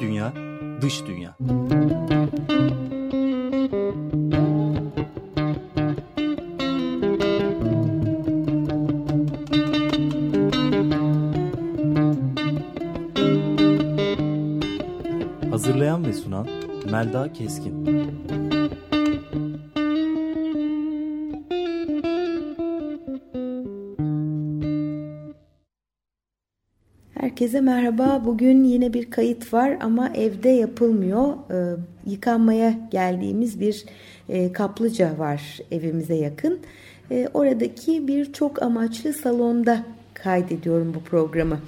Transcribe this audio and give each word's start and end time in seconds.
dünya, 0.00 0.32
dış 0.82 1.06
dünya. 1.06 1.36
Hazırlayan 15.50 16.06
ve 16.06 16.12
sunan 16.12 16.46
Melda 16.90 17.32
Keskin. 17.32 17.95
Herkese 27.46 27.60
merhaba. 27.60 28.22
Bugün 28.24 28.64
yine 28.64 28.92
bir 28.92 29.10
kayıt 29.10 29.52
var 29.52 29.76
ama 29.80 30.12
evde 30.14 30.48
yapılmıyor. 30.48 31.34
Ee, 31.50 31.76
yıkanmaya 32.06 32.78
geldiğimiz 32.90 33.60
bir 33.60 33.84
e, 34.28 34.52
kaplıca 34.52 35.18
var 35.18 35.58
evimize 35.70 36.14
yakın. 36.14 36.58
E, 37.10 37.28
oradaki 37.34 38.08
bir 38.08 38.32
çok 38.32 38.62
amaçlı 38.62 39.12
salonda 39.12 39.82
kaydediyorum 40.14 40.94
bu 40.94 41.00
programı. 41.00 41.60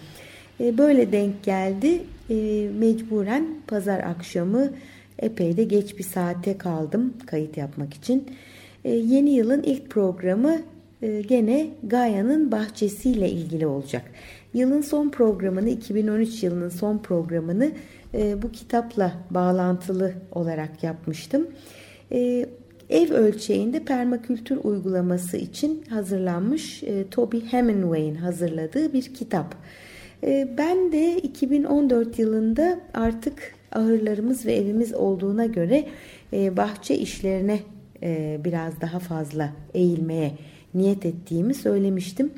E, 0.61 0.79
böyle 0.79 1.13
denk 1.13 1.43
geldi. 1.43 2.03
E, 2.31 2.69
mecburen 2.79 3.47
pazar 3.67 3.99
akşamı 3.99 4.73
epey 5.19 5.57
de 5.57 5.65
geç 5.65 5.99
bir 5.99 6.05
saate 6.05 6.59
kaldım 6.59 7.15
kayıt 7.27 7.57
yapmak 7.57 7.95
için. 7.95 8.27
E, 8.85 8.91
yeni 8.91 9.31
yılın 9.31 9.63
ilk 9.63 9.91
programı 9.91 10.59
e, 11.03 11.21
gene 11.21 11.67
Gaya'nın 11.83 12.53
bahçesiyle 12.53 13.31
ilgili 13.31 13.67
olacak. 13.67 14.03
Yılın 14.55 14.81
son 14.81 15.11
programını 15.11 15.69
2013 15.69 16.43
yılının 16.43 16.69
son 16.69 16.99
programını 16.99 17.71
e, 18.15 18.43
bu 18.43 18.53
kitapla 18.53 19.13
bağlantılı 19.31 20.13
olarak 20.33 20.83
yapmıştım. 20.83 21.49
E, 22.13 22.47
ev 22.91 23.13
ölçeğinde 23.13 23.85
permakültür 23.85 24.59
uygulaması 24.65 25.37
için 25.37 25.85
hazırlanmış 25.91 26.83
e, 26.83 27.09
Toby 27.11 27.39
Hemingway'in 27.39 28.15
hazırladığı 28.15 28.93
bir 28.93 29.15
kitap. 29.15 29.55
E, 30.23 30.49
ben 30.59 30.93
de 30.93 31.17
2014 31.17 32.19
yılında 32.19 32.81
artık 32.95 33.55
ahırlarımız 33.73 34.47
ve 34.47 34.53
evimiz 34.55 34.95
olduğuna 34.95 35.47
göre 35.47 35.89
e, 36.33 36.57
bahçe 36.57 36.97
işlerine 36.99 37.61
e, 38.03 38.41
biraz 38.45 38.81
daha 38.81 38.99
fazla 38.99 39.53
eğilmeye 39.75 40.33
niyet 40.75 41.07
ettiğimi 41.07 41.55
söylemiştim. 41.55 42.33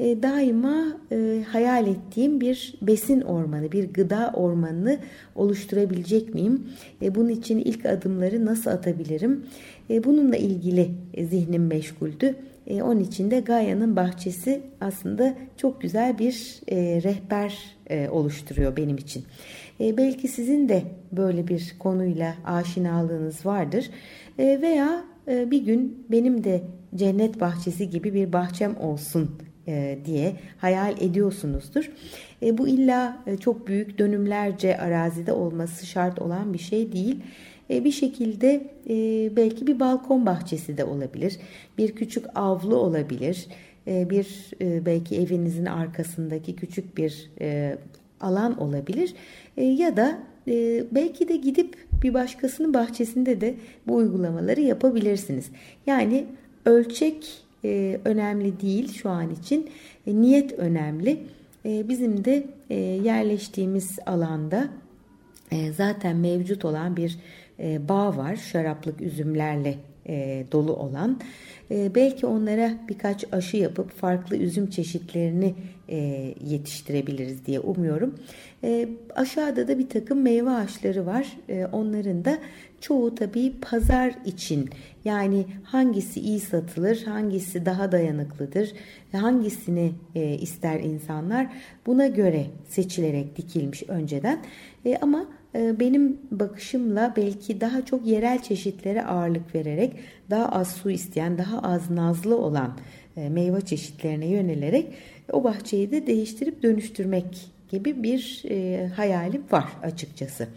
E, 0.00 0.22
daima 0.22 1.00
e, 1.12 1.44
hayal 1.48 1.86
ettiğim 1.86 2.40
bir 2.40 2.74
besin 2.82 3.20
ormanı, 3.20 3.72
bir 3.72 3.92
gıda 3.92 4.30
ormanını 4.34 4.98
oluşturabilecek 5.34 6.34
miyim? 6.34 6.68
E, 7.02 7.14
bunun 7.14 7.28
için 7.28 7.58
ilk 7.58 7.86
adımları 7.86 8.46
nasıl 8.46 8.70
atabilirim? 8.70 9.44
Bununla 10.04 10.36
ilgili 10.36 10.90
zihnim 11.30 11.66
meşguldü. 11.66 12.36
Onun 12.70 13.00
için 13.00 13.30
de 13.30 13.40
Gaya'nın 13.40 13.96
bahçesi 13.96 14.60
aslında 14.80 15.34
çok 15.56 15.80
güzel 15.80 16.18
bir 16.18 16.60
rehber 17.02 17.76
oluşturuyor 18.10 18.76
benim 18.76 18.96
için. 18.96 19.24
Belki 19.80 20.28
sizin 20.28 20.68
de 20.68 20.82
böyle 21.12 21.48
bir 21.48 21.76
konuyla 21.78 22.34
aşinalığınız 22.44 23.46
vardır. 23.46 23.90
Veya 24.38 25.04
bir 25.28 25.64
gün 25.64 26.06
benim 26.10 26.44
de 26.44 26.62
cennet 26.94 27.40
bahçesi 27.40 27.90
gibi 27.90 28.14
bir 28.14 28.32
bahçem 28.32 28.76
olsun 28.76 29.30
e, 29.30 29.49
diye 30.04 30.36
hayal 30.58 31.02
ediyorsunuzdur. 31.02 31.90
E, 32.42 32.58
bu 32.58 32.68
illa 32.68 33.18
e, 33.26 33.36
çok 33.36 33.66
büyük 33.66 33.98
dönümlerce 33.98 34.78
arazide 34.78 35.32
olması 35.32 35.86
şart 35.86 36.18
olan 36.18 36.52
bir 36.52 36.58
şey 36.58 36.92
değil. 36.92 37.16
Bir 37.70 37.92
şekilde 37.92 38.62
belki 39.36 39.66
bir 39.66 39.80
balkon 39.80 40.26
bahçesi 40.26 40.78
de 40.78 40.84
olabilir, 40.84 41.38
bir 41.78 41.92
küçük 41.92 42.24
avlu 42.34 42.76
olabilir, 42.76 43.46
bir 43.86 44.50
belki 44.60 45.16
evinizin 45.16 45.66
arkasındaki 45.66 46.56
küçük 46.56 46.96
bir 46.96 47.30
alan 48.20 48.60
olabilir 48.60 49.14
ya 49.56 49.96
da 49.96 50.18
belki 50.92 51.28
de 51.28 51.36
gidip 51.36 51.76
bir 52.02 52.14
başkasının 52.14 52.74
bahçesinde 52.74 53.40
de 53.40 53.54
bu 53.86 53.94
uygulamaları 53.94 54.60
yapabilirsiniz. 54.60 55.50
Yani 55.86 56.26
ölçek 56.64 57.42
e, 57.64 58.00
önemli 58.04 58.60
değil 58.60 58.92
şu 58.92 59.10
an 59.10 59.30
için. 59.30 59.70
E, 60.06 60.20
niyet 60.20 60.52
önemli. 60.52 61.22
E, 61.64 61.88
bizim 61.88 62.24
de 62.24 62.46
e, 62.70 62.74
yerleştiğimiz 62.80 63.98
alanda 64.06 64.68
e, 65.52 65.72
zaten 65.72 66.16
mevcut 66.16 66.64
olan 66.64 66.96
bir 66.96 67.18
e, 67.58 67.88
bağ 67.88 68.16
var. 68.16 68.36
Şaraplık 68.36 69.00
üzümlerle 69.00 69.74
e, 70.06 70.44
dolu 70.52 70.76
olan. 70.76 71.20
E, 71.70 71.94
belki 71.94 72.26
onlara 72.26 72.72
birkaç 72.88 73.24
aşı 73.32 73.56
yapıp 73.56 73.90
farklı 73.90 74.36
üzüm 74.36 74.70
çeşitlerini 74.70 75.54
e, 75.88 75.96
yetiştirebiliriz 76.46 77.46
diye 77.46 77.60
umuyorum. 77.60 78.14
E, 78.64 78.88
aşağıda 79.14 79.68
da 79.68 79.78
bir 79.78 79.88
takım 79.88 80.22
meyve 80.22 80.50
ağaçları 80.50 81.06
var. 81.06 81.26
E, 81.48 81.66
onların 81.66 82.24
da 82.24 82.38
çoğu 82.80 83.14
tabii 83.14 83.52
pazar 83.60 84.14
için 84.24 84.70
yani 85.04 85.46
hangisi 85.64 86.20
iyi 86.20 86.40
satılır, 86.40 87.02
hangisi 87.02 87.66
daha 87.66 87.92
dayanıklıdır, 87.92 88.72
hangisini 89.12 89.92
e, 90.14 90.34
ister 90.34 90.80
insanlar 90.80 91.46
buna 91.86 92.06
göre 92.06 92.46
seçilerek 92.68 93.36
dikilmiş 93.36 93.82
önceden. 93.88 94.42
E, 94.84 94.96
ama 94.96 95.26
e, 95.54 95.80
benim 95.80 96.18
bakışımla 96.30 97.14
belki 97.16 97.60
daha 97.60 97.84
çok 97.84 98.06
yerel 98.06 98.42
çeşitlere 98.42 99.04
ağırlık 99.04 99.54
vererek 99.54 99.92
daha 100.30 100.48
az 100.48 100.72
su 100.72 100.90
isteyen, 100.90 101.38
daha 101.38 101.58
az 101.62 101.90
nazlı 101.90 102.36
olan 102.38 102.78
e, 103.16 103.28
meyve 103.28 103.60
çeşitlerine 103.60 104.26
yönelerek 104.26 104.86
o 105.32 105.44
bahçeyi 105.44 105.90
de 105.90 106.06
değiştirip 106.06 106.62
dönüştürmek 106.62 107.50
gibi 107.70 108.02
bir 108.02 108.42
e, 108.50 108.86
hayalim 108.88 109.42
var 109.50 109.68
açıkçası. 109.82 110.48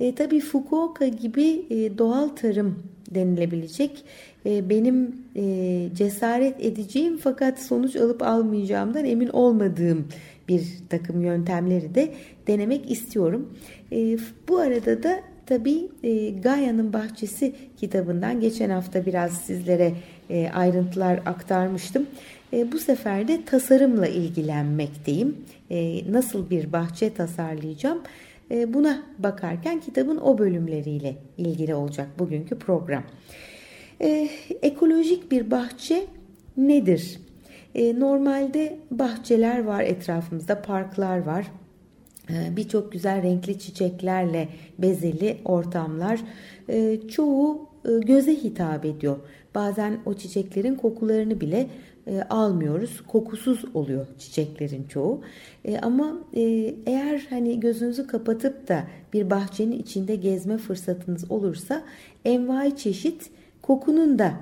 E, 0.00 0.14
tabii 0.14 0.40
Fukuoka 0.40 1.06
gibi 1.06 1.66
e, 1.70 1.98
doğal 1.98 2.28
tarım 2.28 2.82
denilebilecek 3.10 4.04
e, 4.46 4.70
benim 4.70 5.16
e, 5.36 5.88
cesaret 5.94 6.64
edeceğim 6.64 7.18
fakat 7.22 7.62
sonuç 7.62 7.96
alıp 7.96 8.22
almayacağımdan 8.22 9.04
emin 9.04 9.28
olmadığım 9.28 10.08
bir 10.48 10.62
takım 10.88 11.20
yöntemleri 11.20 11.94
de 11.94 12.12
denemek 12.46 12.90
istiyorum. 12.90 13.52
E, 13.92 14.18
bu 14.48 14.58
arada 14.58 15.02
da 15.02 15.20
tabii 15.46 15.88
e, 16.02 16.30
Gaia'nın 16.30 16.92
Bahçesi 16.92 17.54
kitabından 17.76 18.40
geçen 18.40 18.70
hafta 18.70 19.06
biraz 19.06 19.32
sizlere 19.32 19.92
e, 20.30 20.48
ayrıntılar 20.54 21.20
aktarmıştım. 21.26 22.06
E, 22.52 22.72
bu 22.72 22.78
sefer 22.78 23.28
de 23.28 23.44
tasarımla 23.44 24.06
ilgilenmekteyim. 24.06 25.36
E, 25.70 26.12
nasıl 26.12 26.50
bir 26.50 26.72
bahçe 26.72 27.14
tasarlayacağım? 27.14 28.02
E, 28.50 28.74
buna 28.74 29.02
bakarken 29.18 29.80
kitabın 29.80 30.16
o 30.16 30.38
bölümleriyle 30.38 31.16
ilgili 31.38 31.74
olacak 31.74 32.08
bugünkü 32.18 32.58
program. 32.58 33.02
E, 34.00 34.28
ekolojik 34.62 35.30
bir 35.30 35.50
bahçe 35.50 36.06
nedir? 36.56 37.20
E, 37.74 38.00
normalde 38.00 38.78
bahçeler 38.90 39.64
var 39.64 39.82
etrafımızda, 39.82 40.62
parklar 40.62 41.18
var. 41.18 41.46
Birçok 42.56 42.92
güzel 42.92 43.22
renkli 43.22 43.58
çiçeklerle 43.58 44.48
bezeli 44.78 45.36
ortamlar. 45.44 46.20
Çoğu 47.08 47.68
göze 47.84 48.34
hitap 48.34 48.84
ediyor. 48.84 49.16
Bazen 49.54 49.98
o 50.06 50.14
çiçeklerin 50.14 50.74
kokularını 50.74 51.40
bile 51.40 51.66
e, 52.06 52.22
almıyoruz. 52.22 53.00
Kokusuz 53.06 53.64
oluyor 53.74 54.06
çiçeklerin 54.18 54.84
çoğu. 54.84 55.20
E, 55.64 55.78
ama 55.78 56.18
e, 56.34 56.42
eğer 56.86 57.26
hani 57.30 57.60
gözünüzü 57.60 58.06
kapatıp 58.06 58.68
da 58.68 58.84
bir 59.12 59.30
bahçenin 59.30 59.78
içinde 59.78 60.16
gezme 60.16 60.58
fırsatınız 60.58 61.30
olursa 61.30 61.82
envai 62.24 62.76
çeşit 62.76 63.30
kokunun 63.62 64.18
da 64.18 64.32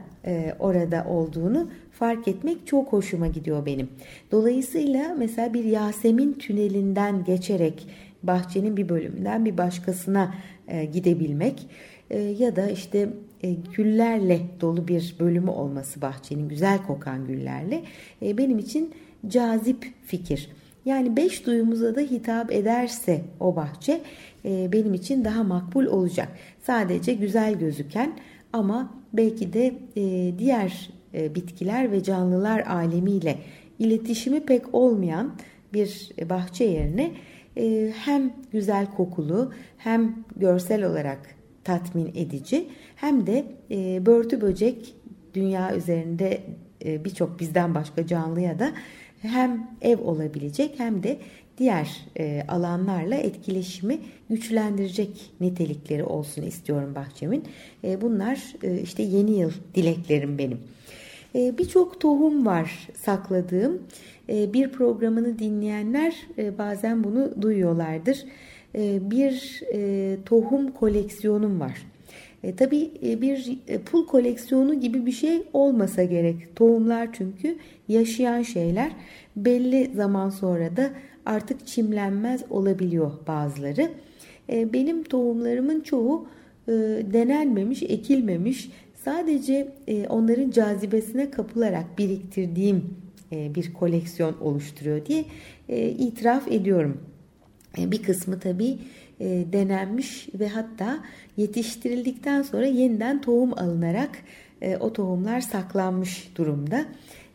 orada 0.58 1.06
olduğunu 1.08 1.68
fark 1.92 2.28
etmek 2.28 2.66
çok 2.66 2.92
hoşuma 2.92 3.26
gidiyor 3.26 3.66
benim. 3.66 3.88
Dolayısıyla 4.32 5.14
mesela 5.18 5.54
bir 5.54 5.64
Yasemin 5.64 6.32
tünelinden 6.32 7.24
geçerek 7.24 7.86
bahçenin 8.22 8.76
bir 8.76 8.88
bölümünden 8.88 9.44
bir 9.44 9.58
başkasına 9.58 10.34
gidebilmek 10.92 11.66
ya 12.38 12.56
da 12.56 12.70
işte 12.70 13.08
e, 13.44 13.56
güllerle 13.76 14.40
dolu 14.60 14.88
bir 14.88 15.16
bölümü 15.20 15.50
olması 15.50 16.02
bahçenin 16.02 16.48
güzel 16.48 16.82
kokan 16.86 17.26
güllerle 17.26 17.82
e, 18.22 18.38
benim 18.38 18.58
için 18.58 18.94
cazip 19.28 19.92
fikir. 20.06 20.50
Yani 20.84 21.16
beş 21.16 21.46
duyumuza 21.46 21.96
da 21.96 22.00
hitap 22.00 22.52
ederse 22.52 23.20
o 23.40 23.56
bahçe 23.56 24.00
e, 24.44 24.72
benim 24.72 24.94
için 24.94 25.24
daha 25.24 25.42
makbul 25.44 25.86
olacak. 25.86 26.28
Sadece 26.62 27.14
güzel 27.14 27.58
gözüken 27.58 28.12
ama 28.52 28.94
belki 29.12 29.52
de 29.52 29.74
diğer 30.38 30.90
bitkiler 31.14 31.92
ve 31.92 32.02
canlılar 32.02 32.60
alemiyle 32.60 33.38
iletişimi 33.78 34.40
pek 34.40 34.74
olmayan 34.74 35.34
bir 35.72 36.10
bahçe 36.30 36.64
yerine 36.64 37.10
e, 37.56 37.92
hem 38.04 38.32
güzel 38.52 38.86
kokulu 38.96 39.52
hem 39.78 40.24
görsel 40.36 40.84
olarak 40.84 41.34
tatmin 41.64 42.06
edici 42.14 42.68
hem 42.96 43.26
de 43.26 43.44
e, 43.70 44.06
börtü 44.06 44.40
böcek 44.40 44.94
dünya 45.34 45.76
üzerinde 45.76 46.40
e, 46.84 47.04
birçok 47.04 47.40
bizden 47.40 47.74
başka 47.74 48.06
canlıya 48.06 48.58
da 48.58 48.72
hem 49.22 49.70
ev 49.82 49.98
olabilecek 50.00 50.74
hem 50.78 51.02
de 51.02 51.18
diğer 51.58 52.06
e, 52.18 52.42
alanlarla 52.48 53.14
etkileşimi 53.14 53.98
güçlendirecek 54.30 55.30
nitelikleri 55.40 56.04
olsun 56.04 56.42
istiyorum 56.42 56.94
bahçemin. 56.94 57.44
E, 57.84 58.00
bunlar 58.00 58.54
e, 58.62 58.80
işte 58.80 59.02
yeni 59.02 59.38
yıl 59.38 59.52
dileklerim 59.74 60.38
benim. 60.38 60.58
E, 61.34 61.58
Birçok 61.58 62.00
tohum 62.00 62.46
var 62.46 62.88
sakladığım. 62.94 63.82
E, 64.28 64.52
bir 64.52 64.72
programını 64.72 65.38
dinleyenler 65.38 66.14
e, 66.38 66.58
bazen 66.58 67.04
bunu 67.04 67.42
duyuyorlardır. 67.42 68.24
E, 68.74 69.10
bir 69.10 69.62
e, 69.72 70.16
tohum 70.26 70.70
koleksiyonum 70.70 71.60
var. 71.60 71.93
E, 72.44 72.56
tabii 72.56 72.90
e, 73.06 73.22
bir 73.22 73.58
e, 73.68 73.78
pul 73.78 74.06
koleksiyonu 74.06 74.80
gibi 74.80 75.06
bir 75.06 75.12
şey 75.12 75.42
olmasa 75.52 76.04
gerek. 76.04 76.56
Tohumlar 76.56 77.08
çünkü 77.12 77.56
yaşayan 77.88 78.42
şeyler. 78.42 78.92
Belli 79.36 79.90
zaman 79.96 80.30
sonra 80.30 80.76
da 80.76 80.90
artık 81.26 81.66
çimlenmez 81.66 82.42
olabiliyor 82.50 83.10
bazıları. 83.26 83.90
E, 84.52 84.72
benim 84.72 85.02
tohumlarımın 85.02 85.80
çoğu 85.80 86.26
e, 86.68 86.72
denenmemiş, 87.12 87.82
ekilmemiş. 87.82 88.70
Sadece 89.04 89.68
e, 89.88 90.06
onların 90.06 90.50
cazibesine 90.50 91.30
kapılarak 91.30 91.98
biriktirdiğim 91.98 92.84
e, 93.32 93.54
bir 93.54 93.72
koleksiyon 93.72 94.34
oluşturuyor 94.40 95.06
diye 95.06 95.24
e, 95.68 95.88
itiraf 95.88 96.48
ediyorum. 96.48 97.00
E, 97.78 97.90
bir 97.90 98.02
kısmı 98.02 98.38
tabii 98.40 98.78
e, 99.20 99.44
denenmiş 99.52 100.28
ve 100.34 100.48
hatta 100.48 100.98
yetiştirildikten 101.36 102.42
sonra 102.42 102.66
yeniden 102.66 103.20
tohum 103.20 103.58
alınarak 103.58 104.10
e, 104.62 104.76
o 104.76 104.92
tohumlar 104.92 105.40
saklanmış 105.40 106.32
durumda. 106.36 106.84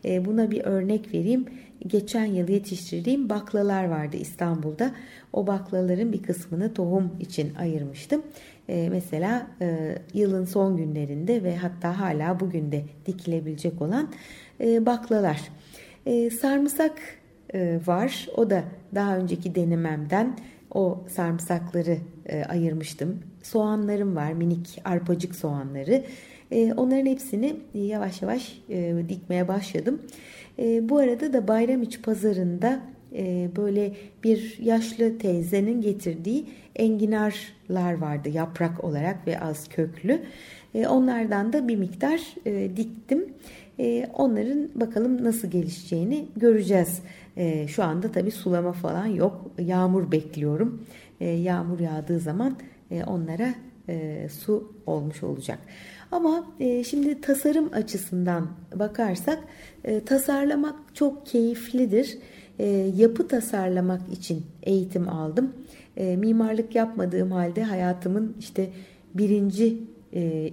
E, 0.04 0.24
buna 0.24 0.50
bir 0.50 0.64
örnek 0.64 1.14
vereyim. 1.14 1.44
Geçen 1.86 2.24
yıl 2.24 2.48
yetiştirdiğim 2.48 3.28
baklalar 3.28 3.84
vardı 3.84 4.16
İstanbul'da. 4.16 4.90
O 5.32 5.46
baklaların 5.46 6.12
bir 6.12 6.22
kısmını 6.22 6.74
tohum 6.74 7.10
için 7.20 7.54
ayırmıştım. 7.54 8.22
E, 8.68 8.88
mesela 8.90 9.46
e, 9.60 9.98
yılın 10.14 10.44
son 10.44 10.76
günlerinde 10.76 11.42
ve 11.42 11.56
hatta 11.56 12.00
hala 12.00 12.40
bugün 12.40 12.72
de 12.72 12.84
dikilebilecek 13.06 13.82
olan 13.82 14.08
e, 14.60 14.86
baklalar. 14.86 15.40
E, 16.06 16.30
sarımsak 16.30 16.98
e, 17.54 17.80
var. 17.86 18.28
O 18.36 18.50
da 18.50 18.64
daha 18.94 19.16
önceki 19.16 19.54
denememden 19.54 20.36
o 20.74 21.04
sarımsakları 21.08 21.96
e, 22.26 22.44
ayırmıştım. 22.44 23.18
Soğanlarım 23.42 24.16
var, 24.16 24.32
minik 24.32 24.80
arpacık 24.84 25.34
soğanları. 25.34 26.04
E, 26.50 26.72
onların 26.72 27.06
hepsini 27.06 27.56
yavaş 27.74 28.22
yavaş 28.22 28.62
e, 28.68 28.94
dikmeye 29.08 29.48
başladım. 29.48 30.02
E, 30.58 30.88
bu 30.88 30.98
arada 30.98 31.32
da 31.32 31.48
Bayramiç 31.48 32.02
pazarında 32.02 32.80
e, 33.16 33.48
böyle 33.56 33.92
bir 34.24 34.58
yaşlı 34.58 35.18
teyzenin 35.18 35.80
getirdiği 35.80 36.46
enginarlar 36.76 37.92
vardı 37.92 38.28
yaprak 38.28 38.84
olarak 38.84 39.26
ve 39.26 39.40
az 39.40 39.68
köklü. 39.68 40.22
E, 40.74 40.86
onlardan 40.86 41.52
da 41.52 41.68
bir 41.68 41.76
miktar 41.76 42.20
e, 42.46 42.76
diktim. 42.76 43.34
E, 43.78 44.06
onların 44.14 44.68
bakalım 44.74 45.24
nasıl 45.24 45.50
gelişeceğini 45.50 46.26
göreceğiz. 46.36 47.00
E, 47.40 47.68
şu 47.68 47.84
anda 47.84 48.12
tabii 48.12 48.30
sulama 48.30 48.72
falan 48.72 49.06
yok. 49.06 49.50
Yağmur 49.58 50.12
bekliyorum. 50.12 50.84
E, 51.20 51.28
yağmur 51.28 51.80
yağdığı 51.80 52.20
zaman 52.20 52.56
e, 52.90 53.04
onlara 53.04 53.54
e, 53.88 54.28
su 54.28 54.72
olmuş 54.86 55.22
olacak. 55.22 55.58
Ama 56.12 56.46
e, 56.60 56.84
şimdi 56.84 57.20
tasarım 57.20 57.70
açısından 57.72 58.50
bakarsak 58.74 59.38
tasarlamak 60.06 60.74
çok 60.94 61.26
keyiflidir. 61.26 62.18
Yapı 62.96 63.28
tasarlamak 63.28 64.00
için 64.12 64.46
eğitim 64.62 65.08
aldım. 65.08 65.52
Mimarlık 65.96 66.74
yapmadığım 66.74 67.32
halde 67.32 67.62
hayatımın 67.62 68.36
işte 68.40 68.70
birinci 69.14 69.76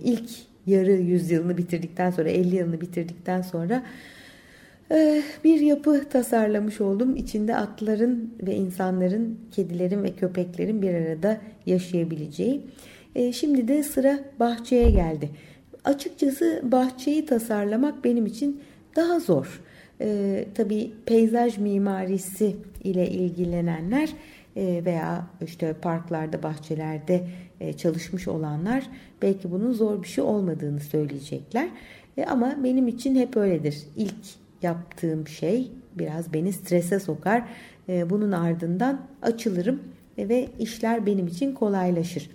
ilk 0.04 0.30
yarı 0.66 0.92
yüzyılını 0.92 1.58
bitirdikten 1.58 2.12
sonra 2.12 2.30
50 2.30 2.56
yılını 2.56 2.82
bitirdikten 2.82 3.42
sonra 3.42 3.84
bir 5.44 5.60
yapı 5.60 6.10
tasarlamış 6.10 6.82
oldum. 6.82 7.16
İçinde 7.16 7.56
atların 7.56 8.34
ve 8.42 8.56
insanların, 8.56 9.40
kedilerin 9.52 10.04
ve 10.04 10.12
köpeklerin 10.12 10.82
bir 10.82 10.94
arada 10.94 11.38
yaşayabileceği. 11.66 12.62
E, 13.16 13.34
şimdi 13.34 13.68
de 13.68 13.84
sıra 13.84 14.20
bahçeye 14.40 14.92
geldi. 14.92 15.30
Açıkçası 15.86 16.62
bahçeyi 16.64 17.26
tasarlamak 17.26 18.04
benim 18.04 18.26
için 18.26 18.62
daha 18.96 19.20
zor. 19.20 19.62
E, 20.02 20.46
tabii 20.56 20.92
peyzaj 21.06 21.58
mimarisi 21.58 22.56
ile 22.84 23.10
ilgilenenler 23.10 24.10
veya 24.56 25.28
işte 25.46 25.74
parklarda, 25.74 26.44
bahçelerde 26.44 27.28
çalışmış 27.78 28.28
olanlar 28.28 28.84
belki 29.22 29.52
bunun 29.52 29.74
zor 29.74 30.04
bir 30.04 30.08
şey 30.08 30.24
olmadığını 30.24 30.80
söyleyecekler. 30.80 31.70
Ama 32.28 32.56
benim 32.64 32.88
için 32.88 33.16
hep 33.16 33.38
öyledir. 33.38 33.78
İlk 33.98 34.47
yaptığım 34.62 35.28
şey 35.28 35.72
biraz 35.96 36.34
beni 36.34 36.54
strese 36.54 37.00
sokar. 37.00 37.44
E, 37.90 38.10
bunun 38.10 38.32
ardından 38.32 39.02
açılırım 39.22 39.82
ve 40.18 40.48
işler 40.60 41.06
benim 41.06 41.28
için 41.28 41.54
kolaylaşır. 41.54 42.30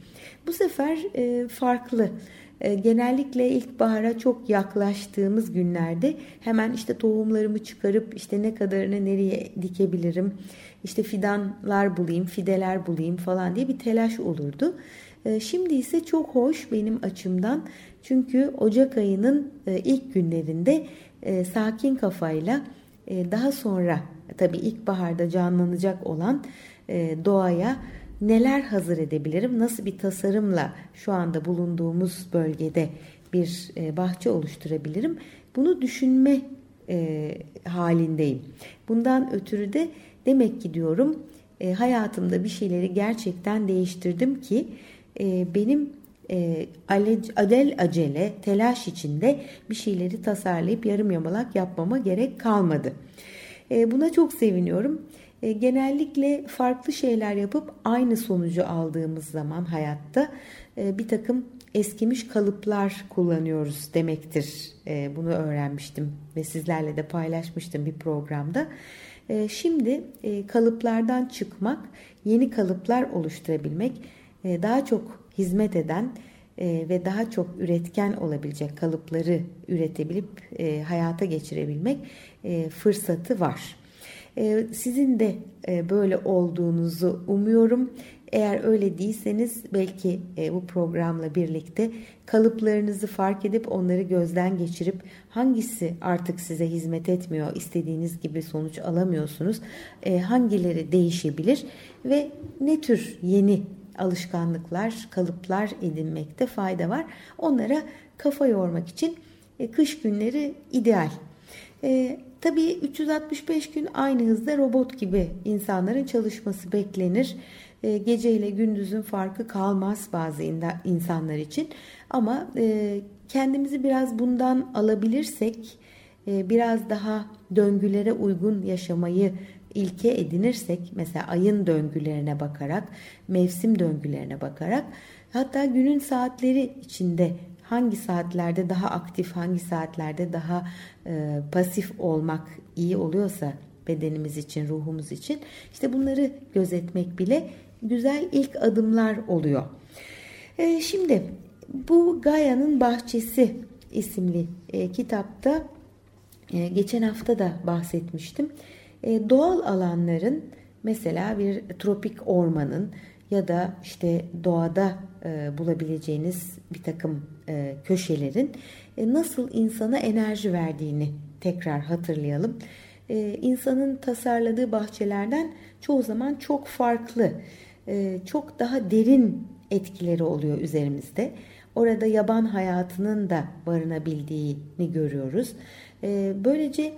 Bu 0.46 0.52
sefer 0.52 0.98
e, 1.14 1.48
farklı. 1.48 2.10
E, 2.60 2.74
genellikle 2.74 3.48
ilkbahara 3.48 4.18
çok 4.18 4.50
yaklaştığımız 4.50 5.52
günlerde 5.52 6.14
hemen 6.40 6.72
işte 6.72 6.98
tohumlarımı 6.98 7.64
çıkarıp 7.64 8.16
işte 8.16 8.42
ne 8.42 8.54
kadarını 8.54 9.04
nereye 9.04 9.48
dikebilirim, 9.62 10.34
işte 10.84 11.02
fidanlar 11.02 11.96
bulayım, 11.96 12.26
fideler 12.26 12.86
bulayım 12.86 13.16
falan 13.16 13.56
diye 13.56 13.68
bir 13.68 13.78
telaş 13.78 14.20
olurdu. 14.20 14.74
E, 15.24 15.40
şimdi 15.40 15.74
ise 15.74 16.04
çok 16.04 16.28
hoş 16.28 16.72
benim 16.72 17.00
açımdan 17.02 17.64
çünkü 18.02 18.52
Ocak 18.58 18.96
ayının 18.96 19.52
ilk 19.84 20.14
günlerinde 20.14 20.86
sakin 21.52 21.96
kafayla 21.96 22.60
daha 23.08 23.52
sonra 23.52 24.00
tabii 24.36 24.56
ilkbaharda 24.56 25.30
canlanacak 25.30 26.06
olan 26.06 26.44
doğaya 27.24 27.76
neler 28.22 28.60
hazır 28.60 28.98
edebilirim? 28.98 29.58
Nasıl 29.58 29.86
bir 29.86 29.98
tasarımla 29.98 30.72
şu 30.94 31.12
anda 31.12 31.44
bulunduğumuz 31.44 32.26
bölgede 32.32 32.88
bir 33.32 33.70
e, 33.76 33.96
bahçe 33.96 34.30
oluşturabilirim? 34.30 35.18
Bunu 35.56 35.82
düşünme 35.82 36.40
e, 36.88 37.34
halindeyim. 37.64 38.42
Bundan 38.88 39.32
ötürü 39.34 39.72
de 39.72 39.88
demek 40.26 40.60
ki 40.60 40.74
diyorum 40.74 41.18
e, 41.60 41.72
hayatımda 41.72 42.44
bir 42.44 42.48
şeyleri 42.48 42.94
gerçekten 42.94 43.68
değiştirdim 43.68 44.40
ki 44.40 44.68
e, 45.20 45.46
benim 45.54 45.90
e, 46.32 46.66
adel 47.36 47.74
acele 47.78 48.32
telaş 48.42 48.88
içinde 48.88 49.40
bir 49.70 49.74
şeyleri 49.74 50.22
tasarlayıp 50.22 50.86
yarım 50.86 51.10
yamalak 51.10 51.56
yapmama 51.56 51.98
gerek 51.98 52.40
kalmadı. 52.40 52.92
E, 53.70 53.90
buna 53.90 54.12
çok 54.12 54.32
seviniyorum. 54.32 55.02
E, 55.42 55.52
genellikle 55.52 56.46
farklı 56.46 56.92
şeyler 56.92 57.34
yapıp 57.34 57.72
aynı 57.84 58.16
sonucu 58.16 58.66
aldığımız 58.66 59.24
zaman 59.24 59.64
hayatta 59.64 60.28
e, 60.78 60.98
bir 60.98 61.08
takım 61.08 61.44
eskimiş 61.74 62.28
kalıplar 62.28 63.04
kullanıyoruz 63.08 63.94
demektir. 63.94 64.72
E, 64.86 65.16
bunu 65.16 65.28
öğrenmiştim 65.28 66.12
ve 66.36 66.44
sizlerle 66.44 66.96
de 66.96 67.02
paylaşmıştım 67.02 67.86
bir 67.86 67.92
programda. 67.92 68.66
Şimdi 69.48 70.04
kalıplardan 70.46 71.26
çıkmak, 71.26 71.78
yeni 72.24 72.50
kalıplar 72.50 73.02
oluşturabilmek, 73.02 73.92
daha 74.44 74.84
çok 74.84 75.21
hizmet 75.38 75.76
eden 75.76 76.12
ve 76.58 77.04
daha 77.04 77.30
çok 77.30 77.46
üretken 77.58 78.12
olabilecek 78.12 78.78
kalıpları 78.78 79.40
üretebilip 79.68 80.26
hayata 80.88 81.24
geçirebilmek 81.24 81.98
fırsatı 82.70 83.40
var. 83.40 83.76
Ee, 84.38 84.66
sizin 84.72 85.18
de 85.18 85.34
e, 85.68 85.88
böyle 85.90 86.18
olduğunuzu 86.18 87.24
umuyorum. 87.26 87.90
Eğer 88.32 88.64
öyle 88.64 88.98
değilseniz 88.98 89.64
belki 89.74 90.20
e, 90.38 90.54
bu 90.54 90.66
programla 90.66 91.34
birlikte 91.34 91.90
kalıplarınızı 92.26 93.06
fark 93.06 93.44
edip 93.44 93.72
onları 93.72 94.02
gözden 94.02 94.58
geçirip 94.58 94.96
hangisi 95.30 95.94
artık 96.00 96.40
size 96.40 96.66
hizmet 96.66 97.08
etmiyor, 97.08 97.56
istediğiniz 97.56 98.20
gibi 98.20 98.42
sonuç 98.42 98.78
alamıyorsunuz, 98.78 99.60
e, 100.02 100.20
hangileri 100.20 100.92
değişebilir 100.92 101.64
ve 102.04 102.30
ne 102.60 102.80
tür 102.80 103.18
yeni 103.22 103.62
alışkanlıklar, 103.98 105.08
kalıplar 105.10 105.70
edinmekte 105.82 106.46
fayda 106.46 106.88
var. 106.88 107.04
Onlara 107.38 107.82
kafa 108.18 108.46
yormak 108.46 108.88
için 108.88 109.16
kış 109.72 110.00
günleri 110.00 110.54
ideal. 110.72 111.10
E, 111.84 112.20
tabii 112.40 112.72
365 112.72 113.70
gün 113.70 113.88
aynı 113.94 114.22
hızda 114.22 114.58
robot 114.58 114.98
gibi 114.98 115.30
insanların 115.44 116.04
çalışması 116.04 116.72
beklenir. 116.72 117.36
E, 117.82 117.98
gece 117.98 118.30
ile 118.30 118.50
gündüzün 118.50 119.02
farkı 119.02 119.48
kalmaz 119.48 120.08
bazı 120.12 120.42
insanlar 120.84 121.34
için. 121.34 121.68
Ama 122.10 122.46
e, 122.56 123.00
kendimizi 123.28 123.84
biraz 123.84 124.18
bundan 124.18 124.70
alabilirsek, 124.74 125.78
e, 126.26 126.50
biraz 126.50 126.90
daha 126.90 127.26
döngülere 127.56 128.12
uygun 128.12 128.62
yaşamayı 128.62 129.32
ilke 129.74 130.20
edinirsek, 130.20 130.92
mesela 130.94 131.26
ayın 131.26 131.66
döngülerine 131.66 132.40
bakarak, 132.40 132.88
mevsim 133.28 133.78
döngülerine 133.78 134.40
bakarak, 134.40 134.84
hatta 135.32 135.64
günün 135.64 135.98
saatleri 135.98 136.72
içinde 136.84 137.32
hangi 137.62 137.96
saatlerde 137.96 138.68
daha 138.68 138.90
aktif, 138.90 139.32
hangi 139.32 139.58
saatlerde 139.58 140.32
daha 140.32 140.68
e, 141.06 141.40
pasif 141.52 142.00
olmak 142.00 142.48
iyi 142.76 142.96
oluyorsa 142.96 143.52
bedenimiz 143.88 144.36
için, 144.36 144.68
ruhumuz 144.68 145.12
için 145.12 145.40
işte 145.72 145.92
bunları 145.92 146.30
gözetmek 146.54 147.18
bile 147.18 147.48
güzel 147.82 148.28
ilk 148.32 148.56
adımlar 148.56 149.18
oluyor. 149.28 149.62
E, 150.58 150.80
şimdi 150.80 151.22
bu 151.88 152.20
Gaia'nın 152.22 152.80
Bahçesi 152.80 153.56
isimli 153.92 154.46
e, 154.72 154.92
kitapta 154.92 155.62
e, 156.52 156.68
geçen 156.68 157.02
hafta 157.02 157.38
da 157.38 157.52
bahsetmiştim. 157.66 158.52
E, 159.02 159.30
doğal 159.30 159.60
alanların 159.60 160.44
mesela 160.82 161.38
bir 161.38 161.62
tropik 161.78 162.28
ormanın 162.28 162.92
ya 163.30 163.48
da 163.48 163.74
işte 163.82 164.24
doğada 164.44 164.98
e, 165.24 165.58
bulabileceğiniz 165.58 166.58
bir 166.74 166.82
takım 166.82 167.26
e, 167.48 167.74
köşelerin 167.84 168.52
e, 168.96 169.12
nasıl 169.12 169.48
insana 169.52 169.98
enerji 169.98 170.52
verdiğini 170.52 171.08
tekrar 171.40 171.80
hatırlayalım. 171.80 172.58
E, 173.08 173.38
insanın 173.42 173.96
tasarladığı 173.96 174.72
bahçelerden 174.72 175.52
çoğu 175.80 176.02
zaman 176.02 176.34
çok 176.34 176.66
farklı, 176.66 177.32
e, 177.88 178.20
çok 178.26 178.58
daha 178.58 178.90
derin 178.90 179.46
etkileri 179.70 180.22
oluyor 180.22 180.58
üzerimizde. 180.60 181.32
Orada 181.74 182.06
yaban 182.06 182.44
hayatının 182.44 183.30
da 183.30 183.44
barınabildiğini 183.66 184.92
görüyoruz. 184.92 185.52
E, 186.02 186.32
böylece 186.44 186.92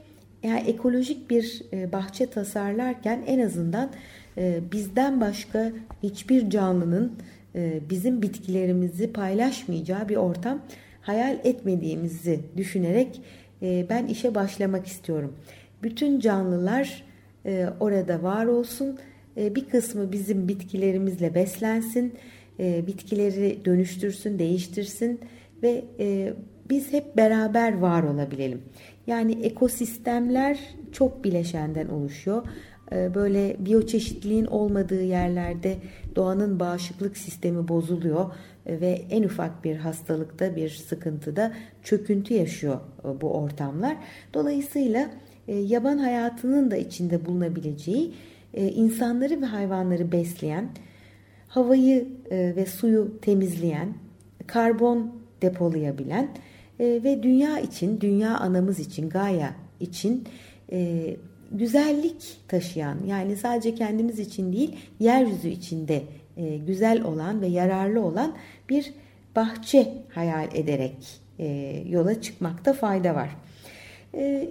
yani 0.44 0.60
ekolojik 0.60 1.30
bir 1.30 1.62
e, 1.72 1.92
bahçe 1.92 2.26
tasarlarken 2.26 3.22
en 3.26 3.38
azından 3.38 3.90
e, 4.38 4.60
bizden 4.72 5.20
başka 5.20 5.72
hiçbir 6.02 6.50
canlının 6.50 7.12
e, 7.54 7.80
bizim 7.90 8.22
bitkilerimizi 8.22 9.12
paylaşmayacağı 9.12 10.08
bir 10.08 10.16
ortam 10.16 10.62
hayal 11.02 11.38
etmediğimizi 11.44 12.40
düşünerek 12.56 13.20
ben 13.62 14.06
işe 14.06 14.34
başlamak 14.34 14.86
istiyorum. 14.86 15.34
Bütün 15.82 16.20
canlılar 16.20 17.04
orada 17.80 18.22
var 18.22 18.46
olsun. 18.46 18.98
Bir 19.36 19.64
kısmı 19.64 20.12
bizim 20.12 20.48
bitkilerimizle 20.48 21.34
beslensin. 21.34 22.14
Bitkileri 22.58 23.58
dönüştürsün, 23.64 24.38
değiştirsin 24.38 25.20
ve 25.62 25.84
biz 26.70 26.92
hep 26.92 27.16
beraber 27.16 27.78
var 27.78 28.02
olabilelim. 28.02 28.62
Yani 29.06 29.32
ekosistemler 29.32 30.58
çok 30.92 31.24
bileşenden 31.24 31.88
oluşuyor. 31.88 32.46
Ee, 32.92 33.14
böyle 33.14 33.56
biyoçeşitliliğin 33.58 34.44
olmadığı 34.44 35.02
yerlerde 35.02 35.76
doğanın 36.16 36.60
bağışıklık 36.60 37.16
sistemi 37.16 37.68
bozuluyor 37.68 38.34
ee, 38.66 38.80
ve 38.80 39.04
en 39.10 39.22
ufak 39.22 39.64
bir 39.64 39.76
hastalıkta 39.76 40.56
bir 40.56 40.68
sıkıntıda 40.68 41.52
çöküntü 41.82 42.34
yaşıyor 42.34 42.80
e, 43.04 43.20
bu 43.20 43.34
ortamlar. 43.34 43.96
Dolayısıyla 44.34 45.10
e, 45.48 45.54
yaban 45.54 45.98
hayatının 45.98 46.70
da 46.70 46.76
içinde 46.76 47.26
bulunabileceği 47.26 48.14
e, 48.54 48.68
insanları 48.68 49.40
ve 49.40 49.46
hayvanları 49.46 50.12
besleyen, 50.12 50.68
havayı 51.48 52.08
ve 52.30 52.66
suyu 52.66 53.20
temizleyen, 53.20 53.94
karbon 54.46 55.12
depolayabilen 55.42 56.28
ve 56.80 57.22
dünya 57.22 57.58
için, 57.58 58.00
dünya 58.00 58.38
anamız 58.38 58.78
için, 58.78 59.08
Gaia 59.10 59.50
için 59.80 60.24
güzellik 61.52 62.36
taşıyan 62.48 62.98
yani 63.06 63.36
sadece 63.36 63.74
kendimiz 63.74 64.18
için 64.18 64.52
değil 64.52 64.76
yeryüzü 65.00 65.48
içinde 65.48 66.02
e, 66.36 66.56
güzel 66.56 67.02
olan 67.02 67.40
ve 67.40 67.46
yararlı 67.46 68.00
olan 68.00 68.34
bir 68.68 68.94
bahçe 69.36 69.92
hayal 70.14 70.48
ederek 70.54 71.20
e, 71.38 71.46
yola 71.88 72.20
çıkmakta 72.20 72.72
fayda 72.72 73.14
var. 73.14 73.36
E, 74.14 74.50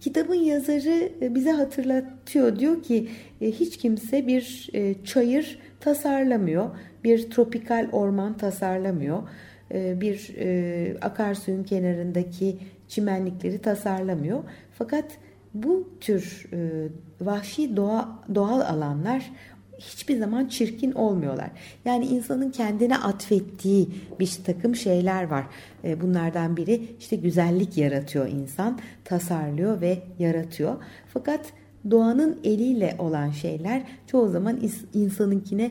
kitabın 0.00 0.34
yazarı 0.34 1.12
e, 1.22 1.34
bize 1.34 1.50
hatırlatıyor 1.50 2.58
diyor 2.58 2.82
ki 2.82 3.08
e, 3.40 3.50
hiç 3.50 3.76
kimse 3.76 4.26
bir 4.26 4.70
e, 4.74 4.94
çayır 5.04 5.58
tasarlamıyor, 5.80 6.70
bir 7.04 7.30
tropikal 7.30 7.88
orman 7.92 8.36
tasarlamıyor, 8.36 9.18
e, 9.18 9.26
bir 9.70 10.34
e, 10.38 10.96
akarsuyun 11.00 11.64
kenarındaki 11.64 12.58
çimenlikleri 12.88 13.58
tasarlamıyor. 13.58 14.42
Fakat 14.72 15.04
bu 15.54 15.88
tür 16.00 16.46
e, 16.52 16.88
vahşi 17.20 17.76
doğa, 17.76 18.18
doğal 18.34 18.60
alanlar 18.60 19.30
hiçbir 19.78 20.18
zaman 20.18 20.46
çirkin 20.46 20.92
olmuyorlar. 20.92 21.50
Yani 21.84 22.06
insanın 22.06 22.50
kendine 22.50 22.96
atfettiği 22.98 23.88
bir 24.20 24.38
takım 24.46 24.76
şeyler 24.76 25.24
var. 25.24 25.44
E, 25.84 26.00
bunlardan 26.00 26.56
biri 26.56 26.82
işte 26.98 27.16
güzellik 27.16 27.76
yaratıyor 27.76 28.28
insan, 28.28 28.78
tasarlıyor 29.04 29.80
ve 29.80 29.98
yaratıyor. 30.18 30.76
Fakat 31.14 31.52
doğanın 31.90 32.40
eliyle 32.44 32.96
olan 32.98 33.30
şeyler 33.30 33.82
çoğu 34.06 34.28
zaman 34.28 34.60
insanınkine 34.94 35.70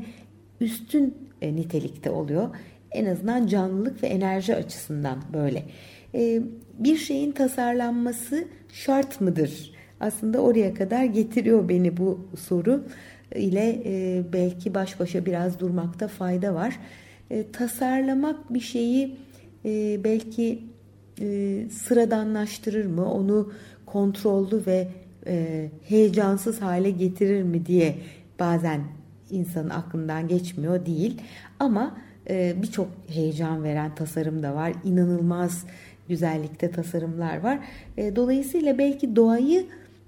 üstün 0.62 1.18
e, 1.42 1.56
nitelikte 1.56 2.12
oluyor. 2.12 2.50
En 2.94 3.06
azından 3.06 3.48
canlılık 3.48 4.04
ve 4.04 4.08
enerji 4.08 4.56
açısından 4.56 5.18
böyle. 5.34 5.64
E, 6.16 6.42
bir 6.80 6.98
şeyin 6.98 7.32
tasarlanması 7.32 8.48
şart 8.74 9.22
mıdır 9.22 9.74
aslında 10.04 10.40
oraya 10.40 10.74
kadar 10.74 11.04
getiriyor 11.04 11.70
beni 11.70 11.98
bu 11.98 12.20
soru 12.40 12.84
ile 13.36 13.82
e, 13.86 14.24
belki 14.34 14.74
baş 14.74 15.00
başa 15.00 15.26
biraz 15.26 15.60
durmakta 15.60 16.08
fayda 16.08 16.54
var. 16.56 16.80
E, 17.32 17.52
tasarlamak 17.52 18.54
bir 18.54 18.60
şeyi 18.60 19.16
e, 19.66 20.04
belki 20.04 20.64
e, 21.22 21.60
sıradanlaştırır 21.70 22.86
mı? 22.86 23.14
Onu 23.14 23.54
kontrollü 23.86 24.66
ve 24.68 24.88
e, 25.28 25.70
heyecansız 25.84 26.62
hale 26.62 26.92
getirir 26.92 27.44
mi 27.44 27.66
diye 27.66 27.96
bazen 28.40 28.82
insanın 29.30 29.70
aklından 29.70 30.28
geçmiyor 30.28 30.86
değil. 30.86 31.22
Ama 31.60 31.98
e, 32.30 32.54
birçok 32.62 32.88
heyecan 33.08 33.64
veren 33.64 33.96
tasarım 33.96 34.44
da 34.44 34.56
var. 34.56 34.74
İnanılmaz 34.84 35.66
güzellikte 36.10 36.72
tasarımlar 36.72 37.38
var. 37.38 37.60
E, 37.98 38.16
dolayısıyla 38.16 38.78
belki 38.78 39.16
doğayı 39.16 39.66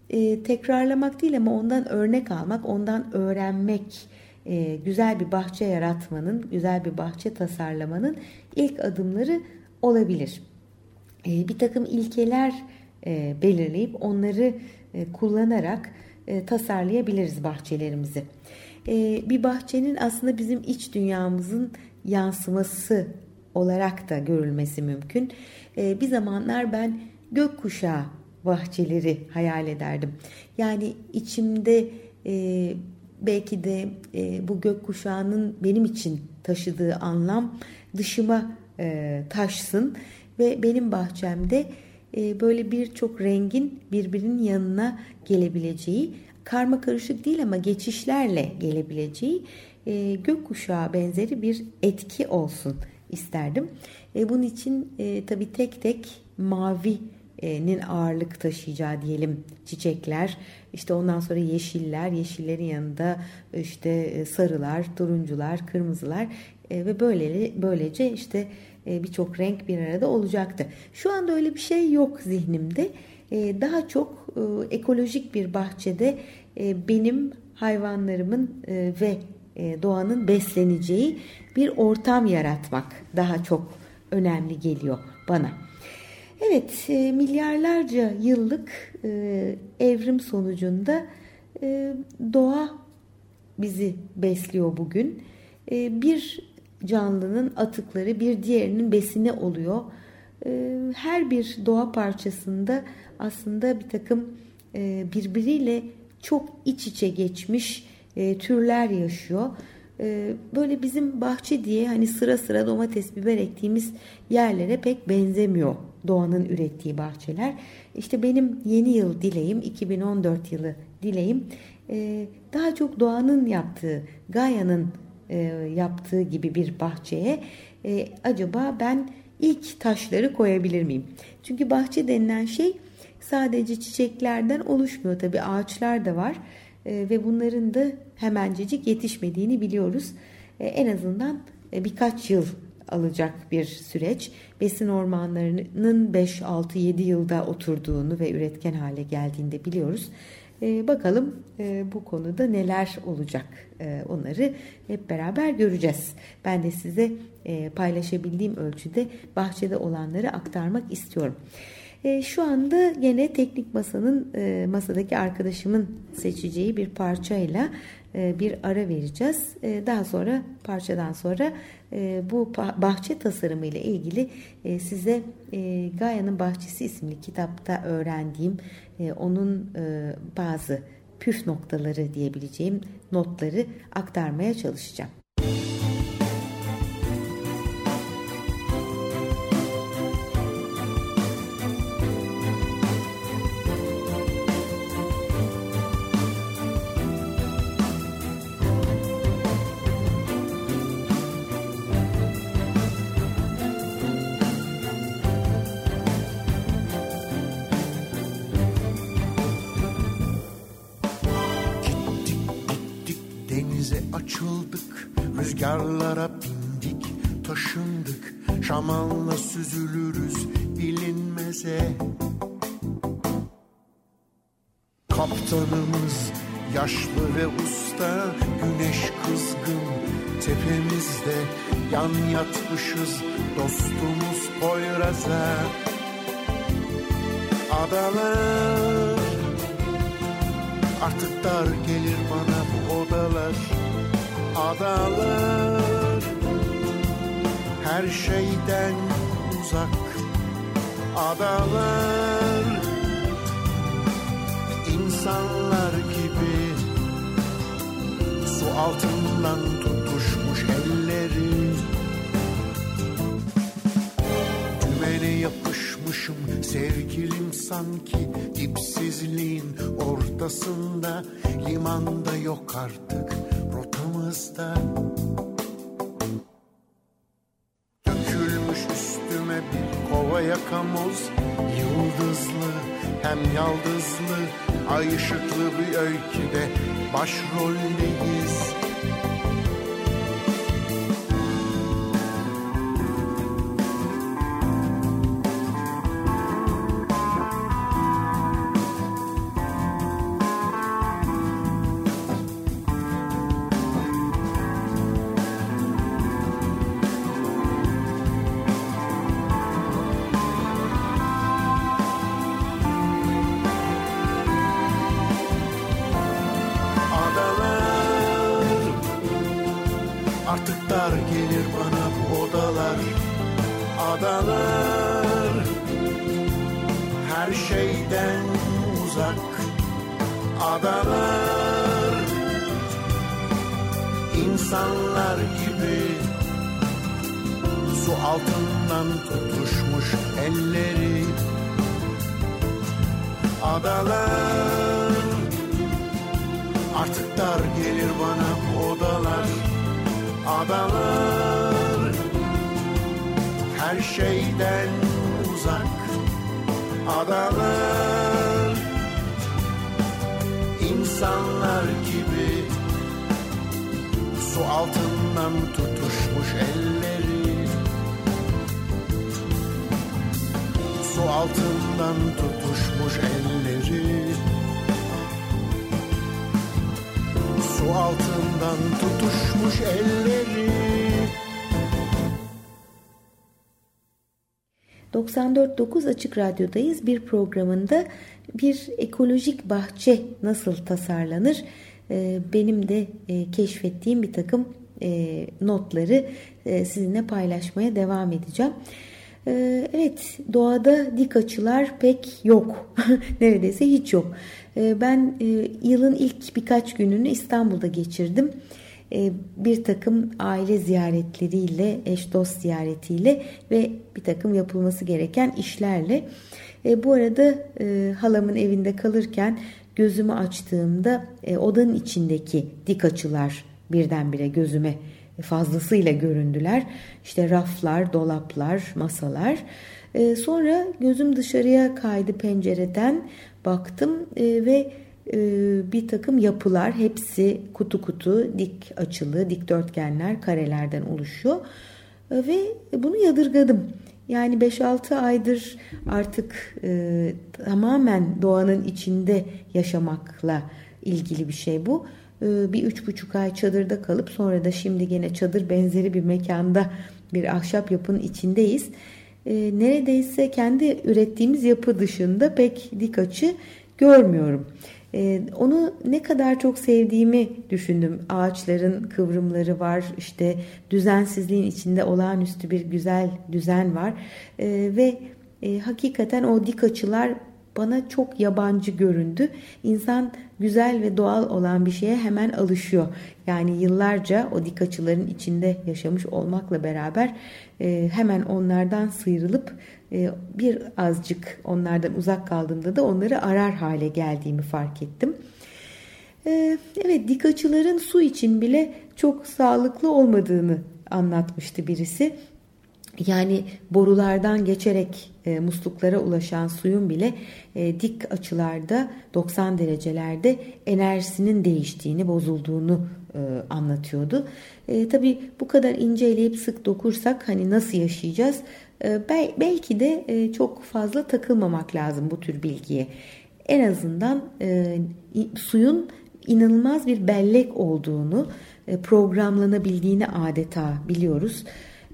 e, 0.09 0.43
tekrarlamak 0.43 1.21
değil 1.21 1.37
ama 1.37 1.59
ondan 1.59 1.87
örnek 1.89 2.31
almak, 2.31 2.65
ondan 2.65 3.13
öğrenmek, 3.13 4.07
e, 4.45 4.75
güzel 4.75 5.19
bir 5.19 5.31
bahçe 5.31 5.65
yaratmanın, 5.65 6.49
güzel 6.51 6.85
bir 6.85 6.97
bahçe 6.97 7.33
tasarlamanın 7.33 8.17
ilk 8.55 8.79
adımları 8.79 9.41
olabilir. 9.81 10.41
E, 11.27 11.47
bir 11.47 11.59
takım 11.59 11.85
ilkeler 11.85 12.53
e, 13.05 13.35
belirleyip 13.41 14.03
onları 14.03 14.53
e, 14.93 15.11
kullanarak 15.11 15.89
e, 16.27 16.45
tasarlayabiliriz 16.45 17.43
bahçelerimizi. 17.43 18.23
E, 18.87 19.23
bir 19.29 19.43
bahçenin 19.43 19.95
aslında 19.95 20.37
bizim 20.37 20.61
iç 20.67 20.93
dünyamızın 20.93 21.71
yansıması 22.05 23.07
olarak 23.55 24.09
da 24.09 24.17
görülmesi 24.17 24.81
mümkün. 24.81 25.31
E, 25.77 26.01
bir 26.01 26.07
zamanlar 26.07 26.73
ben 26.73 26.99
gökkuşağı 27.31 28.03
bahçeleri 28.45 29.17
hayal 29.33 29.67
ederdim. 29.67 30.13
Yani 30.57 30.93
içimde 31.13 31.89
e, 32.25 32.73
belki 33.21 33.63
de 33.63 33.89
e, 34.15 34.47
bu 34.47 34.61
gökkuşağının 34.61 35.55
benim 35.63 35.85
için 35.85 36.21
taşıdığı 36.43 36.95
anlam 36.95 37.57
dışıma 37.97 38.51
e, 38.79 39.21
taşsın 39.29 39.95
ve 40.39 40.63
benim 40.63 40.91
bahçemde 40.91 41.65
e, 42.17 42.39
böyle 42.39 42.71
birçok 42.71 43.21
rengin 43.21 43.79
birbirinin 43.91 44.43
yanına 44.43 44.99
gelebileceği 45.25 46.13
karma 46.43 46.81
karışık 46.81 47.25
değil 47.25 47.43
ama 47.43 47.57
geçişlerle 47.57 48.51
gelebileceği 48.59 49.43
e, 49.85 50.15
gökkuşağı 50.15 50.93
benzeri 50.93 51.41
bir 51.41 51.63
etki 51.83 52.27
olsun 52.27 52.75
isterdim. 53.09 53.69
E, 54.15 54.29
bunun 54.29 54.41
için 54.41 54.93
e, 54.99 55.25
tabii 55.25 55.51
tek 55.51 55.81
tek 55.81 56.07
mavi 56.37 56.97
nin 57.43 57.79
ağırlık 57.79 58.39
taşıyacağı 58.39 59.01
diyelim 59.01 59.43
çiçekler 59.65 60.37
işte 60.73 60.93
ondan 60.93 61.19
sonra 61.19 61.39
yeşiller 61.39 62.11
yeşillerin 62.11 62.63
yanında 62.63 63.19
işte 63.53 64.25
sarılar 64.25 64.85
turuncular 64.95 65.67
kırmızılar 65.67 66.27
ve 66.71 66.99
böyle 66.99 67.51
böylece 67.61 68.11
işte 68.11 68.47
e, 68.87 69.03
birçok 69.03 69.39
renk 69.39 69.67
bir 69.67 69.77
arada 69.77 70.07
olacaktı. 70.07 70.65
Şu 70.93 71.11
anda 71.11 71.31
öyle 71.31 71.53
bir 71.55 71.59
şey 71.59 71.91
yok 71.91 72.21
zihnimde. 72.21 72.89
E, 73.31 73.61
daha 73.61 73.87
çok 73.87 74.27
e, 74.35 74.75
ekolojik 74.75 75.35
bir 75.35 75.53
bahçede 75.53 76.17
e, 76.59 76.87
benim 76.87 77.31
hayvanlarımın 77.55 78.51
e, 78.67 78.93
ve 79.01 79.07
e, 79.07 79.17
doğanın 79.57 80.27
besleneceği 80.27 81.19
bir 81.55 81.71
ortam 81.77 82.25
yaratmak 82.25 82.85
daha 83.15 83.43
çok 83.43 83.73
önemli 84.11 84.59
geliyor 84.59 84.99
bana. 85.29 85.51
Evet, 86.41 86.85
e, 86.89 87.11
milyarlarca 87.11 88.13
yıllık 88.21 88.93
e, 89.03 89.55
evrim 89.79 90.19
sonucunda 90.19 91.05
e, 91.61 91.93
doğa 92.33 92.69
bizi 93.57 93.95
besliyor 94.15 94.77
bugün. 94.77 95.23
E, 95.71 96.01
bir 96.01 96.39
canlının 96.85 97.53
atıkları 97.55 98.19
bir 98.19 98.43
diğerinin 98.43 98.91
besine 98.91 99.31
oluyor. 99.31 99.81
E, 100.45 100.79
her 100.95 101.31
bir 101.31 101.57
doğa 101.65 101.91
parçasında 101.91 102.83
aslında 103.19 103.79
bir 103.79 103.89
takım 103.89 104.37
e, 104.75 105.05
birbiriyle 105.13 105.83
çok 106.21 106.49
iç 106.65 106.87
içe 106.87 107.09
geçmiş 107.09 107.87
e, 108.15 108.37
türler 108.37 108.89
yaşıyor. 108.89 109.49
E, 109.99 110.33
böyle 110.55 110.81
bizim 110.81 111.21
bahçe 111.21 111.63
diye 111.63 111.87
hani 111.87 112.07
sıra 112.07 112.37
sıra 112.37 112.67
domates, 112.67 113.15
biber 113.15 113.37
ektiğimiz 113.37 113.93
yerlere 114.29 114.77
pek 114.77 115.09
benzemiyor 115.09 115.75
doğanın 116.07 116.45
ürettiği 116.45 116.97
bahçeler. 116.97 117.53
İşte 117.95 118.23
benim 118.23 118.59
yeni 118.65 118.89
yıl 118.89 119.21
dileğim 119.21 119.61
2014 119.61 120.51
yılı 120.51 120.75
dileğim 121.03 121.43
e, 121.89 122.25
daha 122.53 122.75
çok 122.75 122.99
doğanın 122.99 123.45
yaptığı, 123.45 124.03
Gaia'nın 124.29 124.87
e, 125.29 125.37
yaptığı 125.75 126.21
gibi 126.21 126.55
bir 126.55 126.79
bahçeye 126.79 127.39
e, 127.85 128.07
acaba 128.23 128.77
ben 128.79 129.09
ilk 129.39 129.79
taşları 129.79 130.33
koyabilir 130.33 130.83
miyim? 130.83 131.05
Çünkü 131.43 131.69
bahçe 131.69 132.07
denilen 132.07 132.45
şey 132.45 132.77
sadece 133.19 133.79
çiçeklerden 133.79 134.59
oluşmuyor. 134.59 135.19
Tabii 135.19 135.41
ağaçlar 135.41 136.05
da 136.05 136.15
var 136.15 136.35
ve 136.85 137.23
bunların 137.23 137.73
da 137.73 137.91
hemencecik 138.15 138.87
yetişmediğini 138.87 139.61
biliyoruz. 139.61 140.11
E, 140.59 140.67
en 140.67 140.97
azından 140.97 141.39
e, 141.73 141.83
birkaç 141.83 142.29
yıl 142.29 142.45
alacak 142.89 143.51
bir 143.51 143.65
süreç. 143.65 144.31
Besin 144.61 144.87
ormanlarının 144.87 146.13
5, 146.13 146.41
6, 146.41 146.79
7 146.79 147.03
yılda 147.03 147.45
oturduğunu 147.45 148.19
ve 148.19 148.31
üretken 148.31 148.73
hale 148.73 149.03
geldiğini 149.03 149.65
biliyoruz. 149.65 150.09
E, 150.61 150.87
bakalım 150.87 151.35
e, 151.59 151.83
bu 151.93 152.05
konuda 152.05 152.47
neler 152.47 152.97
olacak 153.05 153.45
onları 154.09 154.53
hep 154.87 155.09
beraber 155.09 155.49
göreceğiz. 155.49 156.13
Ben 156.45 156.63
de 156.63 156.71
size 156.71 157.11
e, 157.45 157.69
paylaşabildiğim 157.69 158.55
ölçüde 158.55 159.07
bahçede 159.35 159.77
olanları 159.77 160.31
aktarmak 160.31 160.91
istiyorum. 160.91 161.35
E, 162.05 162.21
şu 162.21 162.43
anda 162.43 162.93
yine 163.01 163.33
teknik 163.33 163.73
masanın 163.73 164.31
e, 164.35 164.67
masadaki 164.69 165.17
arkadaşımın 165.17 165.87
seçeceği 166.13 166.77
bir 166.77 166.89
parçayla 166.89 167.69
e, 168.15 168.39
bir 168.39 168.55
ara 168.63 168.89
vereceğiz. 168.89 169.55
E, 169.63 169.83
daha 169.85 170.03
sonra 170.03 170.41
parçadan 170.63 171.13
sonra 171.13 171.53
bu 172.31 172.53
bahçe 172.77 173.19
tasarımı 173.19 173.65
ile 173.65 173.81
ilgili 173.81 174.29
size 174.79 175.21
Gaya'nın 175.99 176.39
Bahçesi 176.39 176.85
isimli 176.85 177.21
kitapta 177.21 177.83
öğrendiğim 177.85 178.57
onun 179.17 179.69
bazı 180.37 180.81
püf 181.19 181.47
noktaları 181.47 182.13
diyebileceğim 182.13 182.81
notları 183.11 183.65
aktarmaya 183.95 184.53
çalışacağım. 184.53 185.11
Uzak 249.65 249.89
adalar. 251.17 252.65
İnsanlar 254.93 255.91
gibi 255.91 256.55
Su 258.47 258.65
altından 258.79 259.59
tutuşmuş 259.81 260.63
elleri. 260.63 261.73
Dümene 264.81 265.39
yapışmışım 265.39 266.35
sevgilim 266.63 267.53
sanki 267.53 268.29
Dipsizliğin 268.55 269.77
ortasında. 269.99 271.23
Limanda 271.67 272.35
yok 272.35 272.75
artık 272.75 273.35
yanımızda 274.15 274.75
yaldızlı 283.55 284.37
Ay 284.89 285.15
ışıklı 285.15 285.71
bir 285.79 285.97
öyküde 285.97 286.67
başroldeyiz 287.13 288.74
insanlar 357.45 358.75
insanlar 360.89 361.83
gibi 361.83 362.65
su 364.53 364.63
altından 364.65 365.53
tutuşmuş 365.75 366.53
elleri. 366.53 367.67
Su 371.13 371.21
altından 371.21 372.15
tutuşmuş 372.37 373.17
elleri. 373.17 374.25
Su 377.77 377.91
altından 377.91 378.77
tutuşmuş 378.99 379.81
elleri. 379.81 381.14
94.9 385.25 386.09
Açık 386.09 386.37
Radyo'dayız. 386.37 387.07
Bir 387.07 387.19
programında 387.19 388.05
bir 388.53 388.89
ekolojik 388.97 389.69
bahçe 389.69 390.21
nasıl 390.43 390.75
tasarlanır? 390.75 391.63
Ee, 392.11 392.39
benim 392.53 392.87
de 392.87 393.07
e, 393.29 393.51
keşfettiğim 393.51 394.23
bir 394.23 394.33
takım 394.33 394.69
e, 395.01 395.47
notları 395.61 396.25
e, 396.65 396.85
sizinle 396.85 397.27
paylaşmaya 397.27 397.95
devam 397.95 398.31
edeceğim. 398.31 398.73
Ee, 399.47 399.87
evet 399.93 400.39
doğada 400.53 401.17
dik 401.17 401.35
açılar 401.35 401.99
pek 401.99 402.39
yok. 402.43 402.95
Neredeyse 403.41 403.85
hiç 403.85 404.13
yok. 404.13 404.35
Ee, 404.77 405.01
ben 405.01 405.35
yılın 405.83 406.15
ilk 406.15 406.55
birkaç 406.55 406.93
gününü 406.93 407.29
İstanbul'da 407.29 407.87
geçirdim. 407.87 408.51
Bir 409.57 409.83
takım 409.83 410.31
aile 410.39 410.77
ziyaretleriyle, 410.77 411.99
eş 412.05 412.33
dost 412.33 412.61
ziyaretiyle 412.61 413.43
ve 413.71 413.91
bir 414.15 414.23
takım 414.23 414.53
yapılması 414.53 415.05
gereken 415.05 415.53
işlerle. 415.57 416.23
Bu 417.03 417.13
arada 417.13 417.55
halamın 418.19 418.55
evinde 418.55 418.95
kalırken 418.95 419.59
gözümü 419.95 420.33
açtığımda 420.33 421.25
odanın 421.57 421.95
içindeki 421.95 422.67
dik 422.87 423.05
açılar 423.05 423.65
birdenbire 423.91 424.47
gözüme 424.47 424.93
fazlasıyla 425.41 426.11
göründüler. 426.11 426.83
İşte 427.23 427.49
raflar, 427.49 428.13
dolaplar, 428.13 428.93
masalar. 428.95 429.57
E, 430.13 430.35
sonra 430.35 430.85
gözüm 430.99 431.35
dışarıya 431.35 431.95
kaydı 431.95 432.33
pencereden 432.33 433.29
baktım 433.65 434.11
e, 434.35 434.43
ve 434.43 434.75
e, 434.75 434.91
bir 435.91 436.07
takım 436.07 436.37
yapılar 436.37 436.93
hepsi 436.93 437.61
kutu 437.73 438.01
kutu 438.01 438.59
dik 438.59 438.91
açılı 438.97 439.49
dikdörtgenler 439.49 440.41
karelerden 440.41 441.01
oluşuyor. 441.01 441.55
E, 442.31 442.35
ve 442.35 442.57
bunu 443.03 443.17
yadırgadım. 443.17 443.83
Yani 444.27 444.55
5-6 444.55 445.15
aydır 445.15 445.77
artık 446.09 446.75
e, 446.83 447.33
tamamen 447.53 448.41
doğanın 448.41 448.83
içinde 448.83 449.45
yaşamakla 449.73 450.61
ilgili 451.03 451.47
bir 451.47 451.53
şey 451.53 451.85
bu. 451.85 452.05
Ee, 452.41 452.73
bir 452.73 452.83
üç 452.83 453.07
buçuk 453.07 453.35
ay 453.35 453.53
çadırda 453.53 454.01
kalıp 454.01 454.29
sonra 454.29 454.65
da 454.65 454.71
şimdi 454.71 455.07
gene 455.07 455.33
çadır 455.33 455.69
benzeri 455.69 456.13
bir 456.13 456.23
mekanda 456.23 456.91
bir 457.33 457.55
ahşap 457.55 457.91
yapının 457.91 458.19
içindeyiz. 458.19 458.89
Ee, 459.45 459.71
neredeyse 459.73 460.51
kendi 460.51 460.97
ürettiğimiz 461.03 461.63
yapı 461.63 461.99
dışında 461.99 462.55
pek 462.55 462.91
dik 462.99 463.19
açı 463.19 463.55
görmüyorum. 463.97 464.67
Ee, 465.15 465.41
onu 465.55 465.93
ne 466.05 466.21
kadar 466.21 466.59
çok 466.59 466.79
sevdiğimi 466.79 467.49
düşündüm. 467.69 468.21
Ağaçların 468.29 469.03
kıvrımları 469.03 469.79
var, 469.79 470.03
işte 470.17 470.55
düzensizliğin 470.89 471.63
içinde 471.63 472.03
olağanüstü 472.03 472.69
bir 472.69 472.81
güzel 472.81 473.29
düzen 473.51 473.95
var 473.95 474.13
ve 474.59 475.19
e, 475.61 475.79
hakikaten 475.79 476.43
o 476.43 476.65
dik 476.65 476.83
açılar 476.83 477.33
bana 477.77 478.09
çok 478.09 478.39
yabancı 478.39 478.91
göründü. 478.91 479.49
İnsan 479.83 480.31
güzel 480.59 481.01
ve 481.01 481.17
doğal 481.17 481.49
olan 481.49 481.85
bir 481.85 481.91
şeye 481.91 482.17
hemen 482.17 482.49
alışıyor. 482.49 483.07
Yani 483.47 483.81
yıllarca 483.81 484.49
o 484.51 484.65
dik 484.65 484.81
açıların 484.81 485.27
içinde 485.27 485.77
yaşamış 485.87 486.25
olmakla 486.25 486.83
beraber 486.83 487.35
e, 487.81 488.09
hemen 488.13 488.41
onlardan 488.41 489.07
sıyrılıp 489.07 489.73
e, 490.11 490.29
bir 490.57 490.81
azıcık 490.97 491.61
onlardan 491.63 492.15
uzak 492.17 492.47
kaldığımda 492.47 492.95
da 492.95 493.03
onları 493.03 493.41
arar 493.41 493.73
hale 493.73 494.07
geldiğimi 494.07 494.61
fark 494.61 495.01
ettim. 495.01 495.35
E, 496.45 496.77
evet 497.05 497.27
dik 497.27 497.45
açıların 497.45 497.97
su 497.97 498.21
için 498.21 498.61
bile 498.61 498.93
çok 499.15 499.47
sağlıklı 499.47 500.11
olmadığını 500.11 500.77
anlatmıştı 501.11 501.87
birisi. 501.87 502.35
Yani 503.27 503.63
borulardan 503.91 504.65
geçerek 504.65 505.31
e, 505.45 505.59
musluklara 505.59 506.19
ulaşan 506.19 506.67
suyun 506.67 507.09
bile 507.09 507.33
e, 507.75 507.99
dik 507.99 508.33
açılarda 508.33 509.11
90 509.33 509.77
derecelerde 509.77 510.59
enerjisinin 510.85 511.65
değiştiğini, 511.65 512.27
bozulduğunu 512.27 513.07
e, 513.33 513.39
anlatıyordu. 513.69 514.47
E, 514.87 515.09
tabii 515.09 515.39
bu 515.59 515.67
kadar 515.67 515.95
inceleyip 515.95 516.55
sık 516.55 516.85
dokursak 516.85 517.49
hani 517.49 517.69
nasıl 517.69 517.97
yaşayacağız? 517.97 518.61
E, 519.03 519.29
bel, 519.29 519.51
belki 519.59 519.99
de 519.99 520.25
e, 520.27 520.53
çok 520.53 520.83
fazla 520.83 521.27
takılmamak 521.27 521.95
lazım 521.95 522.31
bu 522.31 522.39
tür 522.39 522.63
bilgiye. 522.63 523.07
En 523.65 523.91
azından 523.91 524.41
e, 524.61 524.97
suyun 525.55 526.09
inanılmaz 526.47 527.07
bir 527.07 527.27
bellek 527.27 527.77
olduğunu, 527.77 528.47
e, 528.87 528.97
programlanabildiğini 528.97 530.27
adeta 530.27 530.93
biliyoruz. 531.07 531.63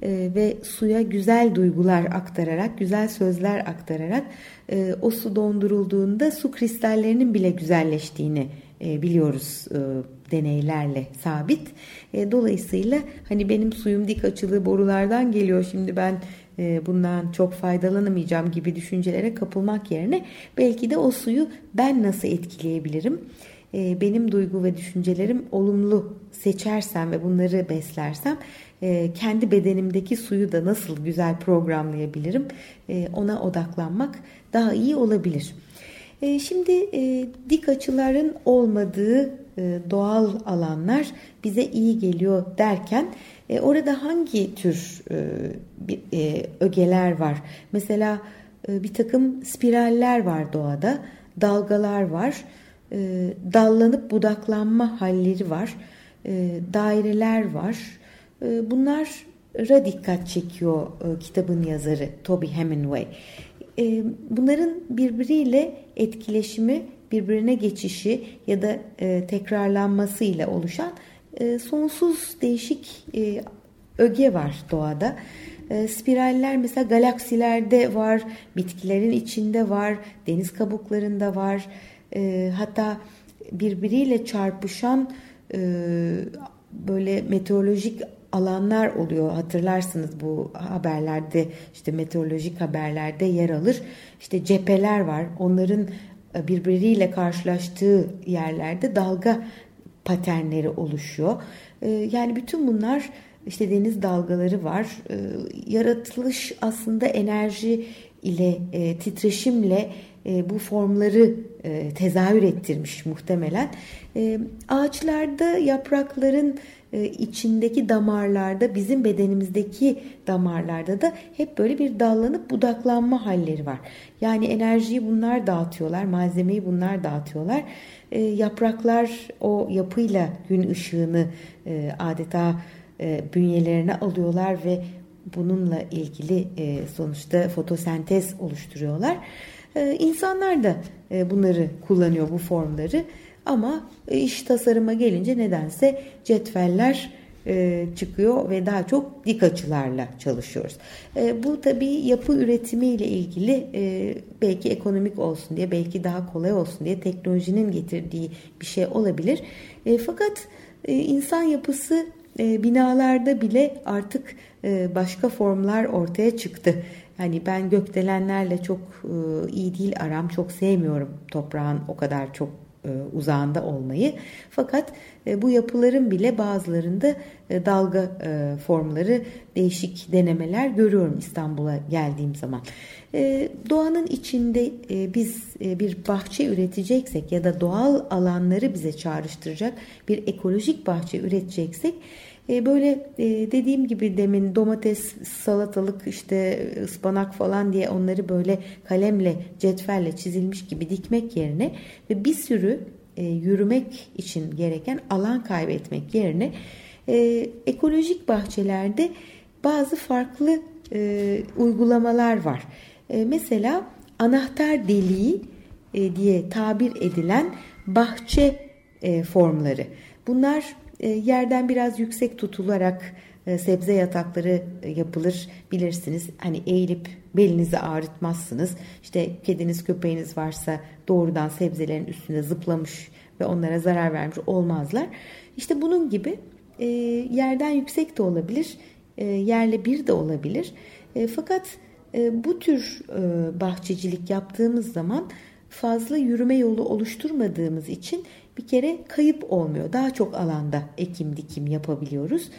E, 0.04 0.30
ve 0.36 0.58
suya 0.64 1.02
güzel 1.02 1.56
duygular 1.56 2.06
aktararak, 2.06 2.80
güzel 2.80 3.08
sözler 3.08 3.60
aktararak 3.60 4.24
e, 4.72 4.96
o 5.02 5.12
su 5.12 5.36
dondurulduğunda 5.36 6.32
su 6.32 6.52
kristallerinin 6.52 7.34
bile 7.34 7.50
güzelleştiğini 7.50 8.48
e, 8.86 9.02
biliyoruz 9.02 9.68
deneylerle 10.32 11.08
sabit. 11.24 11.68
Dolayısıyla 12.14 13.00
hani 13.30 13.50
benim 13.50 13.74
suyum 13.74 14.08
dik 14.08 14.26
açılı 14.26 14.66
borulardan 14.66 15.32
geliyor 15.32 15.66
şimdi 15.72 15.96
ben 15.96 16.22
bundan 16.86 17.32
çok 17.32 17.54
faydalanamayacağım 17.54 18.52
gibi 18.52 18.76
düşüncelere 18.76 19.36
kapılmak 19.36 19.92
yerine 19.92 20.26
belki 20.58 20.90
de 20.90 20.98
o 20.98 21.12
suyu 21.12 21.48
ben 21.74 22.04
nasıl 22.04 22.28
etkileyebilirim? 22.28 23.22
Benim 23.74 24.32
duygu 24.32 24.64
ve 24.64 24.78
düşüncelerim 24.78 25.46
olumlu 25.52 26.18
seçersem 26.32 27.12
ve 27.12 27.24
bunları 27.24 27.70
beslersem 27.70 28.38
e, 28.82 29.14
kendi 29.14 29.52
bedenimdeki 29.52 30.18
suyu 30.18 30.52
da 30.52 30.66
nasıl 30.66 31.06
güzel 31.06 31.40
programlayabilirim 31.40 32.46
e, 32.90 33.08
ona 33.14 33.42
odaklanmak 33.42 34.20
daha 34.54 34.74
iyi 34.74 34.96
olabilir. 34.96 35.56
E, 36.22 36.40
şimdi 36.40 36.92
dik 37.50 37.70
açıların 37.70 38.36
olmadığı 38.46 39.42
doğal 39.90 40.30
alanlar 40.46 41.08
bize 41.44 41.64
iyi 41.64 42.00
geliyor 42.00 42.46
derken 42.58 43.08
orada 43.62 44.04
hangi 44.04 44.56
tür 44.56 45.02
ögeler 46.60 47.20
var? 47.20 47.38
Mesela 47.72 48.22
bir 48.68 48.94
takım 48.94 49.46
spiraller 49.46 50.24
var 50.24 50.54
doğada, 50.54 51.00
dalgalar 51.42 52.02
var, 52.02 52.44
dallanıp 53.54 54.12
budaklanma 54.12 55.02
halleri 55.02 55.50
var, 55.50 55.76
daireler 56.74 57.52
var, 57.52 57.76
ee, 57.76 58.01
bunlara 58.42 59.86
dikkat 59.86 60.28
çekiyor 60.28 60.88
e, 60.88 61.20
kitabın 61.20 61.64
yazarı 61.64 62.10
Toby 62.24 62.48
Hemingway. 62.48 63.08
Ee, 63.80 64.04
bunların 64.30 64.74
birbiriyle 64.90 65.74
etkileşimi, 65.96 66.82
birbirine 67.12 67.54
geçişi 67.54 68.24
ya 68.48 68.62
da 68.62 68.78
e, 69.00 69.28
tekrarlanmasıyla 69.28 70.50
oluşan 70.50 70.92
e, 71.40 71.60
sonsuz 71.60 72.36
değişik 72.42 73.08
öge 73.98 74.34
var 74.34 74.56
doğada. 74.72 75.16
Spiraller 75.90 76.58
mesela 76.58 76.84
galaksilerde 76.88 77.94
var, 77.96 78.22
bitkilerin 78.56 79.12
içinde 79.12 79.70
var, 79.70 79.98
deniz 80.28 80.54
kabuklarında 80.54 81.36
var. 81.36 81.68
Hatta 82.54 82.98
birbiriyle 83.52 84.26
çarpışan 84.26 85.12
böyle 86.72 87.22
meteorolojik 87.22 88.02
alanlar 88.32 88.88
oluyor. 88.96 89.32
Hatırlarsınız 89.32 90.20
bu 90.22 90.52
haberlerde 90.54 91.46
işte 91.74 91.92
meteorolojik 91.92 92.62
haberlerde 92.62 93.26
yer 93.26 93.50
alır. 93.50 93.82
İşte 94.20 94.46
cepheler 94.46 95.00
var. 95.00 95.26
Onların 95.40 95.88
e, 96.36 96.48
birbiriyle 96.48 97.12
karşılaştığı 97.12 98.08
yerlerde 98.26 98.96
dalga 98.96 99.48
paternleri 100.06 100.70
oluşuyor. 100.70 101.42
E, 101.82 101.90
yani 101.90 102.36
bütün 102.36 102.68
bunlar 102.68 103.10
işte 103.48 103.72
deniz 103.72 104.02
dalgaları 104.02 104.64
var. 104.64 104.88
E, 105.10 105.16
yaratılış 105.68 106.54
aslında 106.62 107.06
enerji 107.06 107.86
ile 108.24 108.58
titreşimle 109.00 109.92
bu 110.26 110.58
formları 110.58 111.36
tezahür 111.96 112.44
ettirmiş 112.44 113.06
muhtemelen. 113.06 113.72
Ağaçlarda 114.70 115.58
yaprakların 115.58 116.60
içindeki 116.98 117.90
damarlarda 117.90 118.76
bizim 118.76 119.04
bedenimizdeki 119.04 120.04
damarlarda 120.28 121.02
da 121.02 121.14
hep 121.38 121.58
böyle 121.58 121.80
bir 121.80 122.00
dallanıp 122.00 122.50
budaklanma 122.50 123.26
halleri 123.26 123.66
var. 123.66 123.80
Yani 124.22 124.46
enerjiyi 124.46 125.08
bunlar 125.08 125.48
dağıtıyorlar, 125.48 126.04
malzemeyi 126.04 126.66
bunlar 126.66 127.04
dağıtıyorlar. 127.04 127.64
E, 128.12 128.22
yapraklar 128.22 129.28
o 129.40 129.68
yapıyla 129.72 130.30
gün 130.50 130.70
ışığını 130.70 131.26
e, 131.66 131.92
adeta 132.00 132.56
bünyelerine 133.34 133.96
alıyorlar 133.96 134.58
ve 134.66 134.84
bununla 135.36 135.82
ilgili 135.92 136.48
e, 136.58 136.88
sonuçta 136.88 137.50
fotosentez 137.50 138.36
oluşturuyorlar. 138.40 139.18
E, 139.76 139.98
insanlar 140.00 140.64
da 140.64 140.76
e, 141.12 141.30
bunları 141.30 141.68
kullanıyor 141.88 142.30
bu 142.32 142.38
formları 142.38 143.04
ama 143.46 143.90
e, 144.08 144.18
iş 144.18 144.44
tasarıma 144.44 144.94
gelince 144.94 145.38
nedense 145.38 146.02
cetveller 146.24 147.10
e, 147.48 147.86
çıkıyor 147.96 148.50
ve 148.50 148.66
daha 148.66 148.88
çok 148.88 149.26
dik 149.26 149.44
açılarla 149.44 150.08
çalışıyoruz. 150.20 150.78
E, 151.16 151.44
bu 151.44 151.62
tabii 151.62 151.86
yapı 151.86 152.34
üretimi 152.34 152.88
ile 152.88 153.06
ilgili 153.06 153.68
belki 154.42 154.70
ekonomik 154.70 155.20
olsun 155.20 155.58
diye 155.58 155.72
belki 155.72 156.04
daha 156.04 156.34
kolay 156.34 156.54
olsun 156.54 156.86
diye 156.86 157.00
teknolojinin 157.00 157.72
getirdiği 157.72 158.32
bir 158.62 158.66
şey 158.66 158.88
olabilir. 158.88 159.42
Fakat 160.06 160.48
insan 160.88 161.44
yapısı 161.44 162.06
binalarda 162.40 163.42
bile 163.42 163.82
artık 163.86 164.36
başka 164.96 165.30
formlar 165.30 165.86
ortaya 165.86 166.38
çıktı. 166.38 166.84
Yani 167.20 167.42
ben 167.46 167.70
gökdelenlerle 167.70 168.64
çok 168.64 168.80
iyi 169.54 169.78
değil 169.78 169.94
aram 170.00 170.28
çok 170.28 170.52
sevmiyorum 170.52 171.10
toprağın 171.32 171.80
o 171.88 171.96
kadar 171.96 172.34
çok 172.34 172.50
uzağında 173.14 173.64
olmayı. 173.64 174.14
Fakat 174.50 174.94
e, 175.28 175.42
bu 175.42 175.50
yapıların 175.50 176.12
bile 176.12 176.38
bazılarında 176.38 177.16
e, 177.50 177.66
dalga 177.66 178.12
formları 178.68 179.22
değişik 179.56 180.12
denemeler 180.12 180.68
görüyorum 180.68 181.18
İstanbul'a 181.20 181.78
geldiğim 181.90 182.36
zaman. 182.36 182.62
Doğanın 183.70 184.08
içinde 184.08 184.72
biz 184.90 185.56
bir 185.60 185.98
bahçe 186.08 186.46
üreteceksek 186.46 187.32
ya 187.32 187.44
da 187.44 187.62
doğal 187.62 188.06
alanları 188.10 188.74
bize 188.74 188.98
çağrıştıracak 188.98 189.74
bir 190.08 190.28
ekolojik 190.28 190.88
bahçe 190.88 191.20
üreteceksek 191.20 191.94
e, 192.52 192.66
böyle 192.66 193.08
e, 193.18 193.52
dediğim 193.52 193.88
gibi 193.88 194.18
demin 194.18 194.56
domates, 194.56 195.14
salatalık, 195.24 196.08
işte 196.08 196.68
ıspanak 196.84 197.34
falan 197.34 197.74
diye 197.74 197.90
onları 197.90 198.30
böyle 198.30 198.60
kalemle, 198.86 199.36
cetvelle 199.60 200.16
çizilmiş 200.16 200.68
gibi 200.68 200.90
dikmek 200.90 201.38
yerine 201.38 201.72
ve 202.10 202.26
bir 202.26 202.34
sürü 202.34 202.80
e, 203.18 203.26
yürümek 203.26 204.10
için 204.18 204.56
gereken 204.56 205.00
alan 205.10 205.44
kaybetmek 205.44 206.14
yerine 206.14 206.52
ekolojik 207.66 208.28
bahçelerde 208.28 209.10
bazı 209.64 209.96
farklı 209.96 210.62
uygulamalar 211.58 212.42
var. 212.42 212.64
Mesela 213.28 213.88
anahtar 214.20 214.88
deliği 214.88 215.42
diye 216.16 216.50
tabir 216.50 216.92
edilen 216.96 217.56
bahçe 217.88 218.70
formları. 219.32 219.86
Bunlar 220.28 220.60
e, 220.60 220.81
yerden 221.08 221.70
biraz 221.70 222.00
yüksek 222.00 222.38
tutularak 222.38 223.16
e, 223.48 223.58
sebze 223.58 223.94
yatakları 223.94 224.62
e, 224.84 224.90
yapılır 224.90 225.50
bilirsiniz. 225.72 226.30
Hani 226.38 226.62
eğilip 226.66 227.08
belinizi 227.36 227.80
ağrıtmazsınız. 227.80 228.76
İşte 229.04 229.30
kediniz 229.44 229.84
köpeğiniz 229.84 230.38
varsa 230.38 230.80
doğrudan 231.08 231.50
sebzelerin 231.50 232.06
üstünde 232.06 232.44
zıplamış 232.44 233.12
ve 233.40 233.46
onlara 233.46 233.80
zarar 233.80 234.14
vermiş 234.14 234.38
olmazlar. 234.48 235.08
İşte 235.58 235.82
bunun 235.82 236.10
gibi 236.10 236.40
yerden 237.30 237.70
yüksek 237.70 238.18
de 238.18 238.22
olabilir, 238.22 238.78
yerle 239.18 239.86
bir 239.86 240.08
de 240.08 240.14
olabilir. 240.14 240.74
Fakat 241.36 241.78
bu 242.32 242.60
tür 242.60 243.02
bahçecilik 243.60 244.30
yaptığımız 244.30 244.94
zaman 244.94 245.30
fazla 245.70 246.18
yürüme 246.18 246.56
yolu 246.56 246.86
oluşturmadığımız 246.86 247.90
için 247.90 248.26
bir 248.62 248.68
kere 248.68 248.98
kayıp 249.08 249.54
olmuyor. 249.54 249.94
Daha 249.94 250.14
çok 250.14 250.36
alanda 250.36 250.82
ekim 250.98 251.38
dikim 251.38 251.68
yapabiliyoruz. 251.68 252.50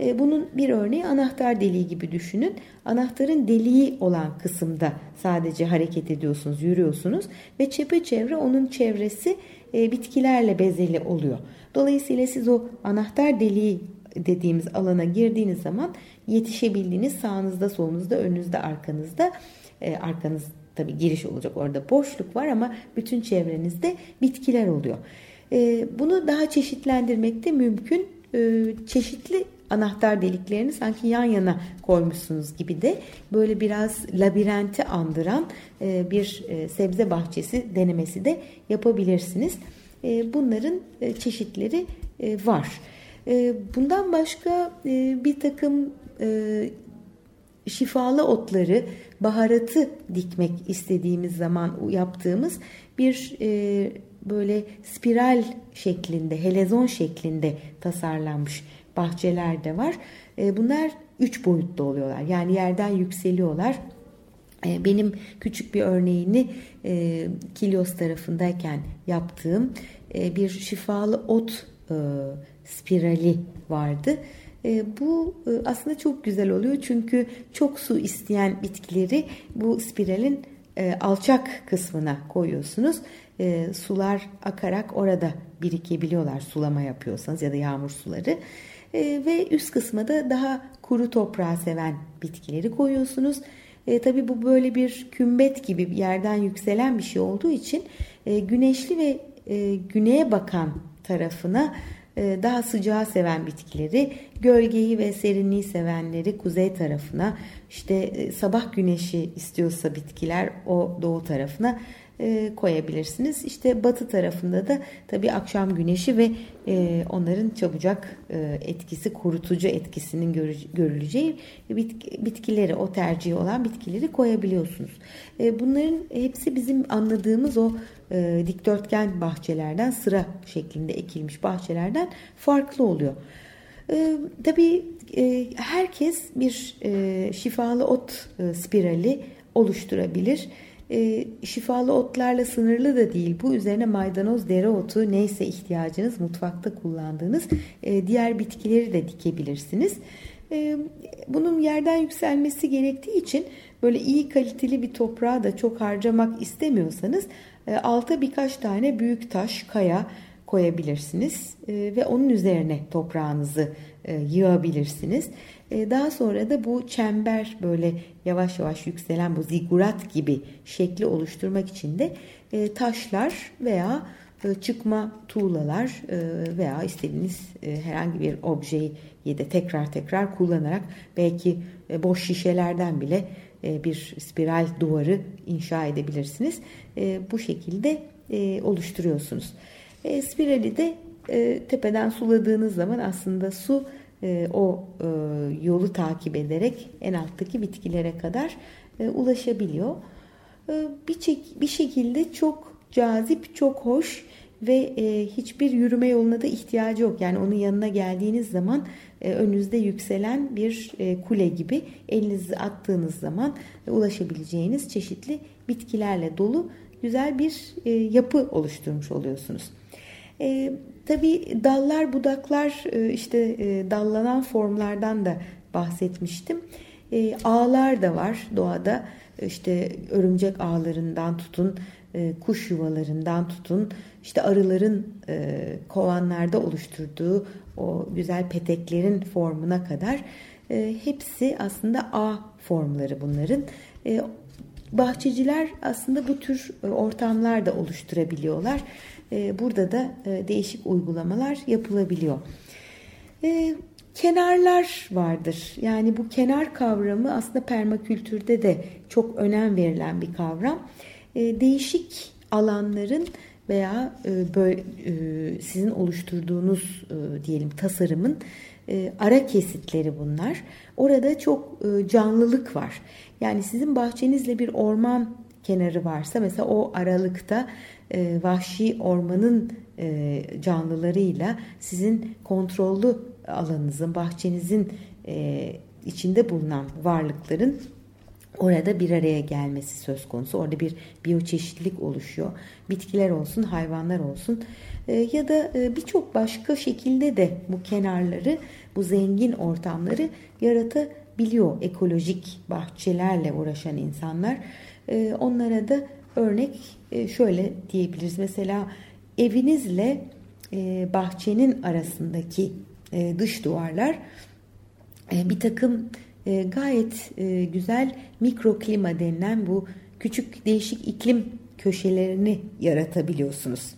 E, 0.00 0.18
bunun 0.18 0.48
bir 0.56 0.68
örneği 0.68 1.06
anahtar 1.06 1.60
deliği 1.60 1.88
gibi 1.88 2.12
düşünün. 2.12 2.54
Anahtarın 2.84 3.48
deliği 3.48 3.96
olan 4.00 4.38
kısımda 4.38 4.92
sadece 5.16 5.66
hareket 5.66 6.10
ediyorsunuz, 6.10 6.62
yürüyorsunuz 6.62 7.24
ve 7.60 7.70
çepeçevre 7.70 8.36
onun 8.36 8.66
çevresi 8.66 9.36
e, 9.74 9.92
bitkilerle 9.92 10.58
bezeli 10.58 11.00
oluyor. 11.00 11.38
Dolayısıyla 11.74 12.26
siz 12.26 12.48
o 12.48 12.62
anahtar 12.84 13.40
deliği 13.40 13.80
dediğimiz 14.16 14.68
alana 14.74 15.04
girdiğiniz 15.04 15.62
zaman 15.62 15.94
yetişebildiğiniz 16.26 17.12
sağınızda, 17.12 17.68
solunuzda, 17.68 18.18
önünüzde, 18.18 18.58
arkanızda, 18.58 19.30
e, 19.80 19.96
arkanız 19.96 20.44
tabii 20.74 20.98
giriş 20.98 21.26
olacak 21.26 21.56
orada 21.56 21.90
boşluk 21.90 22.36
var 22.36 22.46
ama 22.46 22.74
bütün 22.96 23.20
çevrenizde 23.20 23.96
bitkiler 24.22 24.66
oluyor. 24.66 24.98
Ee, 25.52 25.88
bunu 25.98 26.26
daha 26.26 26.50
çeşitlendirmek 26.50 27.44
de 27.44 27.50
mümkün. 27.50 28.06
Ee, 28.34 28.64
çeşitli 28.86 29.44
anahtar 29.72 30.22
deliklerini 30.22 30.72
sanki 30.72 31.06
yan 31.06 31.24
yana 31.24 31.60
koymuşsunuz 31.82 32.56
gibi 32.56 32.82
de 32.82 32.98
böyle 33.32 33.60
biraz 33.60 34.06
labirenti 34.14 34.84
andıran 34.84 35.46
e, 35.80 36.10
bir 36.10 36.44
e, 36.48 36.68
sebze 36.68 37.10
bahçesi 37.10 37.66
denemesi 37.74 38.24
de 38.24 38.40
yapabilirsiniz. 38.68 39.58
E, 40.04 40.34
bunların 40.34 40.80
çeşitleri 41.18 41.86
var. 42.44 42.68
Bundan 43.76 44.12
başka 44.12 44.72
bir 45.24 45.40
takım 45.40 45.90
şifalı 47.66 48.26
otları, 48.26 48.84
baharatı 49.20 49.90
dikmek 50.14 50.50
istediğimiz 50.68 51.36
zaman 51.36 51.88
yaptığımız 51.90 52.58
bir 52.98 53.36
böyle 54.26 54.64
spiral 54.84 55.44
şeklinde, 55.74 56.44
helezon 56.44 56.86
şeklinde 56.86 57.56
tasarlanmış 57.80 58.64
bahçeler 58.96 59.64
de 59.64 59.76
var. 59.76 59.94
E, 60.38 60.56
bunlar 60.56 60.90
üç 61.20 61.46
boyutlu 61.46 61.84
oluyorlar. 61.84 62.20
Yani 62.20 62.54
yerden 62.54 62.88
yükseliyorlar. 62.88 63.78
E, 64.66 64.84
benim 64.84 65.12
küçük 65.40 65.74
bir 65.74 65.82
örneğini 65.82 66.46
e, 66.84 67.26
Kilios 67.54 67.96
tarafındayken 67.96 68.80
yaptığım 69.06 69.72
bir 70.14 70.48
şifalı 70.48 71.16
ot 71.28 71.66
spirali 72.64 73.36
vardı. 73.70 74.18
Bu 75.00 75.34
aslında 75.64 75.98
çok 75.98 76.24
güzel 76.24 76.50
oluyor 76.50 76.76
çünkü 76.82 77.26
çok 77.52 77.80
su 77.80 77.98
isteyen 77.98 78.62
bitkileri 78.62 79.24
bu 79.54 79.80
spiralin 79.80 80.40
alçak 81.00 81.62
kısmına 81.66 82.18
koyuyorsunuz 82.28 82.96
e, 83.42 83.74
sular 83.74 84.30
akarak 84.42 84.96
orada 84.96 85.32
birikebiliyorlar 85.62 86.40
sulama 86.40 86.80
yapıyorsanız 86.82 87.42
ya 87.42 87.52
da 87.52 87.56
yağmur 87.56 87.90
suları. 87.90 88.38
E, 88.94 89.22
ve 89.26 89.48
üst 89.48 89.70
kısma 89.70 90.08
da 90.08 90.30
daha 90.30 90.66
kuru 90.82 91.10
toprağı 91.10 91.56
seven 91.56 91.94
bitkileri 92.22 92.70
koyuyorsunuz. 92.70 93.40
E, 93.86 93.98
tabii 93.98 94.28
bu 94.28 94.42
böyle 94.42 94.74
bir 94.74 95.08
kümbet 95.10 95.66
gibi 95.66 95.90
bir 95.90 95.96
yerden 95.96 96.34
yükselen 96.34 96.98
bir 96.98 97.02
şey 97.02 97.22
olduğu 97.22 97.50
için 97.50 97.82
e, 98.26 98.38
güneşli 98.38 98.98
ve 98.98 99.20
e, 99.46 99.76
güneye 99.76 100.30
bakan 100.30 100.72
tarafına 101.02 101.74
e, 102.16 102.38
daha 102.42 102.62
sıcağı 102.62 103.06
seven 103.06 103.46
bitkileri, 103.46 104.12
gölgeyi 104.42 104.98
ve 104.98 105.12
serinliği 105.12 105.62
sevenleri 105.62 106.38
kuzey 106.38 106.74
tarafına, 106.74 107.36
işte 107.70 107.94
e, 107.94 108.32
sabah 108.32 108.72
güneşi 108.72 109.30
istiyorsa 109.36 109.94
bitkiler 109.94 110.50
o 110.66 110.98
doğu 111.02 111.24
tarafına 111.24 111.80
e, 112.20 112.52
koyabilirsiniz. 112.56 113.44
İşte 113.44 113.84
batı 113.84 114.08
tarafında 114.08 114.68
da 114.68 114.78
tabi 115.08 115.32
akşam 115.32 115.74
güneşi 115.74 116.16
ve 116.16 116.30
e, 116.68 117.04
onların 117.10 117.50
çabucak 117.50 118.16
etkisi, 118.60 119.12
kurutucu 119.12 119.68
etkisinin 119.68 120.32
görüleceği 120.74 121.36
bitkileri, 122.18 122.74
o 122.74 122.92
tercihi 122.92 123.34
olan 123.34 123.64
bitkileri 123.64 124.12
koyabiliyorsunuz. 124.12 124.90
bunların 125.60 125.98
hepsi 126.12 126.56
bizim 126.56 126.84
anladığımız 126.88 127.56
o 127.56 127.72
dikdörtgen 128.46 129.20
bahçelerden, 129.20 129.90
sıra 129.90 130.26
şeklinde 130.46 130.92
ekilmiş 130.92 131.42
bahçelerden 131.42 132.10
farklı 132.36 132.84
oluyor. 132.84 133.12
E, 133.92 134.16
tabii 134.44 134.84
herkes 135.56 136.22
bir 136.36 136.76
e, 136.82 137.32
şifalı 137.32 137.86
ot 137.86 138.28
e, 138.38 138.54
spirali 138.54 139.20
oluşturabilir 139.54 140.48
e, 140.90 141.24
şifalı 141.44 141.92
otlarla 141.92 142.44
sınırlı 142.44 142.96
da 142.96 143.12
değil. 143.12 143.36
Bu 143.42 143.54
üzerine 143.54 143.86
maydanoz, 143.86 144.48
dereotu 144.48 145.12
neyse 145.12 145.46
ihtiyacınız 145.46 146.20
mutfakta 146.20 146.74
kullandığınız 146.74 147.44
diğer 148.06 148.38
bitkileri 148.38 148.92
de 148.92 149.08
dikebilirsiniz. 149.08 149.94
Bunun 151.28 151.60
yerden 151.60 151.96
yükselmesi 151.96 152.70
gerektiği 152.70 153.16
için 153.16 153.46
böyle 153.82 154.00
iyi 154.00 154.28
kaliteli 154.28 154.82
bir 154.82 154.94
toprağı 154.94 155.44
da 155.44 155.56
çok 155.56 155.80
harcamak 155.80 156.42
istemiyorsanız 156.42 157.26
e, 157.66 157.76
alta 157.76 158.20
birkaç 158.20 158.56
tane 158.56 158.98
büyük 158.98 159.30
taş, 159.30 159.62
kaya 159.62 160.06
koyabilirsiniz 160.52 161.54
e, 161.68 161.72
ve 161.96 162.06
onun 162.06 162.28
üzerine 162.28 162.80
toprağınızı 162.90 163.72
e, 164.04 164.14
yığabilirsiniz. 164.14 165.30
E, 165.70 165.90
daha 165.90 166.10
sonra 166.10 166.50
da 166.50 166.64
bu 166.64 166.86
çember 166.86 167.56
böyle 167.62 167.92
yavaş 168.24 168.58
yavaş 168.58 168.86
yükselen 168.86 169.36
bu 169.36 169.42
zigurat 169.42 170.14
gibi 170.14 170.40
şekli 170.64 171.06
oluşturmak 171.06 171.68
için 171.68 171.98
de 171.98 172.14
taşlar 172.74 173.34
veya 173.60 174.06
çıkma 174.60 175.12
tuğlalar 175.28 176.02
veya 176.58 176.82
istediğiniz 176.82 177.40
herhangi 177.62 178.20
bir 178.20 178.36
objeyi 178.42 178.92
de 179.26 179.48
tekrar 179.48 179.92
tekrar 179.92 180.36
kullanarak 180.36 180.82
belki 181.16 181.56
boş 182.02 182.24
şişelerden 182.26 183.00
bile 183.00 183.24
bir 183.62 184.16
spiral 184.18 184.66
duvarı 184.80 185.20
inşa 185.46 185.86
edebilirsiniz. 185.86 186.60
Bu 187.30 187.38
şekilde 187.38 188.02
oluşturuyorsunuz. 188.62 189.52
Spirali 190.02 190.76
de 190.76 190.94
tepeden 191.68 192.08
suladığınız 192.08 192.74
zaman 192.74 192.98
aslında 192.98 193.50
su 193.50 193.84
o 194.52 194.84
yolu 195.62 195.92
takip 195.92 196.36
ederek 196.36 196.90
en 197.00 197.12
alttaki 197.12 197.62
bitkilere 197.62 198.18
kadar 198.18 198.56
ulaşabiliyor. 199.14 199.96
Bir, 201.08 201.38
bir 201.60 201.66
şekilde 201.66 202.32
çok 202.32 202.76
cazip, 202.90 203.56
çok 203.56 203.76
hoş 203.76 204.24
ve 204.62 204.74
e, 204.74 205.26
hiçbir 205.26 205.70
yürüme 205.70 206.08
yoluna 206.08 206.42
da 206.42 206.46
ihtiyacı 206.46 207.02
yok. 207.02 207.20
Yani 207.20 207.38
onun 207.38 207.54
yanına 207.54 207.88
geldiğiniz 207.88 208.50
zaman 208.50 208.86
e, 209.20 209.32
önünüzde 209.32 209.76
yükselen 209.76 210.56
bir 210.56 210.92
e, 210.98 211.20
kule 211.20 211.48
gibi 211.48 211.82
elinizi 212.08 212.56
attığınız 212.56 213.14
zaman 213.14 213.56
e, 213.86 213.90
ulaşabileceğiniz 213.90 214.88
çeşitli 214.88 215.38
bitkilerle 215.68 216.38
dolu 216.38 216.70
güzel 217.02 217.38
bir 217.38 217.74
e, 217.84 217.90
yapı 217.90 218.48
oluşturmuş 218.50 219.12
oluyorsunuz. 219.12 219.70
E, 220.42 220.72
tabii 221.06 221.58
dallar, 221.64 222.12
budaklar, 222.12 222.84
e, 222.92 223.10
işte 223.10 223.38
e, 223.38 223.90
dallanan 223.90 224.42
formlardan 224.42 225.24
da 225.24 225.36
bahsetmiştim. 225.74 226.60
E, 227.12 227.36
ağlar 227.44 228.02
da 228.02 228.14
var 228.14 228.48
doğada. 228.56 229.04
İşte 229.42 229.96
örümcek 230.10 230.60
ağlarından 230.60 231.36
tutun 231.36 231.78
e, 232.14 232.32
kuş 232.40 232.70
yuvalarından 232.70 233.48
tutun 233.48 233.90
işte 234.22 234.42
arıların 234.42 235.06
e, 235.28 235.58
kovanlarda 235.88 236.60
oluşturduğu 236.60 237.46
o 237.76 238.08
güzel 238.14 238.48
peteklerin 238.48 239.20
formuna 239.20 239.84
kadar 239.84 240.24
e, 240.70 240.94
hepsi 241.04 241.56
aslında 241.58 242.00
A 242.12 242.38
formları 242.58 243.20
bunların. 243.20 243.62
bahçeciler 244.92 245.68
aslında 245.82 246.28
bu 246.28 246.40
tür 246.40 246.70
ortamlar 246.82 247.66
da 247.66 247.72
oluşturabiliyorlar. 247.74 248.80
Burada 249.58 249.92
da 249.92 250.14
değişik 250.48 250.86
uygulamalar 250.86 251.58
yapılabiliyor. 251.66 252.38
kenarlar 254.14 255.08
vardır. 255.12 255.72
Yani 255.80 256.16
bu 256.16 256.28
kenar 256.28 256.74
kavramı 256.74 257.34
aslında 257.34 257.64
permakültürde 257.64 258.62
de 258.62 258.84
çok 259.08 259.36
önem 259.36 259.76
verilen 259.76 260.20
bir 260.20 260.34
kavram. 260.34 260.78
E, 261.34 261.60
değişik 261.60 262.32
alanların 262.50 263.26
veya 263.68 264.12
e, 264.24 264.60
e, 264.60 265.60
sizin 265.60 265.90
oluşturduğunuz 265.90 267.04
diyelim 267.46 267.70
tasarımın 267.70 268.36
ara 269.18 269.46
kesitleri 269.46 270.18
bunlar. 270.18 270.64
Orada 270.96 271.38
çok 271.38 271.78
canlılık 272.06 272.76
var. 272.76 273.02
Yani 273.40 273.62
sizin 273.62 273.96
bahçenizle 273.96 274.58
bir 274.58 274.70
orman 274.74 275.36
kenarı 275.62 276.04
varsa 276.04 276.40
mesela 276.40 276.64
o 276.68 276.92
aralıkta 276.94 277.68
vahşi 278.42 278.96
ormanın 279.00 279.70
canlılarıyla 280.60 281.58
sizin 281.80 282.34
kontrollü 282.44 283.16
alanınızın, 283.48 284.14
bahçenizin 284.14 284.92
içinde 286.04 286.48
bulunan 286.50 286.86
varlıkların 287.02 287.80
orada 288.58 289.00
bir 289.00 289.10
araya 289.10 289.40
gelmesi 289.40 289.98
söz 289.98 290.28
konusu. 290.28 290.58
Orada 290.58 290.80
bir 290.80 290.94
biyoçeşitlilik 291.24 292.02
oluşuyor. 292.02 292.52
Bitkiler 292.90 293.30
olsun, 293.30 293.62
hayvanlar 293.62 294.20
olsun 294.20 294.64
e, 295.08 295.28
ya 295.32 295.48
da 295.48 295.70
e, 295.74 295.96
birçok 295.96 296.34
başka 296.34 296.76
şekilde 296.76 297.36
de 297.36 297.50
bu 297.68 297.82
kenarları, 297.82 298.58
bu 298.96 299.02
zengin 299.02 299.52
ortamları 299.52 300.28
yaratabiliyor 300.60 301.82
ekolojik 301.82 302.60
bahçelerle 302.70 303.52
uğraşan 303.52 303.96
insanlar. 303.96 304.58
E, 305.08 305.34
onlara 305.40 305.88
da 305.88 306.00
örnek 306.36 306.80
şöyle 307.36 307.72
diyebiliriz. 307.92 308.38
Mesela 308.38 308.92
evinizle 309.38 310.24
bahçenin 311.12 311.82
arasındaki 311.82 312.72
dış 313.38 313.64
duvarlar 313.64 314.18
bir 315.32 315.60
takım 315.60 316.10
e, 316.46 316.62
gayet 316.62 317.30
e, 317.38 317.64
güzel 317.64 318.14
mikroklima 318.40 319.18
denilen 319.18 319.66
bu 319.66 319.86
küçük 320.20 320.66
değişik 320.66 321.08
iklim 321.08 321.44
köşelerini 321.78 322.60
yaratabiliyorsunuz. 322.80 323.94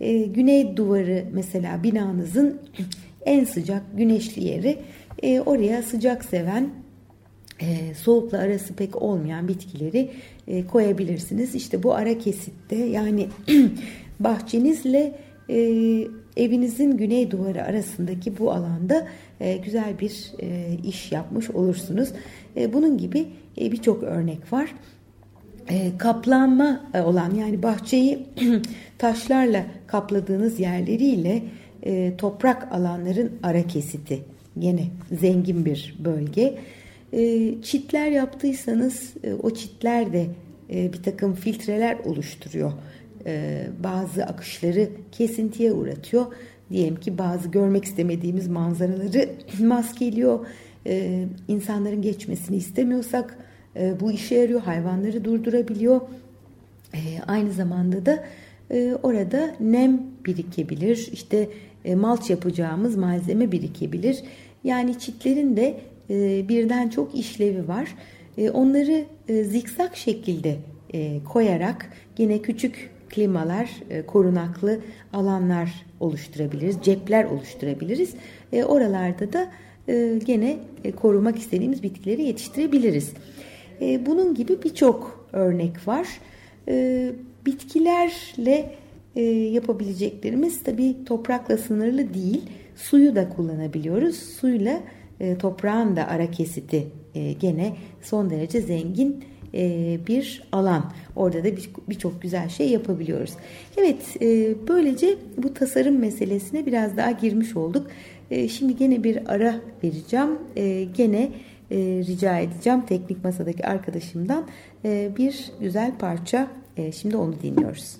E, 0.00 0.22
güney 0.22 0.76
duvarı 0.76 1.24
mesela 1.32 1.82
binanızın 1.82 2.60
en 3.26 3.44
sıcak 3.44 3.82
güneşli 3.96 4.44
yeri 4.44 4.78
e, 5.22 5.40
oraya 5.40 5.82
sıcak 5.82 6.24
seven 6.24 6.70
e, 7.60 7.94
soğukla 7.94 8.38
arası 8.38 8.74
pek 8.74 9.02
olmayan 9.02 9.48
bitkileri 9.48 10.10
e, 10.48 10.66
koyabilirsiniz. 10.66 11.54
İşte 11.54 11.82
bu 11.82 11.94
ara 11.94 12.18
kesitte 12.18 12.76
yani 12.76 13.28
bahçenizle 14.20 15.12
e, 15.50 15.58
evinizin 16.36 16.96
güney 16.96 17.30
duvarı 17.30 17.62
arasındaki 17.62 18.38
bu 18.38 18.52
alanda 18.52 19.06
e, 19.40 19.56
güzel 19.56 19.98
bir 20.00 20.32
e, 20.42 20.78
iş 20.84 21.12
yapmış 21.12 21.50
olursunuz. 21.50 22.08
E, 22.56 22.72
bunun 22.72 22.98
gibi 22.98 23.26
e, 23.60 23.72
birçok 23.72 24.02
örnek 24.02 24.52
var. 24.52 24.74
E, 25.68 25.98
kaplanma 25.98 26.90
e, 26.94 27.00
olan 27.00 27.34
yani 27.34 27.62
bahçeyi 27.62 28.26
taşlarla 28.98 29.66
kapladığınız 29.86 30.60
yerleriyle 30.60 31.42
e, 31.82 32.16
toprak 32.16 32.72
alanların 32.72 33.32
ara 33.42 33.62
kesiti. 33.62 34.20
Yine 34.56 34.84
zengin 35.20 35.64
bir 35.64 35.94
bölge. 36.04 36.58
E, 37.14 37.54
çitler 37.62 38.10
yaptıysanız 38.10 39.14
e, 39.24 39.34
o 39.34 39.50
çitler 39.50 40.12
de 40.12 40.26
e, 40.70 40.92
bir 40.92 41.02
takım 41.02 41.34
filtreler 41.34 41.98
oluşturuyor 42.04 42.72
e, 43.26 43.66
bazı 43.84 44.24
akışları 44.24 44.88
kesintiye 45.12 45.72
uğratıyor. 45.72 46.26
Diyelim 46.70 46.96
ki 46.96 47.18
bazı 47.18 47.48
görmek 47.48 47.84
istemediğimiz 47.84 48.48
manzaraları 48.48 49.28
maskeliyor. 49.60 50.46
E, 50.86 51.24
insanların 51.48 52.02
geçmesini 52.02 52.56
istemiyorsak 52.56 53.38
e, 53.76 54.00
bu 54.00 54.12
işe 54.12 54.34
yarıyor. 54.34 54.60
Hayvanları 54.60 55.24
durdurabiliyor. 55.24 56.00
Aynı 57.26 57.52
zamanda 57.52 58.06
da 58.06 58.24
orada 59.02 59.54
nem 59.60 60.02
birikebilir. 60.26 61.08
İşte 61.12 61.48
malç 61.94 62.30
yapacağımız 62.30 62.96
malzeme 62.96 63.52
birikebilir. 63.52 64.22
Yani 64.64 64.98
çitlerin 64.98 65.56
de 65.56 65.80
e, 66.10 66.48
birden 66.48 66.88
çok 66.88 67.14
işlevi 67.14 67.68
var. 67.68 67.94
E, 68.38 68.50
onları 68.50 69.04
e, 69.28 69.44
zikzak 69.44 69.96
şekilde 69.96 70.56
koyarak 71.28 71.90
yine 72.18 72.42
küçük 72.42 72.90
klimalar, 73.08 73.70
korunaklı 74.06 74.80
alanlar 75.12 75.86
oluşturabiliriz, 76.00 76.76
cepler 76.82 77.24
oluşturabiliriz. 77.24 78.14
Oralarda 78.52 79.32
da 79.32 79.50
e, 79.88 80.18
gene 80.24 80.56
korumak 80.96 81.38
istediğimiz 81.38 81.82
bitkileri 81.82 82.22
yetiştirebiliriz. 82.22 83.12
Bunun 83.80 84.34
gibi 84.34 84.62
birçok 84.62 85.28
örnek 85.32 85.88
var. 85.88 86.08
Bitkilerle 87.46 88.74
yapabileceklerimiz 89.52 90.62
tabi 90.62 91.04
toprakla 91.04 91.56
sınırlı 91.56 92.14
değil. 92.14 92.42
Suyu 92.76 93.16
da 93.16 93.28
kullanabiliyoruz. 93.28 94.16
Suyla 94.16 94.80
toprağın 95.38 95.96
da 95.96 96.08
ara 96.08 96.30
kesiti 96.30 96.86
gene 97.40 97.76
son 98.02 98.30
derece 98.30 98.60
zengin 98.60 99.24
e, 99.54 99.98
bir 100.06 100.42
alan. 100.52 100.92
Orada 101.16 101.44
da 101.44 101.48
birçok 101.88 102.16
bir 102.16 102.20
güzel 102.20 102.48
şey 102.48 102.68
yapabiliyoruz. 102.70 103.32
Evet 103.76 104.16
e, 104.22 104.54
böylece 104.68 105.16
bu 105.36 105.54
tasarım 105.54 105.98
meselesine 105.98 106.66
biraz 106.66 106.96
daha 106.96 107.10
girmiş 107.10 107.56
olduk. 107.56 107.86
E, 108.30 108.48
şimdi 108.48 108.76
gene 108.76 109.04
bir 109.04 109.32
ara 109.32 109.54
vereceğim. 109.84 110.38
Gene 110.96 111.30
rica 112.06 112.38
edeceğim 112.38 112.82
teknik 112.86 113.24
masadaki 113.24 113.66
arkadaşımdan 113.66 114.44
bir 114.84 115.50
güzel 115.60 115.98
parça. 115.98 116.48
Şimdi 116.92 117.16
onu 117.16 117.34
dinliyoruz. 117.42 117.96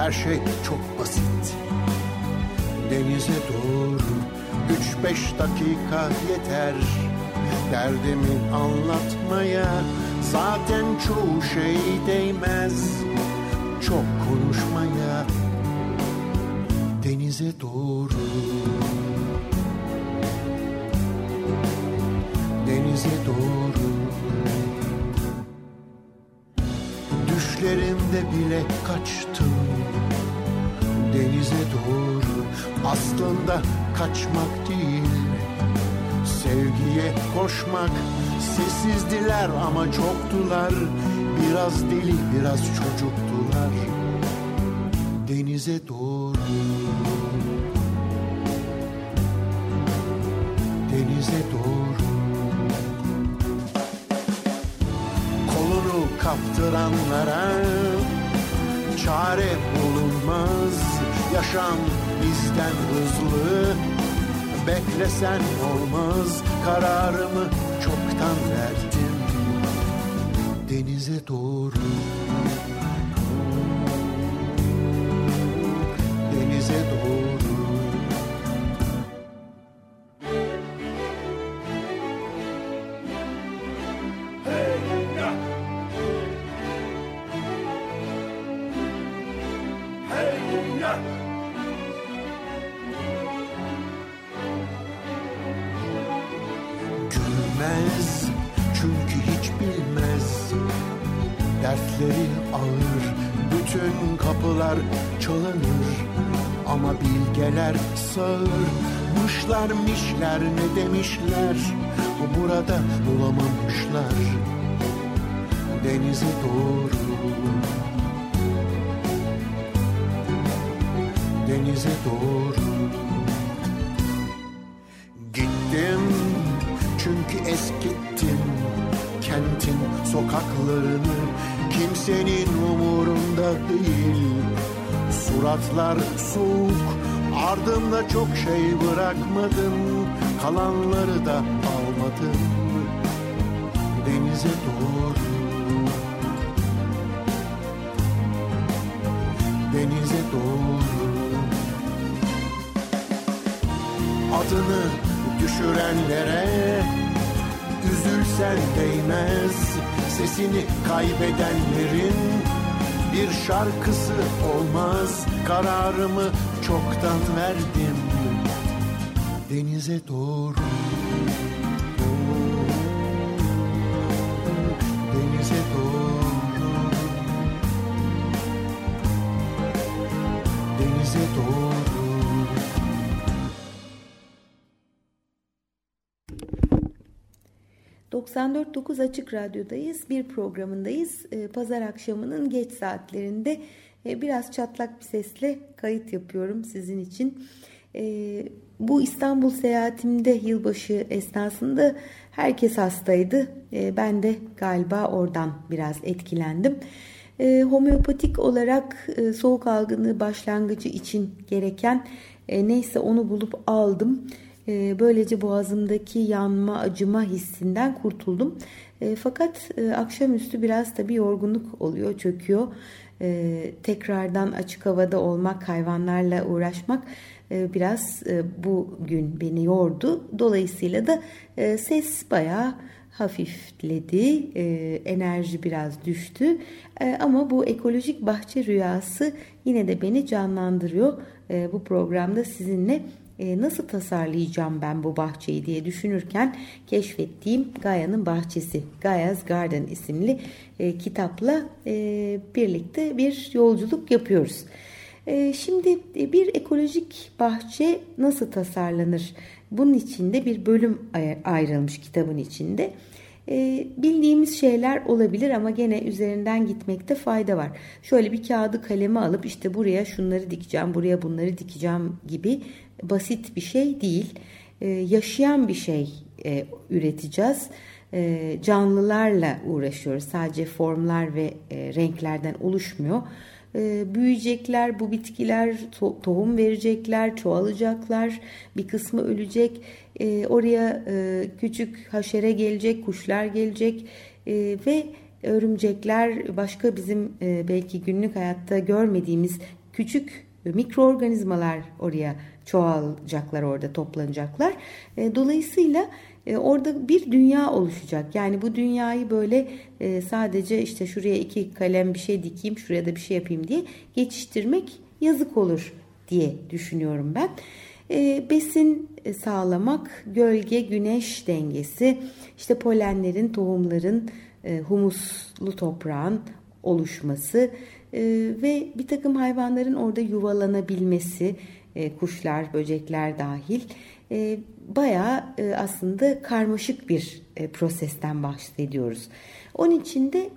Her 0.00 0.12
şey 0.12 0.38
çok 0.68 0.98
basit. 0.98 1.54
Denize 2.90 3.32
doğru 3.48 3.98
üç 4.72 5.04
beş 5.04 5.38
dakika 5.38 6.08
yeter. 6.30 6.74
Derdimi 7.72 8.54
anlatmaya 8.54 9.68
zaten 10.22 10.84
çoğu 11.06 11.42
şey 11.54 11.76
değmez. 12.06 12.90
Çok 13.86 14.04
konuşmaya 14.28 15.26
denize 17.04 17.60
doğru. 17.60 18.20
Denize 22.66 23.26
doğru 23.26 23.89
Düşlerimde 28.10 28.36
bile 28.36 28.62
kaçtım. 28.86 29.54
Denize 31.14 31.54
doğru 31.72 32.44
Aslında 32.86 33.62
kaçmak 33.98 34.68
değil. 34.68 35.10
Sevgiye 36.24 37.14
koşmak 37.34 37.90
Sessizdiler 38.40 39.48
ama 39.66 39.84
çoktular. 39.92 40.72
Biraz 41.40 41.84
deli 41.90 42.14
biraz 42.34 42.60
çocuktular. 42.60 43.70
Denize 45.28 45.88
doğru. 45.88 46.36
Denize 50.92 51.42
doğru. 51.52 52.10
Kolunu 55.46 56.04
kaptıranlara 56.22 57.50
Çare 59.04 59.56
bulunmaz. 59.76 61.00
Yaşam 61.34 61.76
bizden 62.22 62.72
hızlı 62.90 63.74
Beklesen 64.66 65.40
olmaz. 65.72 66.42
Kararımı 66.64 67.44
çoktan 67.84 68.36
verdim. 68.50 69.16
Denize 70.70 71.26
doğru 71.28 71.74
Gülmez 97.10 98.28
çünkü 98.74 99.16
hiç 99.30 99.50
bilmez. 99.60 100.52
Dertleri 101.62 102.26
ağır 102.54 103.14
bütün 103.52 104.16
kapılar 104.16 104.78
çalınır. 105.20 106.10
Ama 106.66 106.94
bilgeler 107.00 107.76
sağır 108.14 108.48
Mışlar 109.22 109.70
mişler 109.70 110.40
ne 110.40 110.82
demişler? 110.82 111.56
Burada 112.36 112.78
bulamamışlar. 113.06 114.14
Denize 115.84 116.26
doğru 116.26 116.90
Denize 121.60 121.88
doğru. 122.04 122.54
Gittim 125.32 126.00
çünkü 126.98 127.50
eskittim 127.50 128.40
kentin 129.22 129.78
sokaklarını. 130.04 131.16
Kimsenin 131.70 132.48
umurunda 132.72 133.52
değil. 133.68 134.44
Suratlar 135.10 135.98
soğuk 136.34 136.96
ardımda 137.36 138.08
çok 138.08 138.28
şey 138.36 138.80
bırakmadım. 138.80 140.06
Kalanları 140.42 141.26
da 141.26 141.36
almadım. 141.36 142.40
Denize 144.06 144.48
doğru 144.48 145.39
adını 154.60 154.82
düşürenlere. 155.40 156.82
Üzülsen 157.92 158.58
değmez 158.76 159.76
sesini 160.18 160.64
kaybedenlerin. 160.88 162.14
Bir 163.12 163.30
şarkısı 163.46 164.12
olmaz 164.54 165.26
kararımı 165.46 166.28
çoktan 166.66 167.36
verdim. 167.36 167.96
Denize 169.50 170.00
doğru 170.08 170.59
94.9 188.40 189.02
Açık 189.02 189.34
Radyo'dayız. 189.34 190.10
Bir 190.10 190.24
programındayız. 190.24 191.26
Ee, 191.32 191.48
Pazar 191.48 191.82
akşamının 191.82 192.50
geç 192.50 192.72
saatlerinde 192.72 193.60
e, 194.06 194.22
biraz 194.22 194.52
çatlak 194.52 195.00
bir 195.00 195.04
sesle 195.04 195.58
kayıt 195.76 196.12
yapıyorum 196.12 196.64
sizin 196.64 196.98
için. 196.98 197.44
Ee, 197.94 198.48
bu 198.80 199.02
İstanbul 199.02 199.50
seyahatimde 199.50 200.30
yılbaşı 200.30 201.06
esnasında 201.10 201.96
herkes 202.30 202.78
hastaydı. 202.78 203.48
Ee, 203.72 203.96
ben 203.96 204.22
de 204.22 204.34
galiba 204.56 205.06
oradan 205.06 205.52
biraz 205.70 205.96
etkilendim. 206.02 206.78
Homeopatik 207.70 208.38
olarak 208.38 209.08
e, 209.16 209.32
soğuk 209.32 209.66
algını 209.66 210.20
başlangıcı 210.20 210.88
için 210.88 211.34
gereken 211.50 212.06
e, 212.48 212.68
neyse 212.68 212.98
onu 212.98 213.28
bulup 213.30 213.62
aldım. 213.66 214.26
Ee, 214.70 214.96
böylece 214.98 215.40
boğazımdaki 215.40 216.18
yanma, 216.18 216.78
acıma 216.78 217.22
hissinden 217.22 217.94
kurtuldum. 218.02 218.58
Ee, 219.00 219.16
fakat 219.16 219.70
e, 219.76 219.92
akşamüstü 219.92 220.62
biraz 220.62 220.94
tabii 220.94 221.14
yorgunluk 221.14 221.82
oluyor, 221.82 222.18
çöküyor. 222.18 222.68
Ee, 223.22 223.70
tekrardan 223.82 224.52
açık 224.52 224.86
havada 224.86 225.20
olmak, 225.20 225.68
hayvanlarla 225.68 226.44
uğraşmak 226.44 227.02
e, 227.50 227.74
biraz 227.74 228.22
e, 228.26 228.42
bugün 228.64 229.40
beni 229.40 229.64
yordu. 229.64 230.24
Dolayısıyla 230.38 231.06
da 231.06 231.22
ses 231.78 232.30
bayağı 232.30 232.74
hafifledi, 233.10 234.50
enerji 235.04 235.62
biraz 235.62 236.04
düştü. 236.04 236.58
Ama 237.20 237.50
bu 237.50 237.64
ekolojik 237.64 238.26
bahçe 238.26 238.64
rüyası 238.64 239.32
yine 239.64 239.88
de 239.88 240.02
beni 240.02 240.26
canlandırıyor. 240.26 241.12
Bu 241.72 241.84
programda 241.84 242.44
sizinle 242.44 243.02
e, 243.40 243.60
nasıl 243.60 243.88
tasarlayacağım 243.88 244.82
ben 244.82 245.04
bu 245.04 245.16
bahçeyi 245.16 245.66
diye 245.66 245.84
düşünürken 245.84 246.56
keşfettiğim 246.86 247.68
Gaia'nın 247.82 248.26
Bahçesi, 248.26 248.82
Gaia's 249.00 249.44
Garden 249.44 249.86
isimli 249.86 250.40
e, 250.78 250.98
kitapla 250.98 251.62
e, 251.86 252.40
birlikte 252.54 253.18
bir 253.18 253.50
yolculuk 253.52 254.10
yapıyoruz. 254.10 254.64
Şimdi 255.54 255.98
bir 256.14 256.54
ekolojik 256.54 257.30
bahçe 257.40 258.00
nasıl 258.18 258.52
tasarlanır? 258.52 259.34
Bunun 259.70 259.94
içinde 259.94 260.44
bir 260.44 260.66
bölüm 260.66 260.98
ayrılmış 261.44 262.00
kitabın 262.00 262.38
içinde. 262.38 262.90
E, 263.50 263.86
bildiğimiz 263.96 264.60
şeyler 264.60 265.02
olabilir 265.06 265.50
ama 265.50 265.70
gene 265.70 266.02
üzerinden 266.02 266.66
gitmekte 266.66 267.14
fayda 267.14 267.56
var. 267.56 267.70
Şöyle 268.02 268.32
bir 268.32 268.48
kağıdı 268.48 268.82
kaleme 268.82 269.20
alıp 269.20 269.46
işte 269.46 269.74
buraya 269.74 270.04
şunları 270.04 270.50
dikeceğim, 270.50 270.94
buraya 270.94 271.22
bunları 271.22 271.58
dikeceğim 271.58 272.16
gibi 272.28 272.60
basit 273.02 273.56
bir 273.56 273.60
şey 273.60 274.00
değil. 274.00 274.34
Ee, 274.80 274.88
yaşayan 274.88 275.68
bir 275.68 275.74
şey 275.74 276.08
e, 276.44 276.66
üreteceğiz. 276.90 277.66
Ee, 278.14 278.56
canlılarla 278.62 279.58
uğraşıyoruz. 279.66 280.24
Sadece 280.24 280.64
formlar 280.64 281.34
ve 281.34 281.54
e, 281.70 281.94
renklerden 281.94 282.54
oluşmuyor. 282.60 283.22
Ee, 283.74 284.14
büyüyecekler, 284.14 285.00
bu 285.00 285.12
bitkiler 285.12 285.76
tohum 286.22 286.56
verecekler, 286.56 287.36
çoğalacaklar, 287.36 288.40
bir 288.76 288.88
kısmı 288.88 289.22
ölecek. 289.22 289.80
Oraya 290.48 291.04
e, 291.06 291.44
küçük 291.60 292.08
haşere 292.12 292.52
gelecek, 292.52 293.04
kuşlar 293.04 293.44
gelecek 293.44 294.06
ve 294.86 295.06
örümcekler 295.42 296.56
başka 296.56 296.96
bizim 296.96 297.32
belki 297.40 298.00
günlük 298.00 298.36
hayatta 298.36 298.78
görmediğimiz 298.78 299.58
küçük 299.92 300.46
mikroorganizmalar 300.64 301.78
oraya 301.98 302.36
çoğalacaklar 302.66 303.62
orada 303.62 303.92
toplanacaklar. 303.92 304.72
E, 305.16 305.34
dolayısıyla 305.34 306.10
e, 306.46 306.56
orada 306.56 307.08
bir 307.08 307.32
dünya 307.32 307.70
oluşacak. 307.70 308.34
Yani 308.34 308.62
bu 308.62 308.74
dünyayı 308.74 309.30
böyle 309.30 309.68
e, 310.00 310.22
sadece 310.22 310.82
işte 310.82 311.06
şuraya 311.06 311.36
iki 311.36 311.74
kalem 311.74 312.14
bir 312.14 312.18
şey 312.18 312.42
dikeyim, 312.42 312.78
şuraya 312.78 313.06
da 313.06 313.16
bir 313.16 313.20
şey 313.20 313.36
yapayım 313.36 313.68
diye 313.68 313.82
geçiştirmek 314.14 314.92
yazık 315.20 315.56
olur 315.56 315.92
diye 316.28 316.54
düşünüyorum 316.70 317.32
ben. 317.34 317.48
E, 318.10 318.50
besin 318.50 319.08
sağlamak, 319.44 320.24
gölge, 320.26 320.80
güneş 320.80 321.46
dengesi, 321.46 322.18
işte 322.58 322.74
polenlerin, 322.74 323.48
tohumların, 323.48 324.30
e, 324.64 324.80
humuslu 324.80 325.76
toprağın 325.76 326.40
oluşması 326.82 327.58
e, 328.12 328.20
ve 328.62 328.86
bir 328.98 329.06
takım 329.06 329.36
hayvanların 329.36 329.94
orada 329.94 330.20
yuvalanabilmesi, 330.20 331.56
e, 331.96 332.16
kuşlar, 332.16 332.72
böcekler 332.72 333.38
dahil 333.38 333.80
bayağı 334.96 335.44
aslında 335.76 336.42
karmaşık 336.42 337.08
bir 337.08 337.42
prosesten 337.72 338.42
bahsediyoruz. 338.42 339.28
Onun 339.74 340.00
için 340.00 340.32
de 340.32 340.50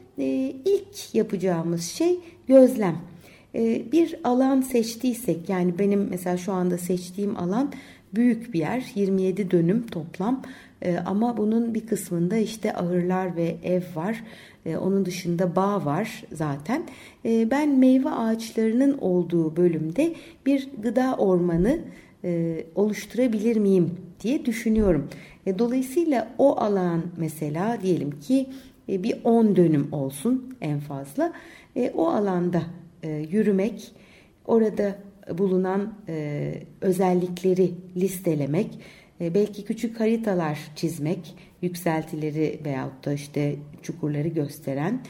ilk 0.66 1.16
yapacağımız 1.16 1.86
şey 1.86 2.20
gözlem. 2.48 3.13
E, 3.56 3.92
bir 3.92 4.16
alan 4.24 4.62
seçtiysek 4.62 5.50
yani 5.50 5.80
benim 5.80 6.08
mesela 6.10 6.38
şu 6.38 6.54
anda 6.54 6.78
seçtiğim 6.78 7.38
alan 7.38 7.72
büyük 8.16 8.54
bir 8.54 8.60
yer 8.60 8.92
27 8.96 9.52
dönüm 9.52 9.88
toplam 9.88 10.42
e, 10.82 10.98
ama 10.98 11.38
bunun 11.38 11.74
bir 11.74 11.88
kısmında 11.88 12.38
işte 12.38 12.76
ahırlar 12.76 13.36
ve 13.36 13.56
ev 13.64 13.82
var. 13.96 14.24
E, 14.66 14.78
onun 14.78 15.06
dışında 15.06 15.56
bağ 15.56 15.86
var 15.86 16.24
zaten. 16.34 16.84
Ben 17.26 17.70
meyve 17.70 18.10
ağaçlarının 18.10 18.98
olduğu 18.98 19.56
bölümde 19.56 20.16
bir 20.46 20.70
gıda 20.82 21.16
ormanı 21.18 21.80
e, 22.24 22.64
oluşturabilir 22.76 23.58
miyim 23.58 23.92
diye 24.20 24.46
düşünüyorum. 24.46 25.10
E, 25.46 25.60
dolayısıyla 25.60 26.30
o 26.38 26.58
alan 26.58 27.04
mesela 27.18 27.82
diyelim 27.82 28.20
ki 28.20 28.50
e, 28.90 29.04
bir 29.04 29.16
10 29.24 29.56
dönüm 29.56 29.94
olsun 29.94 30.56
en 30.62 30.80
fazla. 30.80 31.34
O 31.94 32.08
alanda 32.08 32.62
e, 33.04 33.10
yürümek, 33.10 33.92
orada 34.46 34.96
bulunan 35.38 35.94
e, 36.08 36.54
özellikleri 36.82 37.72
listelemek, 37.98 38.80
e, 39.22 39.34
belki 39.34 39.66
küçük 39.66 40.00
haritalar 40.00 40.60
çizmek, 40.76 41.36
yükseltileri 41.62 42.60
veyahut 42.66 43.06
da 43.06 43.14
işte 43.14 43.56
çukurları 43.82 44.28
gösteren, 44.28 45.02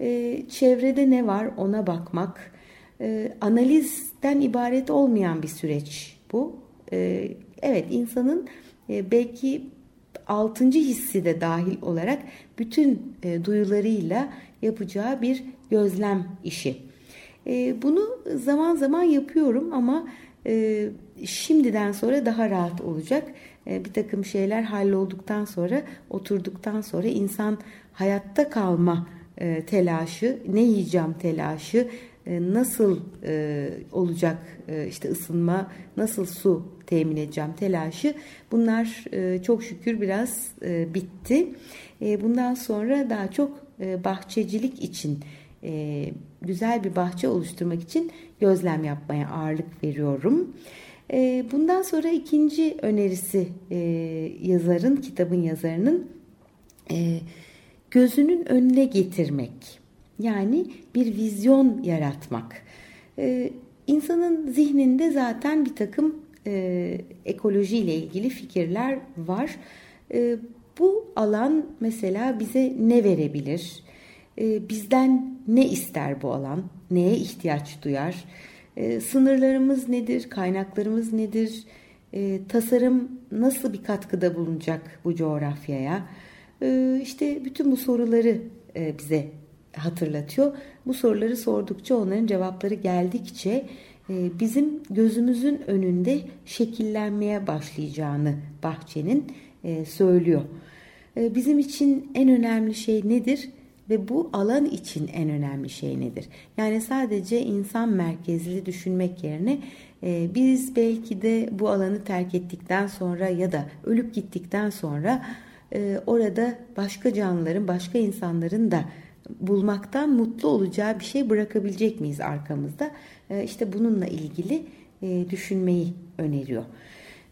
e, 0.00 0.42
çevrede 0.48 1.10
ne 1.10 1.26
var 1.26 1.50
ona 1.56 1.86
bakmak, 1.86 2.52
e, 3.00 3.32
analizden 3.40 4.40
ibaret 4.40 4.90
olmayan 4.90 5.42
bir 5.42 5.48
süreç 5.48 6.16
bu. 6.32 6.56
E, 6.92 7.28
evet 7.62 7.84
insanın 7.90 8.48
e, 8.90 9.10
belki 9.10 9.62
altıncı 10.26 10.78
hissi 10.78 11.24
de 11.24 11.40
dahil 11.40 11.82
olarak 11.82 12.22
bütün 12.58 13.16
e, 13.22 13.44
duyularıyla 13.44 14.32
yapacağı 14.62 15.22
bir 15.22 15.44
gözlem 15.70 16.28
işi. 16.44 16.87
E, 17.48 17.82
bunu 17.82 18.18
zaman 18.34 18.76
zaman 18.76 19.02
yapıyorum 19.02 19.72
ama 19.72 20.08
e, 20.46 20.88
şimdiden 21.24 21.92
sonra 21.92 22.26
daha 22.26 22.50
rahat 22.50 22.80
olacak. 22.80 23.24
E, 23.66 23.84
bir 23.84 23.92
takım 23.92 24.24
şeyler 24.24 24.62
hallolduktan 24.62 25.44
sonra, 25.44 25.82
oturduktan 26.10 26.80
sonra 26.80 27.06
insan 27.06 27.58
hayatta 27.92 28.50
kalma 28.50 29.08
e, 29.38 29.62
telaşı, 29.66 30.38
ne 30.48 30.60
yiyeceğim 30.60 31.12
telaşı, 31.12 31.88
e, 32.26 32.52
nasıl 32.52 33.00
olacak 33.92 34.38
işte 34.88 35.10
ısınma, 35.10 35.70
nasıl 35.96 36.26
su 36.26 36.62
temin 36.86 37.16
edeceğim 37.16 37.50
telaşı 37.58 38.14
bunlar 38.52 39.04
çok 39.42 39.62
şükür 39.62 40.00
biraz 40.00 40.52
bitti. 40.94 41.48
Bundan 42.00 42.54
sonra 42.54 43.10
daha 43.10 43.30
çok 43.30 43.58
bahçecilik 44.04 44.84
için 44.84 45.18
e, 45.64 46.04
güzel 46.42 46.84
bir 46.84 46.96
bahçe 46.96 47.28
oluşturmak 47.28 47.82
için 47.82 48.10
gözlem 48.40 48.84
yapmaya 48.84 49.28
ağırlık 49.28 49.84
veriyorum. 49.84 50.56
E, 51.12 51.44
bundan 51.52 51.82
sonra 51.82 52.08
ikinci 52.08 52.76
önerisi 52.82 53.48
e, 53.70 53.76
yazarın, 54.42 54.96
kitabın 54.96 55.42
yazarının 55.42 56.06
e, 56.90 57.20
gözünün 57.90 58.48
önüne 58.48 58.84
getirmek. 58.84 59.80
Yani 60.18 60.66
bir 60.94 61.16
vizyon 61.16 61.82
yaratmak. 61.82 62.62
E, 63.18 63.50
insanın 63.86 64.52
zihninde 64.52 65.10
zaten 65.10 65.64
bir 65.64 65.76
takım 65.76 66.16
e, 66.46 67.00
ekolojiyle 67.24 67.94
ilgili 67.94 68.28
fikirler 68.28 68.98
var. 69.16 69.56
E, 70.14 70.36
bu 70.78 71.12
alan 71.16 71.66
mesela 71.80 72.40
bize 72.40 72.76
ne 72.80 73.04
verebilir? 73.04 73.82
E, 74.40 74.68
bizden 74.68 75.38
ne 75.48 75.68
ister 75.68 76.22
bu 76.22 76.32
alan? 76.32 76.64
Neye 76.90 77.16
ihtiyaç 77.16 77.82
duyar? 77.82 78.24
E, 78.76 79.00
sınırlarımız 79.00 79.88
nedir? 79.88 80.30
Kaynaklarımız 80.30 81.12
nedir? 81.12 81.64
E, 82.12 82.40
tasarım 82.48 83.08
nasıl 83.32 83.72
bir 83.72 83.82
katkıda 83.82 84.34
bulunacak 84.34 85.00
bu 85.04 85.14
coğrafyaya? 85.14 86.06
İşte 87.02 87.44
bütün 87.44 87.72
bu 87.72 87.76
soruları 87.76 88.38
e, 88.76 88.98
bize 88.98 89.28
hatırlatıyor. 89.76 90.56
Bu 90.86 90.94
soruları 90.94 91.36
sordukça 91.36 91.96
onların 91.96 92.26
cevapları 92.26 92.74
geldikçe 92.74 93.66
e, 94.10 94.40
bizim 94.40 94.82
gözümüzün 94.90 95.60
önünde 95.66 96.20
şekillenmeye 96.46 97.46
başlayacağını 97.46 98.34
bahçenin 98.62 99.24
e, 99.64 99.84
söylüyor. 99.84 100.42
Bizim 101.16 101.58
için 101.58 102.10
en 102.14 102.28
önemli 102.28 102.74
şey 102.74 103.08
nedir? 103.08 103.50
Ve 103.90 104.08
bu 104.08 104.30
alan 104.32 104.64
için 104.64 105.10
en 105.14 105.30
önemli 105.30 105.70
şey 105.70 106.00
nedir? 106.00 106.28
Yani 106.56 106.80
sadece 106.80 107.40
insan 107.40 107.88
merkezli 107.88 108.66
düşünmek 108.66 109.24
yerine 109.24 109.58
biz 110.34 110.76
belki 110.76 111.22
de 111.22 111.48
bu 111.52 111.68
alanı 111.68 112.04
terk 112.04 112.34
ettikten 112.34 112.86
sonra 112.86 113.28
ya 113.28 113.52
da 113.52 113.64
ölüp 113.84 114.14
gittikten 114.14 114.70
sonra 114.70 115.26
orada 116.06 116.58
başka 116.76 117.14
canlıların, 117.14 117.68
başka 117.68 117.98
insanların 117.98 118.70
da 118.70 118.84
bulmaktan 119.40 120.10
mutlu 120.10 120.48
olacağı 120.48 121.00
bir 121.00 121.04
şey 121.04 121.30
bırakabilecek 121.30 122.00
miyiz 122.00 122.20
arkamızda? 122.20 122.90
E, 123.30 123.44
işte 123.44 123.72
bununla 123.72 124.06
ilgili 124.06 124.62
e, 125.02 125.30
düşünmeyi 125.30 125.94
öneriyor. 126.18 126.64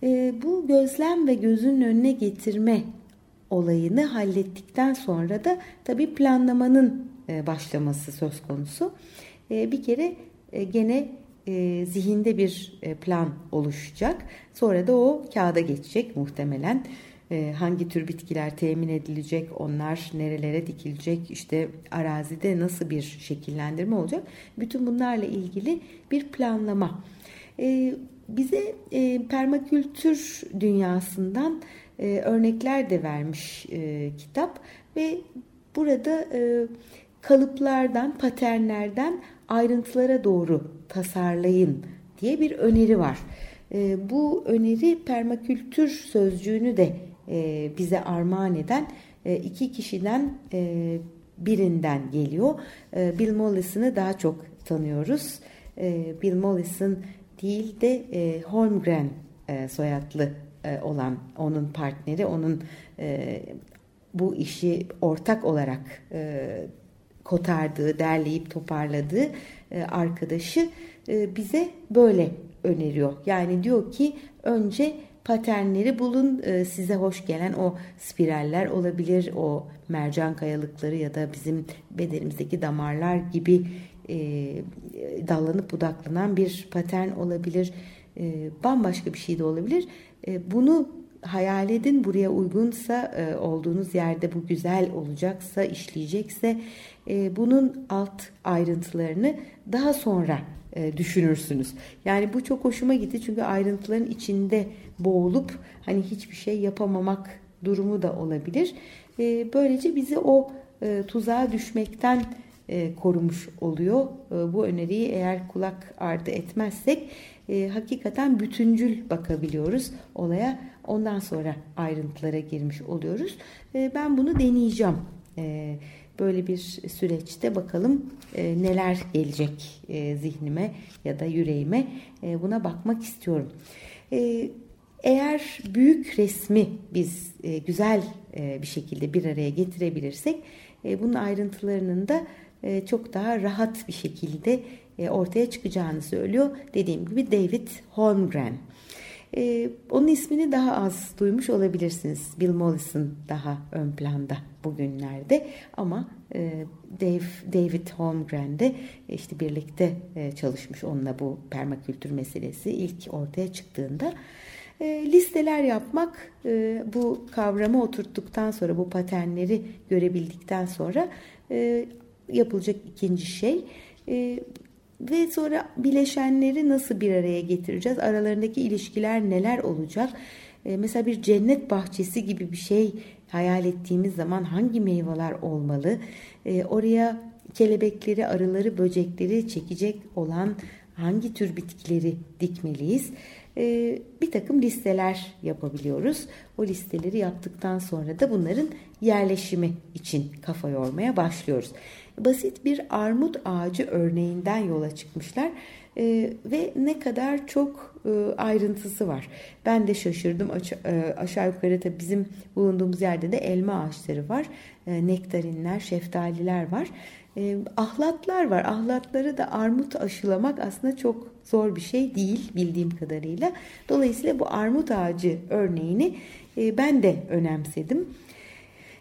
E, 0.02 0.34
bu 0.42 0.66
gözlem 0.66 1.26
ve 1.26 1.34
gözün 1.34 1.80
önüne 1.80 2.12
getirme 2.12 2.82
olayını 3.50 4.04
hallettikten 4.04 4.94
sonra 4.94 5.44
da 5.44 5.58
tabii 5.84 6.14
planlamanın 6.14 7.10
başlaması 7.46 8.12
söz 8.12 8.42
konusu. 8.42 8.92
Bir 9.50 9.82
kere 9.82 10.16
gene 10.72 11.08
zihinde 11.86 12.38
bir 12.38 12.80
plan 13.00 13.28
oluşacak. 13.52 14.22
Sonra 14.54 14.86
da 14.86 14.96
o 14.96 15.24
kağıda 15.34 15.60
geçecek 15.60 16.16
muhtemelen. 16.16 16.84
Hangi 17.58 17.88
tür 17.88 18.08
bitkiler 18.08 18.56
temin 18.56 18.88
edilecek, 18.88 19.60
onlar 19.60 20.10
nerelere 20.14 20.66
dikilecek, 20.66 21.30
işte 21.30 21.68
arazide 21.90 22.60
nasıl 22.60 22.90
bir 22.90 23.02
şekillendirme 23.02 23.96
olacak. 23.96 24.22
Bütün 24.58 24.86
bunlarla 24.86 25.24
ilgili 25.24 25.80
bir 26.10 26.28
planlama. 26.28 27.04
Bize 28.28 28.74
e, 28.92 29.22
permakültür 29.28 30.42
dünyasından 30.60 31.62
e, 31.98 32.20
örnekler 32.20 32.90
de 32.90 33.02
vermiş 33.02 33.66
e, 33.72 34.10
kitap 34.18 34.60
ve 34.96 35.18
burada 35.76 36.24
kalıplardan, 37.20 38.18
paternlerden 38.18 39.22
ayrıntılara 39.48 40.24
doğru 40.24 40.70
tasarlayın 40.88 41.84
diye 42.20 42.40
bir 42.40 42.50
öneri 42.50 42.98
var. 42.98 43.18
Bu 44.10 44.44
öneri 44.46 45.04
permakültür 45.04 45.88
sözcüğünü 45.88 46.76
de 46.76 46.96
e, 47.28 47.70
bize 47.78 48.00
armağan 48.00 48.54
eden 48.54 48.86
e, 49.24 49.36
iki 49.36 49.72
kişiden 49.72 50.38
e, 50.52 50.98
birinden 51.38 52.10
geliyor. 52.12 52.54
E, 52.96 53.18
Bill 53.18 53.36
Mollison'ı 53.36 53.96
daha 53.96 54.18
çok 54.18 54.44
tanıyoruz. 54.64 55.40
E, 55.78 56.14
Bill 56.22 56.34
Mollison 56.34 56.96
değil 57.42 57.80
de 57.80 58.02
e, 58.12 58.42
Holmgren 58.42 59.10
e, 59.48 59.68
soyadlı 59.68 60.30
e, 60.66 60.82
olan 60.82 61.18
onun 61.38 61.72
partneri, 61.72 62.26
onun 62.26 62.62
e, 62.98 63.40
bu 64.14 64.34
işi 64.34 64.86
ortak 65.00 65.44
olarak 65.44 66.02
e, 66.12 66.46
kotardığı, 67.24 67.98
derleyip 67.98 68.50
toparladığı 68.50 69.26
e, 69.70 69.82
arkadaşı 69.82 70.68
e, 71.08 71.36
bize 71.36 71.68
böyle 71.90 72.30
öneriyor. 72.64 73.12
Yani 73.26 73.62
diyor 73.62 73.92
ki 73.92 74.12
önce 74.42 74.96
paternleri 75.24 75.98
bulun 75.98 76.42
e, 76.44 76.64
size 76.64 76.94
hoş 76.94 77.26
gelen 77.26 77.52
o 77.52 77.74
spiraller 77.98 78.66
olabilir 78.66 79.32
o 79.36 79.66
mercan 79.88 80.36
kayalıkları 80.36 80.96
ya 80.96 81.14
da 81.14 81.28
bizim 81.32 81.64
bedenimizdeki 81.90 82.62
damarlar 82.62 83.16
gibi 83.16 83.66
e, 84.08 84.16
dallanıp 85.28 85.72
budaklanan 85.72 86.36
bir 86.36 86.68
patern 86.70 87.10
olabilir 87.10 87.72
e, 88.16 88.50
bambaşka 88.64 89.12
bir 89.12 89.18
şey 89.18 89.38
de 89.38 89.44
olabilir 89.44 89.88
bunu 90.50 90.88
hayal 91.22 91.70
edin 91.70 92.04
buraya 92.04 92.30
uygunsa 92.30 93.12
olduğunuz 93.40 93.94
yerde 93.94 94.34
bu 94.34 94.46
güzel 94.46 94.90
olacaksa 94.94 95.64
işleyecekse 95.64 96.60
bunun 97.36 97.86
alt 97.88 98.22
ayrıntılarını 98.44 99.34
daha 99.72 99.92
sonra 99.92 100.38
e, 100.76 100.96
düşünürsünüz. 100.96 101.74
Yani 102.04 102.32
bu 102.32 102.44
çok 102.44 102.64
hoşuma 102.64 102.94
gitti 102.94 103.20
çünkü 103.22 103.42
ayrıntıların 103.42 104.06
içinde 104.06 104.66
boğulup 104.98 105.58
hani 105.86 106.02
hiçbir 106.02 106.36
şey 106.36 106.60
yapamamak 106.60 107.40
durumu 107.64 108.02
da 108.02 108.12
olabilir. 108.12 108.74
E, 109.18 109.52
böylece 109.54 109.96
bizi 109.96 110.18
o 110.18 110.52
e, 110.82 111.02
tuzağa 111.08 111.52
düşmekten 111.52 112.24
e, 112.68 112.94
korumuş 112.94 113.48
oluyor. 113.60 114.06
E, 114.30 114.52
bu 114.52 114.66
öneriyi 114.66 115.08
eğer 115.08 115.48
kulak 115.48 115.94
ardı 115.98 116.30
etmezsek 116.30 117.10
e, 117.48 117.68
hakikaten 117.68 118.40
bütüncül 118.40 119.10
bakabiliyoruz 119.10 119.90
olaya. 120.14 120.58
Ondan 120.86 121.18
sonra 121.18 121.56
ayrıntılara 121.76 122.38
girmiş 122.38 122.82
oluyoruz. 122.82 123.38
Ben 123.74 124.18
bunu 124.18 124.38
deneyeceğim. 124.38 124.96
Böyle 126.18 126.46
bir 126.46 126.58
süreçte 126.88 127.54
bakalım 127.54 128.06
neler 128.36 128.98
gelecek 129.12 129.82
zihnime 130.20 130.74
ya 131.04 131.20
da 131.20 131.24
yüreğime 131.24 131.86
buna 132.22 132.64
bakmak 132.64 133.02
istiyorum. 133.02 133.52
Eğer 135.02 135.58
büyük 135.74 136.18
resmi 136.18 136.66
biz 136.94 137.34
güzel 137.66 138.02
bir 138.62 138.66
şekilde 138.66 139.14
bir 139.14 139.24
araya 139.24 139.50
getirebilirsek 139.50 140.36
bunun 140.84 141.14
ayrıntılarının 141.14 142.08
da 142.08 142.26
çok 142.86 143.14
daha 143.14 143.42
rahat 143.42 143.88
bir 143.88 143.92
şekilde 143.92 144.60
e, 144.98 145.10
ortaya 145.10 145.50
çıkacağını 145.50 146.02
söylüyor. 146.02 146.56
Dediğim 146.74 147.06
gibi 147.06 147.32
David 147.32 147.68
Holmgren. 147.90 148.52
E, 149.36 149.70
onun 149.90 150.06
ismini 150.06 150.52
daha 150.52 150.76
az 150.76 151.14
duymuş 151.18 151.50
olabilirsiniz. 151.50 152.28
Bill 152.40 152.52
Mollison 152.52 153.14
daha 153.28 153.58
ön 153.72 153.92
planda 153.92 154.36
bugünlerde 154.64 155.46
ama 155.76 156.08
Dave, 157.00 157.52
David 157.52 157.88
Holmgren 157.88 158.58
de 158.58 158.72
işte 159.08 159.40
birlikte 159.40 159.92
çalışmış 160.36 160.84
onunla 160.84 161.18
bu 161.18 161.38
permakültür 161.50 162.10
meselesi 162.10 162.70
ilk 162.70 163.14
ortaya 163.14 163.52
çıktığında. 163.52 164.12
listeler 164.80 165.64
yapmak 165.64 166.32
bu 166.94 167.26
kavramı 167.30 167.82
oturttuktan 167.82 168.50
sonra 168.50 168.76
bu 168.76 168.90
paternleri 168.90 169.62
görebildikten 169.90 170.66
sonra 170.66 171.08
yapılacak 172.32 172.76
ikinci 172.86 173.26
şey. 173.26 173.64
E, 174.08 174.40
ve 175.00 175.26
sonra 175.26 175.68
bileşenleri 175.76 176.68
nasıl 176.68 177.00
bir 177.00 177.14
araya 177.14 177.40
getireceğiz? 177.40 177.98
Aralarındaki 177.98 178.60
ilişkiler 178.60 179.30
neler 179.30 179.58
olacak? 179.58 180.10
E, 180.64 180.76
mesela 180.76 181.06
bir 181.06 181.22
cennet 181.22 181.70
bahçesi 181.70 182.24
gibi 182.24 182.52
bir 182.52 182.56
şey 182.56 182.92
hayal 183.28 183.64
ettiğimiz 183.64 184.14
zaman 184.14 184.44
hangi 184.44 184.80
meyveler 184.80 185.32
olmalı? 185.32 185.98
E, 186.46 186.64
oraya 186.64 187.20
kelebekleri, 187.54 188.26
arıları, 188.26 188.78
böcekleri 188.78 189.48
çekecek 189.48 190.02
olan 190.16 190.54
hangi 190.94 191.34
tür 191.34 191.56
bitkileri 191.56 192.14
dikmeliyiz? 192.40 193.10
E, 193.56 193.98
bir 194.22 194.30
takım 194.30 194.62
listeler 194.62 195.34
yapabiliyoruz. 195.42 196.26
O 196.58 196.64
listeleri 196.64 197.18
yaptıktan 197.18 197.78
sonra 197.78 198.20
da 198.20 198.30
bunların 198.30 198.68
yerleşimi 199.00 199.72
için 199.94 200.32
kafa 200.42 200.68
yormaya 200.68 201.16
başlıyoruz 201.16 201.72
basit 202.18 202.64
bir 202.64 202.80
armut 202.90 203.36
ağacı 203.44 203.86
örneğinden 203.86 204.58
yola 204.58 204.94
çıkmışlar 204.94 205.50
e, 205.98 206.32
ve 206.46 206.72
ne 206.76 206.98
kadar 206.98 207.46
çok 207.46 207.94
e, 208.04 208.10
ayrıntısı 208.38 209.08
var. 209.08 209.28
Ben 209.66 209.86
de 209.86 209.94
şaşırdım 209.94 210.50
Aş 210.50 210.72
e, 210.72 211.14
aşağı 211.16 211.46
yukarı 211.46 211.84
da 211.84 211.98
bizim 211.98 212.28
bulunduğumuz 212.56 213.00
yerde 213.00 213.32
de 213.32 213.36
elma 213.36 213.72
ağaçları 213.72 214.28
var, 214.28 214.46
e, 214.86 215.06
nektarinler, 215.06 215.80
şeftaliler 215.80 216.72
var. 216.72 216.88
E, 217.36 217.56
ahlatlar 217.76 218.50
var. 218.50 218.64
Ahlatları 218.64 219.38
da 219.38 219.52
armut 219.52 219.96
aşılamak 219.96 220.58
aslında 220.58 220.96
çok 220.96 221.28
zor 221.44 221.76
bir 221.76 221.80
şey 221.80 222.14
değil 222.14 222.50
bildiğim 222.54 222.90
kadarıyla. 222.90 223.52
Dolayısıyla 223.88 224.38
bu 224.38 224.52
armut 224.52 224.90
ağacı 224.90 225.38
örneğini 225.50 226.14
e, 226.58 226.78
ben 226.78 227.02
de 227.02 227.16
önemsedim. 227.30 228.08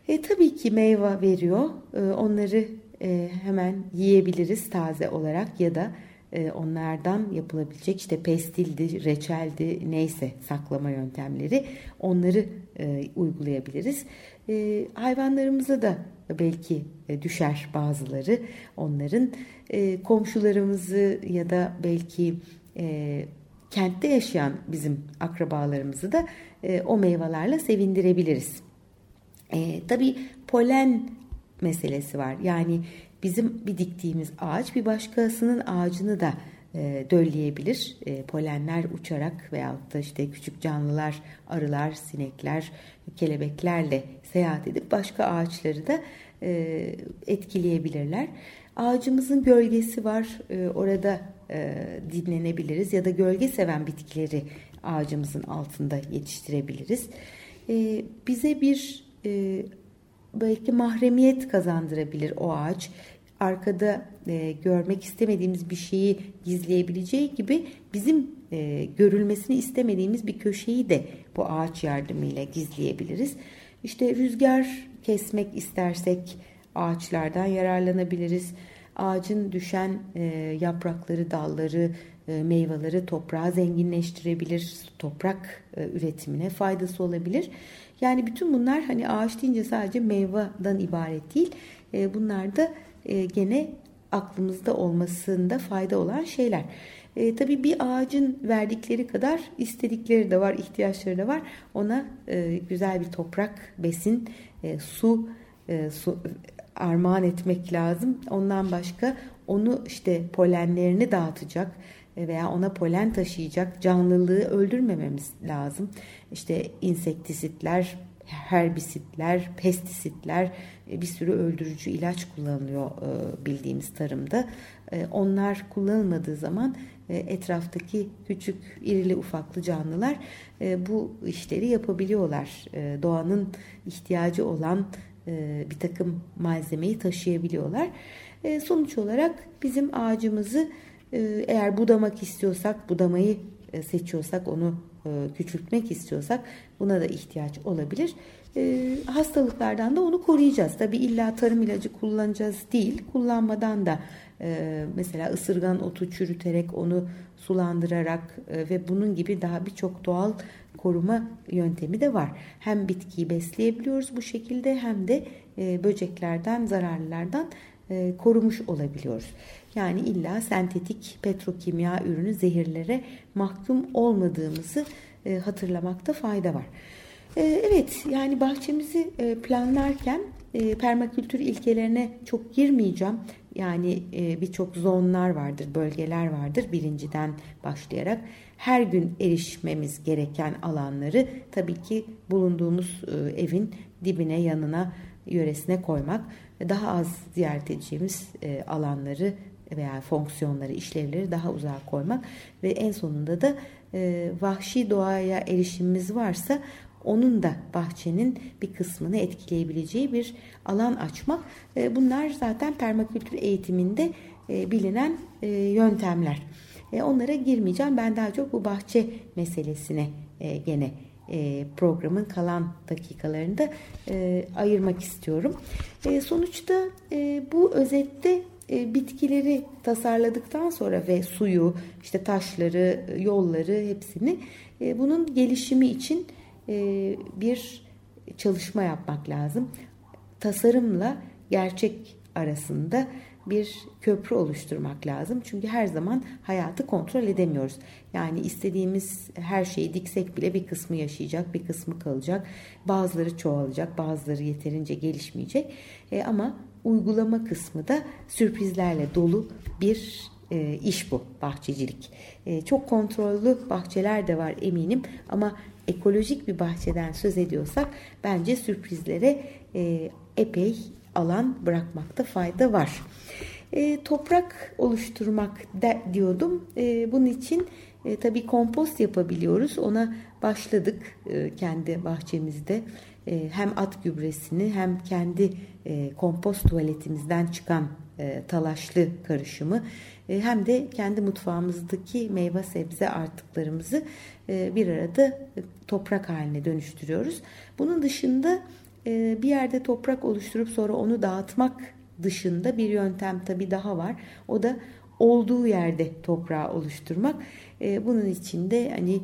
E, 0.07 0.21
tabii 0.21 0.55
ki 0.55 0.71
meyve 0.71 1.21
veriyor. 1.21 1.69
E, 1.93 2.01
onları 2.01 2.65
e, 3.05 3.29
hemen 3.43 3.75
yiyebiliriz 3.93 4.69
taze 4.69 5.09
olarak 5.09 5.59
ya 5.59 5.75
da 5.75 5.91
e, 6.33 6.51
onlardan 6.51 7.31
yapılabilecek 7.31 7.99
işte 7.99 8.23
pestildi, 8.23 9.03
reçeldi 9.03 9.91
neyse 9.91 10.31
saklama 10.47 10.89
yöntemleri 10.89 11.65
onları 11.99 12.45
e, 12.79 13.03
uygulayabiliriz. 13.15 14.05
E, 14.49 14.85
hayvanlarımıza 14.93 15.81
da 15.81 15.97
belki 16.39 16.81
düşer 17.21 17.69
bazıları 17.73 18.39
onların 18.77 19.31
komşularımızı 20.03 21.19
ya 21.29 21.49
da 21.49 21.73
belki 21.83 22.35
kentte 23.71 24.07
yaşayan 24.07 24.53
bizim 24.67 25.03
akrabalarımızı 25.19 26.11
da 26.11 26.25
o 26.85 26.97
meyvelerle 26.97 27.59
sevindirebiliriz. 27.59 28.61
E, 29.53 29.87
tabii 29.87 30.15
polen 30.47 31.09
meselesi 31.61 32.17
var. 32.17 32.35
Yani 32.43 32.81
bizim 33.23 33.65
bir 33.67 33.77
diktiğimiz 33.77 34.31
ağaç 34.39 34.75
bir 34.75 34.85
başkasının 34.85 35.59
ağacını 35.59 36.19
da 36.19 36.33
e, 36.75 37.05
dölleyebilir. 37.11 37.97
E, 38.05 38.21
polenler 38.21 38.83
uçarak 38.83 39.53
veyahut 39.53 39.93
da 39.93 39.99
işte 39.99 40.29
küçük 40.31 40.61
canlılar, 40.61 41.21
arılar, 41.47 41.91
sinekler, 41.91 42.71
kelebeklerle 43.15 44.03
seyahat 44.33 44.67
edip 44.67 44.91
başka 44.91 45.25
ağaçları 45.25 45.87
da 45.87 46.01
e, 46.41 46.95
etkileyebilirler. 47.27 48.27
Ağacımızın 48.75 49.43
gölgesi 49.43 50.03
var. 50.03 50.27
E, 50.49 50.69
orada 50.69 51.21
e, 51.49 51.87
dinlenebiliriz 52.11 52.93
ya 52.93 53.05
da 53.05 53.09
gölge 53.09 53.47
seven 53.47 53.87
bitkileri 53.87 54.43
ağacımızın 54.83 55.43
altında 55.43 55.95
yetiştirebiliriz. 56.11 57.09
E, 57.69 58.05
bize 58.27 58.61
bir 58.61 59.05
e, 59.25 59.61
belki 60.41 60.71
mahremiyet 60.71 61.47
kazandırabilir 61.47 62.33
o 62.37 62.53
ağaç. 62.53 62.89
Arkada 63.39 64.05
e, 64.27 64.51
görmek 64.51 65.03
istemediğimiz 65.03 65.69
bir 65.69 65.75
şeyi 65.75 66.19
gizleyebileceği 66.45 67.35
gibi 67.35 67.65
bizim 67.93 68.27
e, 68.51 68.87
görülmesini 68.97 69.55
istemediğimiz 69.55 70.27
bir 70.27 70.39
köşeyi 70.39 70.89
de 70.89 71.03
bu 71.35 71.45
ağaç 71.45 71.83
yardımıyla 71.83 72.43
gizleyebiliriz. 72.43 73.35
İşte 73.83 74.15
rüzgar 74.15 74.87
kesmek 75.03 75.57
istersek 75.57 76.37
ağaçlardan 76.75 77.45
yararlanabiliriz. 77.45 78.53
Ağacın 78.95 79.51
düşen 79.51 79.99
e, 80.15 80.23
yaprakları, 80.61 81.31
dalları, 81.31 81.91
e, 82.27 82.43
meyveleri 82.43 83.05
toprağı 83.05 83.51
zenginleştirebilir, 83.51 84.89
toprak 84.99 85.63
e, 85.77 85.87
üretimine 85.87 86.49
faydası 86.49 87.03
olabilir. 87.03 87.49
Yani 88.01 88.27
bütün 88.27 88.53
bunlar 88.53 88.83
hani 88.83 89.09
ağaç 89.09 89.41
deyince 89.41 89.63
sadece 89.63 89.99
meyveden 89.99 90.79
ibaret 90.79 91.35
değil. 91.35 91.51
E, 91.93 92.13
bunlar 92.13 92.55
da 92.55 92.71
e, 93.05 93.25
gene 93.25 93.67
aklımızda 94.11 94.73
olmasında 94.73 95.59
fayda 95.59 95.99
olan 95.99 96.23
şeyler. 96.23 96.63
E, 97.15 97.35
tabii 97.35 97.63
bir 97.63 97.75
ağacın 97.79 98.37
verdikleri 98.43 99.07
kadar 99.07 99.41
istedikleri 99.57 100.31
de 100.31 100.39
var, 100.39 100.53
ihtiyaçları 100.53 101.17
da 101.17 101.27
var. 101.27 101.41
Ona 101.73 102.05
e, 102.27 102.59
güzel 102.69 102.99
bir 102.99 103.11
toprak, 103.11 103.73
besin, 103.77 104.29
e, 104.63 104.79
su, 104.79 105.29
e, 105.69 105.89
su 105.89 106.17
armağan 106.75 107.23
etmek 107.23 107.73
lazım. 107.73 108.17
Ondan 108.29 108.71
başka 108.71 109.17
onu 109.47 109.81
işte 109.87 110.27
polenlerini 110.33 111.11
dağıtacak 111.11 111.71
veya 112.17 112.49
ona 112.49 112.73
polen 112.73 113.13
taşıyacak 113.13 113.81
canlılığı 113.81 114.39
öldürmememiz 114.39 115.31
lazım. 115.47 115.89
İşte 116.31 116.71
insektisitler, 116.81 117.95
herbisitler, 118.25 119.49
pestisitler 119.57 120.51
e, 120.91 121.01
bir 121.01 121.05
sürü 121.05 121.31
öldürücü 121.31 121.89
ilaç 121.89 122.27
kullanılıyor 122.35 122.91
e, 122.91 123.45
bildiğimiz 123.45 123.93
tarımda. 123.93 124.47
E, 124.91 125.05
onlar 125.11 125.65
kullanılmadığı 125.69 126.35
zaman 126.35 126.75
etraftaki 127.09 128.09
küçük 128.27 128.55
irili 128.81 129.15
ufaklı 129.15 129.61
canlılar 129.61 130.15
bu 130.61 131.11
işleri 131.25 131.67
yapabiliyorlar. 131.67 132.65
Doğanın 133.03 133.47
ihtiyacı 133.85 134.47
olan 134.47 134.87
bir 135.69 135.79
takım 135.79 136.23
malzemeyi 136.39 136.99
taşıyabiliyorlar. 136.99 137.87
Sonuç 138.63 138.97
olarak 138.97 139.47
bizim 139.63 139.95
ağacımızı 139.95 140.69
eğer 141.47 141.77
budamak 141.77 142.23
istiyorsak 142.23 142.89
budamayı 142.89 143.37
seçiyorsak 143.91 144.47
onu 144.47 144.75
küçültmek 145.37 145.91
istiyorsak 145.91 146.39
buna 146.79 147.01
da 147.01 147.05
ihtiyaç 147.05 147.59
olabilir. 147.65 148.15
E, 148.57 148.95
hastalıklardan 149.05 149.95
da 149.95 150.01
onu 150.01 150.23
koruyacağız. 150.23 150.77
Tabi 150.77 150.97
illa 150.97 151.35
tarım 151.35 151.61
ilacı 151.61 151.93
kullanacağız 151.93 152.55
değil. 152.73 153.01
Kullanmadan 153.11 153.85
da 153.85 153.99
e, 154.41 154.85
mesela 154.95 155.29
ısırgan 155.29 155.83
otu 155.83 156.11
çürüterek 156.11 156.77
onu 156.77 157.07
sulandırarak 157.37 158.37
e, 158.47 158.69
ve 158.69 158.87
bunun 158.87 159.15
gibi 159.15 159.41
daha 159.41 159.65
birçok 159.65 160.05
doğal 160.05 160.31
koruma 160.77 161.27
yöntemi 161.51 162.01
de 162.01 162.13
var. 162.13 162.29
Hem 162.59 162.87
bitkiyi 162.87 163.29
besleyebiliyoruz 163.29 164.15
bu 164.15 164.21
şekilde 164.21 164.75
hem 164.75 165.07
de 165.07 165.23
e, 165.57 165.83
böceklerden, 165.83 166.65
zararlılardan 166.65 167.47
e, 167.89 168.13
korumuş 168.17 168.61
olabiliyoruz. 168.61 169.33
Yani 169.75 169.99
illa 169.99 170.41
sentetik 170.41 171.17
petrokimya 171.21 172.03
ürünü 172.05 172.33
zehirlere 172.33 173.03
mahkum 173.35 173.85
olmadığımızı 173.93 174.85
e, 175.25 175.37
hatırlamakta 175.37 176.13
fayda 176.13 176.53
var. 176.53 176.65
E, 177.37 177.41
evet 177.41 178.05
yani 178.09 178.39
bahçemizi 178.39 179.09
e, 179.19 179.35
planlarken 179.35 180.21
permakültür 180.79 181.39
ilkelerine 181.39 182.09
çok 182.25 182.53
girmeyeceğim. 182.53 183.19
Yani 183.55 184.03
birçok 184.41 184.75
zonlar 184.75 185.29
vardır, 185.29 185.67
bölgeler 185.75 186.27
vardır 186.27 186.65
birinciden 186.71 187.33
başlayarak. 187.63 188.21
Her 188.57 188.81
gün 188.81 189.15
erişmemiz 189.19 190.03
gereken 190.03 190.53
alanları 190.61 191.27
tabii 191.51 191.81
ki 191.81 192.05
bulunduğumuz 192.29 193.01
evin 193.37 193.71
dibine, 194.03 194.41
yanına, 194.41 194.93
yöresine 195.25 195.81
koymak. 195.81 196.21
Daha 196.69 196.91
az 196.91 197.17
ziyaret 197.33 197.71
edeceğimiz 197.71 198.29
alanları 198.67 199.33
veya 199.71 200.01
fonksiyonları, 200.01 200.71
işlevleri 200.71 201.31
daha 201.31 201.51
uzağa 201.51 201.79
koymak 201.85 202.25
ve 202.63 202.69
en 202.69 202.91
sonunda 202.91 203.41
da 203.41 203.55
e, 203.93 204.31
vahşi 204.41 204.89
doğaya 204.89 205.39
erişimimiz 205.39 206.15
varsa 206.15 206.59
onun 207.05 207.43
da 207.43 207.55
bahçenin 207.73 208.39
bir 208.61 208.73
kısmını 208.73 209.17
etkileyebileceği 209.17 210.13
bir 210.13 210.35
alan 210.65 210.95
açmak. 210.95 211.39
E, 211.77 211.95
bunlar 211.95 212.29
zaten 212.29 212.73
permakültür 212.73 213.37
eğitiminde 213.37 214.11
e, 214.49 214.71
bilinen 214.71 215.17
e, 215.41 215.47
yöntemler. 215.47 216.41
Onlara 216.93 217.33
girmeyeceğim. 217.33 217.97
Ben 217.97 218.15
daha 218.15 218.33
çok 218.33 218.53
bu 218.53 218.65
bahçe 218.65 219.05
meselesine 219.35 220.07
gene 220.65 220.91
programın 221.77 222.25
kalan 222.25 222.73
dakikalarında 222.89 223.69
ayırmak 224.55 225.01
istiyorum. 225.01 225.55
Sonuçta 226.21 226.73
bu 227.51 227.73
özette 227.73 228.41
bitkileri 228.69 229.65
tasarladıktan 229.83 230.69
sonra 230.69 231.07
ve 231.07 231.23
suyu, 231.23 231.75
işte 232.03 232.23
taşları, 232.23 233.05
yolları 233.19 233.87
hepsini 233.87 234.39
bunun 234.97 235.33
gelişimi 235.35 235.87
için 235.87 236.27
e, 236.69 237.15
bir 237.35 237.85
çalışma 238.37 238.83
yapmak 238.83 239.29
lazım. 239.29 239.69
Tasarımla 240.39 241.17
gerçek 241.49 242.15
arasında 242.35 243.07
bir 243.45 243.75
köprü 244.01 244.35
oluşturmak 244.35 245.07
lazım. 245.07 245.41
Çünkü 245.43 245.67
her 245.67 245.87
zaman 245.87 246.23
hayatı 246.43 246.87
kontrol 246.87 247.23
edemiyoruz. 247.23 247.75
Yani 248.13 248.39
istediğimiz 248.39 249.29
her 249.35 249.65
şeyi 249.65 249.93
diksek 249.93 250.37
bile 250.37 250.53
bir 250.53 250.67
kısmı 250.67 250.95
yaşayacak, 250.95 251.53
bir 251.53 251.65
kısmı 251.65 251.99
kalacak. 251.99 252.47
Bazıları 252.85 253.37
çoğalacak, 253.37 253.97
bazıları 253.97 254.43
yeterince 254.43 254.93
gelişmeyecek. 254.93 255.73
E, 256.11 256.23
ama 256.23 256.57
uygulama 256.85 257.43
kısmı 257.43 257.87
da 257.87 257.99
sürprizlerle 258.27 259.07
dolu 259.15 259.47
bir 259.81 260.31
e, 260.51 260.79
iş 260.83 261.11
bu 261.11 261.23
bahçecilik. 261.41 262.11
E, 262.45 262.61
çok 262.61 262.89
kontrollü 262.89 263.57
bahçeler 263.69 264.27
de 264.27 264.37
var 264.37 264.55
eminim 264.61 265.01
ama 265.29 265.55
ekolojik 265.87 266.47
bir 266.47 266.59
bahçeden 266.59 267.11
söz 267.11 267.37
ediyorsak 267.37 267.87
bence 268.23 268.55
sürprizlere 268.55 269.43
e, 269.75 270.11
epey 270.37 270.77
alan 271.15 271.55
bırakmakta 271.65 272.23
fayda 272.23 272.73
var. 272.73 273.01
E, 273.73 274.03
toprak 274.03 274.75
oluşturmak 274.77 275.81
de, 275.81 276.01
diyordum. 276.13 276.67
E, 276.77 277.11
bunun 277.11 277.25
için 277.25 277.67
e, 278.05 278.15
tabii 278.15 278.45
kompost 278.45 278.99
yapabiliyoruz. 278.99 279.79
Ona 279.79 280.15
başladık 280.41 281.03
e, 281.29 281.55
kendi 281.55 282.03
bahçemizde. 282.03 282.81
E, 283.27 283.49
hem 283.51 283.73
at 283.77 284.03
gübresini 284.03 284.71
hem 284.73 284.99
kendi 284.99 285.53
e, 285.85 286.13
kompost 286.17 286.69
tuvaletimizden 286.69 287.47
çıkan 287.47 287.87
e, 288.19 288.43
talaşlı 288.47 289.07
karışımı 289.27 289.83
e, 290.29 290.39
hem 290.41 290.65
de 290.65 290.89
kendi 290.89 291.21
mutfağımızdaki 291.21 292.29
meyve 292.29 292.63
sebze 292.63 293.09
artıklarımızı 293.09 294.03
e, 294.49 294.75
bir 294.75 294.87
arada 294.87 295.39
toprak 295.87 296.29
haline 296.29 296.65
dönüştürüyoruz. 296.65 297.41
Bunun 297.79 298.01
dışında 298.01 298.59
bir 299.05 299.49
yerde 299.49 299.83
toprak 299.83 300.25
oluşturup 300.25 300.69
sonra 300.69 300.93
onu 300.93 301.21
dağıtmak 301.21 301.81
dışında 302.23 302.77
bir 302.77 302.89
yöntem 302.89 303.41
tabii 303.45 303.71
daha 303.71 303.97
var. 303.97 304.15
O 304.47 304.63
da 304.63 304.77
olduğu 305.19 305.67
yerde 305.67 306.21
toprağı 306.23 306.73
oluşturmak. 306.73 307.35
Bunun 307.81 308.25
için 308.25 308.71
de 308.71 308.91
hani 308.95 309.21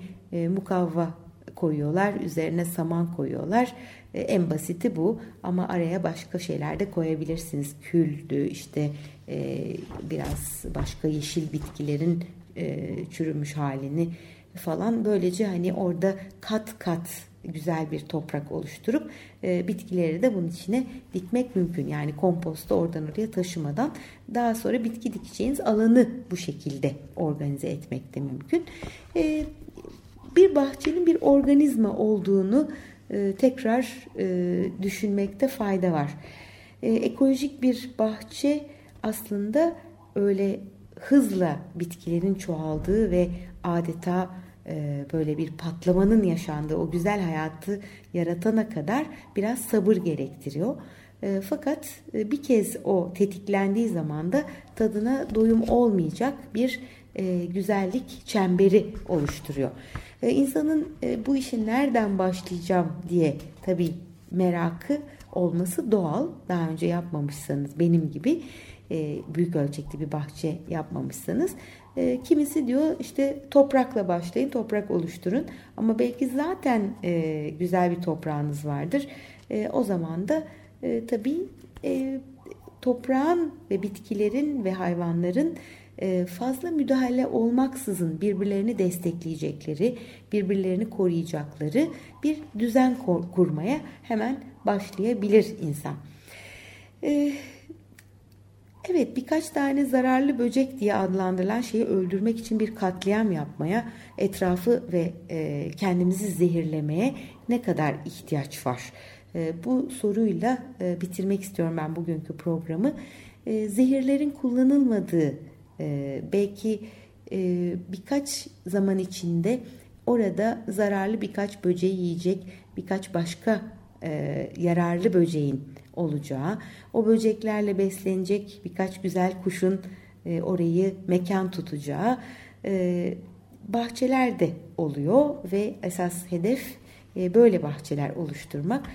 mukavva 0.50 1.10
koyuyorlar, 1.56 2.14
üzerine 2.14 2.66
saman 2.66 3.16
koyuyorlar. 3.16 3.74
E, 4.14 4.22
en 4.22 4.50
basiti 4.50 4.96
bu 4.96 5.20
ama 5.44 5.68
araya 5.68 6.04
başka 6.04 6.40
şeyler 6.40 6.80
de 6.80 6.92
koyabilirsiniz. 6.92 7.76
Küldü, 7.82 8.48
işte 8.48 8.90
e, 9.30 9.68
biraz 10.10 10.66
başka 10.76 11.08
yeşil 11.08 11.54
bitkilerin 11.54 12.24
e, 12.58 12.90
çürümüş 13.12 13.58
halini 13.58 14.10
falan. 14.56 15.06
Böylece 15.06 15.46
hani 15.46 15.74
orada 15.74 16.16
kat 16.42 16.80
kat 16.80 17.32
güzel 17.44 17.92
bir 17.92 18.00
toprak 18.00 18.52
oluşturup 18.52 19.12
e, 19.44 19.68
bitkileri 19.68 20.22
de 20.22 20.36
bunun 20.36 20.48
içine 20.48 20.84
dikmek 21.14 21.56
mümkün. 21.56 21.88
Yani 21.88 22.16
kompostu 22.16 22.76
oradan 22.76 23.04
oraya 23.04 23.32
taşımadan 23.32 23.92
daha 24.34 24.56
sonra 24.56 24.84
bitki 24.84 25.14
dikeceğiniz 25.14 25.62
alanı 25.62 26.10
bu 26.32 26.38
şekilde 26.38 26.92
organize 27.16 27.68
etmek 27.68 28.16
de 28.16 28.20
mümkün. 28.20 28.64
E, 29.16 29.46
bir 30.36 30.56
bahçenin 30.56 31.06
bir 31.06 31.18
organizma 31.22 31.98
olduğunu 31.98 32.70
e, 33.12 33.34
tekrar 33.38 34.08
e, 34.20 34.66
düşünmekte 34.82 35.48
fayda 35.48 35.92
var. 35.92 36.12
E, 36.84 36.94
ekolojik 36.94 37.62
bir 37.62 37.90
bahçe 38.00 38.66
aslında 39.04 39.76
öyle 40.16 40.60
hızla 41.00 41.60
bitkilerin 41.76 42.36
çoğaldığı 42.36 43.12
ve 43.12 43.30
adeta 43.64 44.30
böyle 45.14 45.38
bir 45.38 45.52
patlamanın 45.52 46.24
yaşandığı 46.24 46.76
o 46.76 46.92
güzel 46.92 47.22
hayatı 47.22 47.80
yaratana 48.14 48.70
kadar 48.70 49.06
biraz 49.36 49.60
sabır 49.60 49.96
gerektiriyor. 49.96 50.76
Fakat 51.50 51.88
bir 52.14 52.44
kez 52.44 52.78
o 52.84 53.14
tetiklendiği 53.14 53.90
zaman 53.90 54.32
da 54.32 54.44
tadına 54.76 55.28
doyum 55.36 55.70
olmayacak 55.70 56.34
bir 56.56 56.80
güzellik 57.54 58.26
çemberi 58.26 58.94
oluşturuyor. 59.10 59.72
İnsanın 60.22 60.88
bu 61.26 61.36
işi 61.36 61.66
nereden 61.66 62.18
başlayacağım 62.18 62.88
diye 63.10 63.36
tabii 63.62 63.92
merakı 64.32 64.98
olması 65.32 65.92
doğal. 65.92 66.28
Daha 66.50 66.70
önce 66.70 66.88
yapmamışsanız 66.88 67.80
benim 67.80 68.12
gibi 68.12 68.44
büyük 69.36 69.56
ölçekli 69.56 70.00
bir 70.00 70.12
bahçe 70.12 70.58
yapmamışsanız 70.70 71.52
kimisi 72.24 72.68
diyor 72.68 72.96
işte 73.00 73.44
toprakla 73.52 74.08
başlayın 74.08 74.50
toprak 74.50 74.92
oluşturun 74.92 75.46
ama 75.78 76.00
belki 76.00 76.28
zaten 76.28 76.82
güzel 77.60 77.92
bir 77.92 78.02
toprağınız 78.02 78.66
vardır 78.66 79.08
o 79.74 79.84
zaman 79.84 80.28
da 80.28 80.44
tabii 81.08 81.38
toprağın 82.82 83.52
ve 83.72 83.82
bitkilerin 83.82 84.64
ve 84.64 84.72
hayvanların 84.72 85.48
e, 85.48 85.58
fazla 86.26 86.72
müdahale 86.72 87.28
olmaksızın 87.28 88.22
birbirlerini 88.22 88.78
destekleyecekleri, 88.78 89.98
birbirlerini 90.32 90.90
koruyacakları 90.90 91.88
bir 92.24 92.38
düzen 92.60 92.98
kurmaya 93.36 93.82
hemen 94.04 94.44
başlayabilir 94.66 95.46
insan. 95.62 95.94
E, 97.04 97.34
evet 98.90 99.18
birkaç 99.18 99.50
tane 99.50 99.86
zararlı 99.86 100.40
böcek 100.40 100.80
diye 100.80 100.96
adlandırılan 100.96 101.62
şeyi 101.62 101.86
öldürmek 101.86 102.40
için 102.40 102.60
bir 102.60 102.76
katliam 102.76 103.32
yapmaya, 103.32 103.90
etrafı 104.18 104.84
ve 104.92 105.14
e, 105.30 105.72
kendimizi 105.78 106.28
zehirlemeye 106.28 107.16
ne 107.50 107.62
kadar 107.62 107.96
ihtiyaç 108.06 108.66
var? 108.66 108.94
Bu 109.66 109.90
soruyla 109.90 110.58
bitirmek 111.02 111.42
istiyorum 111.42 111.78
ben 111.78 111.96
bugünkü 111.96 112.38
programı. 112.38 112.94
Zehirlerin 113.46 114.30
kullanılmadığı 114.30 115.51
e, 115.82 116.22
belki 116.34 116.80
e, 117.32 117.38
birkaç 117.92 118.48
zaman 118.68 118.98
içinde 118.98 119.60
orada 120.06 120.62
zararlı 120.68 121.22
birkaç 121.22 121.64
böceği 121.64 121.96
yiyecek 121.96 122.48
birkaç 122.78 123.14
başka 123.14 123.62
e, 124.04 124.52
yararlı 124.58 125.14
böceğin 125.14 125.64
olacağı, 125.96 126.60
o 126.94 127.06
böceklerle 127.06 127.78
beslenecek 127.78 128.62
birkaç 128.66 129.02
güzel 129.02 129.44
kuşun 129.44 129.82
e, 130.26 130.42
orayı 130.42 130.96
mekan 131.08 131.52
tutacağı 131.52 132.18
e, 132.66 133.14
bahçeler 133.68 134.40
de 134.40 134.50
oluyor 134.78 135.36
ve 135.52 135.76
esas 135.84 136.32
hedef 136.32 136.78
böyle 137.16 137.64
bahçeler 137.64 138.10
oluşturmak. 138.10 138.90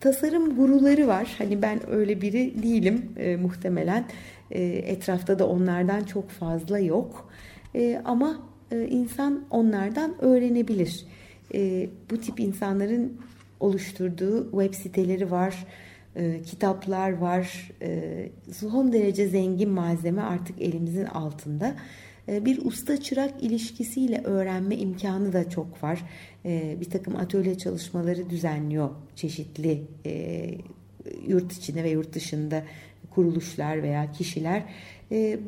Tasarım 0.00 0.56
guruları 0.56 1.08
var. 1.08 1.34
Hani 1.38 1.62
ben 1.62 1.90
öyle 1.90 2.20
biri 2.20 2.62
değilim 2.62 3.12
e, 3.16 3.36
muhtemelen. 3.36 4.04
E, 4.50 4.62
etrafta 4.62 5.38
da 5.38 5.48
onlardan 5.48 6.04
çok 6.04 6.30
fazla 6.30 6.78
yok. 6.78 7.32
E, 7.74 8.02
ama 8.04 8.38
e, 8.70 8.86
insan 8.86 9.44
onlardan 9.50 10.14
öğrenebilir. 10.20 11.06
E, 11.54 11.88
bu 12.10 12.20
tip 12.20 12.40
insanların 12.40 13.20
oluşturduğu 13.60 14.50
web 14.50 14.74
siteleri 14.74 15.30
var. 15.30 15.66
e, 16.16 16.42
kitaplar 16.42 17.12
var. 17.12 17.70
E, 17.82 18.28
son 18.52 18.92
derece 18.92 19.28
zengin 19.28 19.70
malzeme 19.70 20.22
artık 20.22 20.62
elimizin 20.62 21.04
altında. 21.04 21.74
E, 22.28 22.44
bir 22.44 22.64
usta 22.64 23.00
çırak 23.00 23.42
ilişkisiyle 23.42 24.20
öğrenme 24.24 24.76
imkanı 24.76 25.32
da 25.32 25.50
çok 25.50 25.82
var. 25.82 26.04
E, 26.44 26.76
bir 26.80 26.90
takım 26.90 27.16
atölye 27.16 27.58
çalışmaları 27.58 28.30
düzenliyor 28.30 28.90
çeşitli 29.16 29.82
e, 30.06 30.44
yurt 31.26 31.52
içinde 31.52 31.84
ve 31.84 31.90
yurt 31.90 32.12
dışında 32.12 32.62
kuruluşlar 33.10 33.82
veya 33.82 34.12
kişiler 34.12 34.62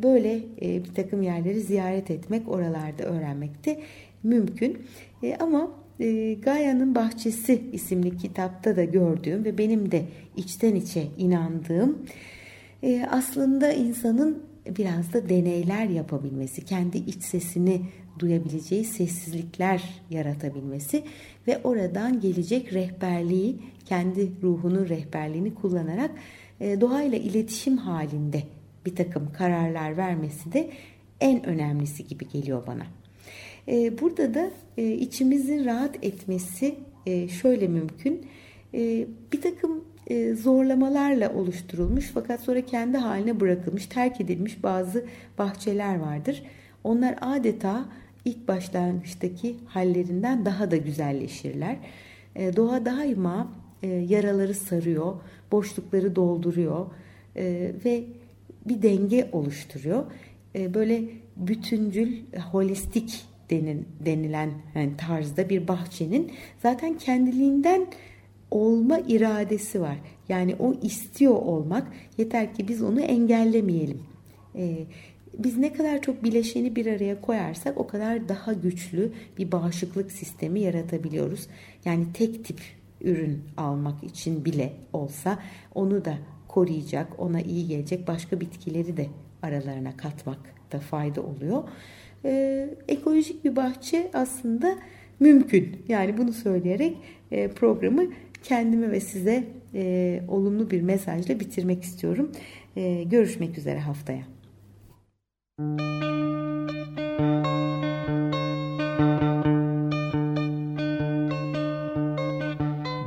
böyle 0.02 0.40
bir 0.60 0.94
takım 0.94 1.22
yerleri 1.22 1.60
ziyaret 1.60 2.10
etmek, 2.10 2.48
oralarda 2.48 3.02
öğrenmek 3.02 3.66
de 3.66 3.80
mümkün. 4.22 4.78
Ama 5.40 5.70
Gaya'nın 6.42 6.94
Bahçesi 6.94 7.62
isimli 7.72 8.16
kitapta 8.16 8.76
da 8.76 8.84
gördüğüm 8.84 9.44
ve 9.44 9.58
benim 9.58 9.92
de 9.92 10.02
içten 10.36 10.74
içe 10.74 11.06
inandığım 11.18 12.06
aslında 13.10 13.72
insanın 13.72 14.42
biraz 14.76 15.12
da 15.12 15.28
deneyler 15.28 15.86
yapabilmesi, 15.86 16.64
kendi 16.64 16.98
iç 16.98 17.22
sesini 17.22 17.82
duyabileceği 18.18 18.84
sessizlikler 18.84 19.82
yaratabilmesi 20.10 21.04
ve 21.46 21.60
oradan 21.64 22.20
gelecek 22.20 22.72
rehberliği, 22.72 23.56
kendi 23.84 24.30
ruhunun 24.42 24.88
rehberliğini 24.88 25.54
kullanarak 25.54 26.10
e, 26.60 26.80
doğayla 26.80 27.18
iletişim 27.18 27.76
halinde 27.76 28.42
bir 28.86 28.96
takım 28.96 29.32
kararlar 29.32 29.96
vermesi 29.96 30.52
de 30.52 30.70
en 31.20 31.46
önemlisi 31.46 32.06
gibi 32.06 32.28
geliyor 32.28 32.66
bana. 32.66 32.86
E, 33.68 34.00
burada 34.00 34.34
da 34.34 34.50
e, 34.76 34.92
içimizin 34.92 35.64
rahat 35.64 36.04
etmesi 36.04 36.74
şöyle 37.42 37.68
mümkün. 37.68 38.26
Bir 39.32 39.40
takım 39.42 39.84
zorlamalarla 40.34 41.32
oluşturulmuş 41.34 42.10
fakat 42.14 42.40
sonra 42.40 42.60
kendi 42.60 42.96
haline 42.96 43.40
bırakılmış, 43.40 43.86
terk 43.86 44.20
edilmiş 44.20 44.62
bazı 44.62 45.04
bahçeler 45.38 45.98
vardır. 45.98 46.42
Onlar 46.84 47.14
adeta 47.20 47.84
ilk 48.24 48.48
başlangıçtaki 48.48 49.56
hallerinden 49.66 50.44
daha 50.44 50.70
da 50.70 50.76
güzelleşirler. 50.76 51.76
E, 52.36 52.56
doğa 52.56 52.84
daima 52.84 53.52
e, 53.82 53.86
yaraları 53.86 54.54
sarıyor, 54.54 55.14
boşlukları 55.52 56.16
dolduruyor 56.16 56.86
e, 57.36 57.72
ve 57.84 58.04
bir 58.66 58.82
denge 58.82 59.28
oluşturuyor. 59.32 60.04
E, 60.54 60.74
böyle 60.74 61.02
bütüncül, 61.36 62.16
holistik 62.52 63.24
denilen 64.04 64.50
yani 64.74 64.96
tarzda 64.96 65.48
bir 65.48 65.68
bahçenin 65.68 66.32
zaten 66.62 66.98
kendiliğinden 66.98 67.86
olma 68.50 68.98
iradesi 68.98 69.80
var. 69.80 69.96
Yani 70.28 70.56
o 70.58 70.74
istiyor 70.82 71.34
olmak 71.34 71.86
yeter 72.18 72.54
ki 72.54 72.68
biz 72.68 72.82
onu 72.82 73.00
engellemeyelim. 73.00 74.00
E, 74.54 74.86
biz 75.38 75.58
ne 75.58 75.72
kadar 75.72 76.02
çok 76.02 76.24
bileşeni 76.24 76.76
bir 76.76 76.86
araya 76.86 77.20
koyarsak 77.20 77.78
o 77.78 77.86
kadar 77.86 78.28
daha 78.28 78.52
güçlü 78.52 79.12
bir 79.38 79.52
bağışıklık 79.52 80.12
sistemi 80.12 80.60
yaratabiliyoruz. 80.60 81.46
Yani 81.84 82.04
tek 82.14 82.44
tip 82.44 82.60
ürün 83.00 83.42
almak 83.56 84.04
için 84.04 84.44
bile 84.44 84.72
olsa 84.92 85.38
onu 85.74 86.04
da 86.04 86.18
koruyacak, 86.48 87.20
ona 87.20 87.40
iyi 87.40 87.68
gelecek 87.68 88.08
başka 88.08 88.40
bitkileri 88.40 88.96
de 88.96 89.06
aralarına 89.42 89.96
katmak 89.96 90.38
da 90.72 90.80
fayda 90.80 91.22
oluyor. 91.22 91.62
Ee, 92.24 92.74
ekolojik 92.88 93.44
bir 93.44 93.56
bahçe 93.56 94.10
aslında 94.14 94.78
mümkün. 95.20 95.76
Yani 95.88 96.18
bunu 96.18 96.32
söyleyerek 96.32 96.96
e, 97.30 97.48
programı 97.48 98.06
kendime 98.42 98.90
ve 98.90 99.00
size 99.00 99.44
e, 99.74 100.22
olumlu 100.28 100.70
bir 100.70 100.82
mesajla 100.82 101.40
bitirmek 101.40 101.82
istiyorum. 101.82 102.32
E, 102.76 103.02
görüşmek 103.02 103.58
üzere 103.58 103.80
haftaya. 103.80 104.22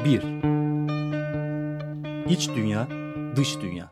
Bir. 0.06 0.22
İç 2.30 2.50
dünya, 2.56 2.88
dış 3.36 3.58
dünya. 3.62 3.92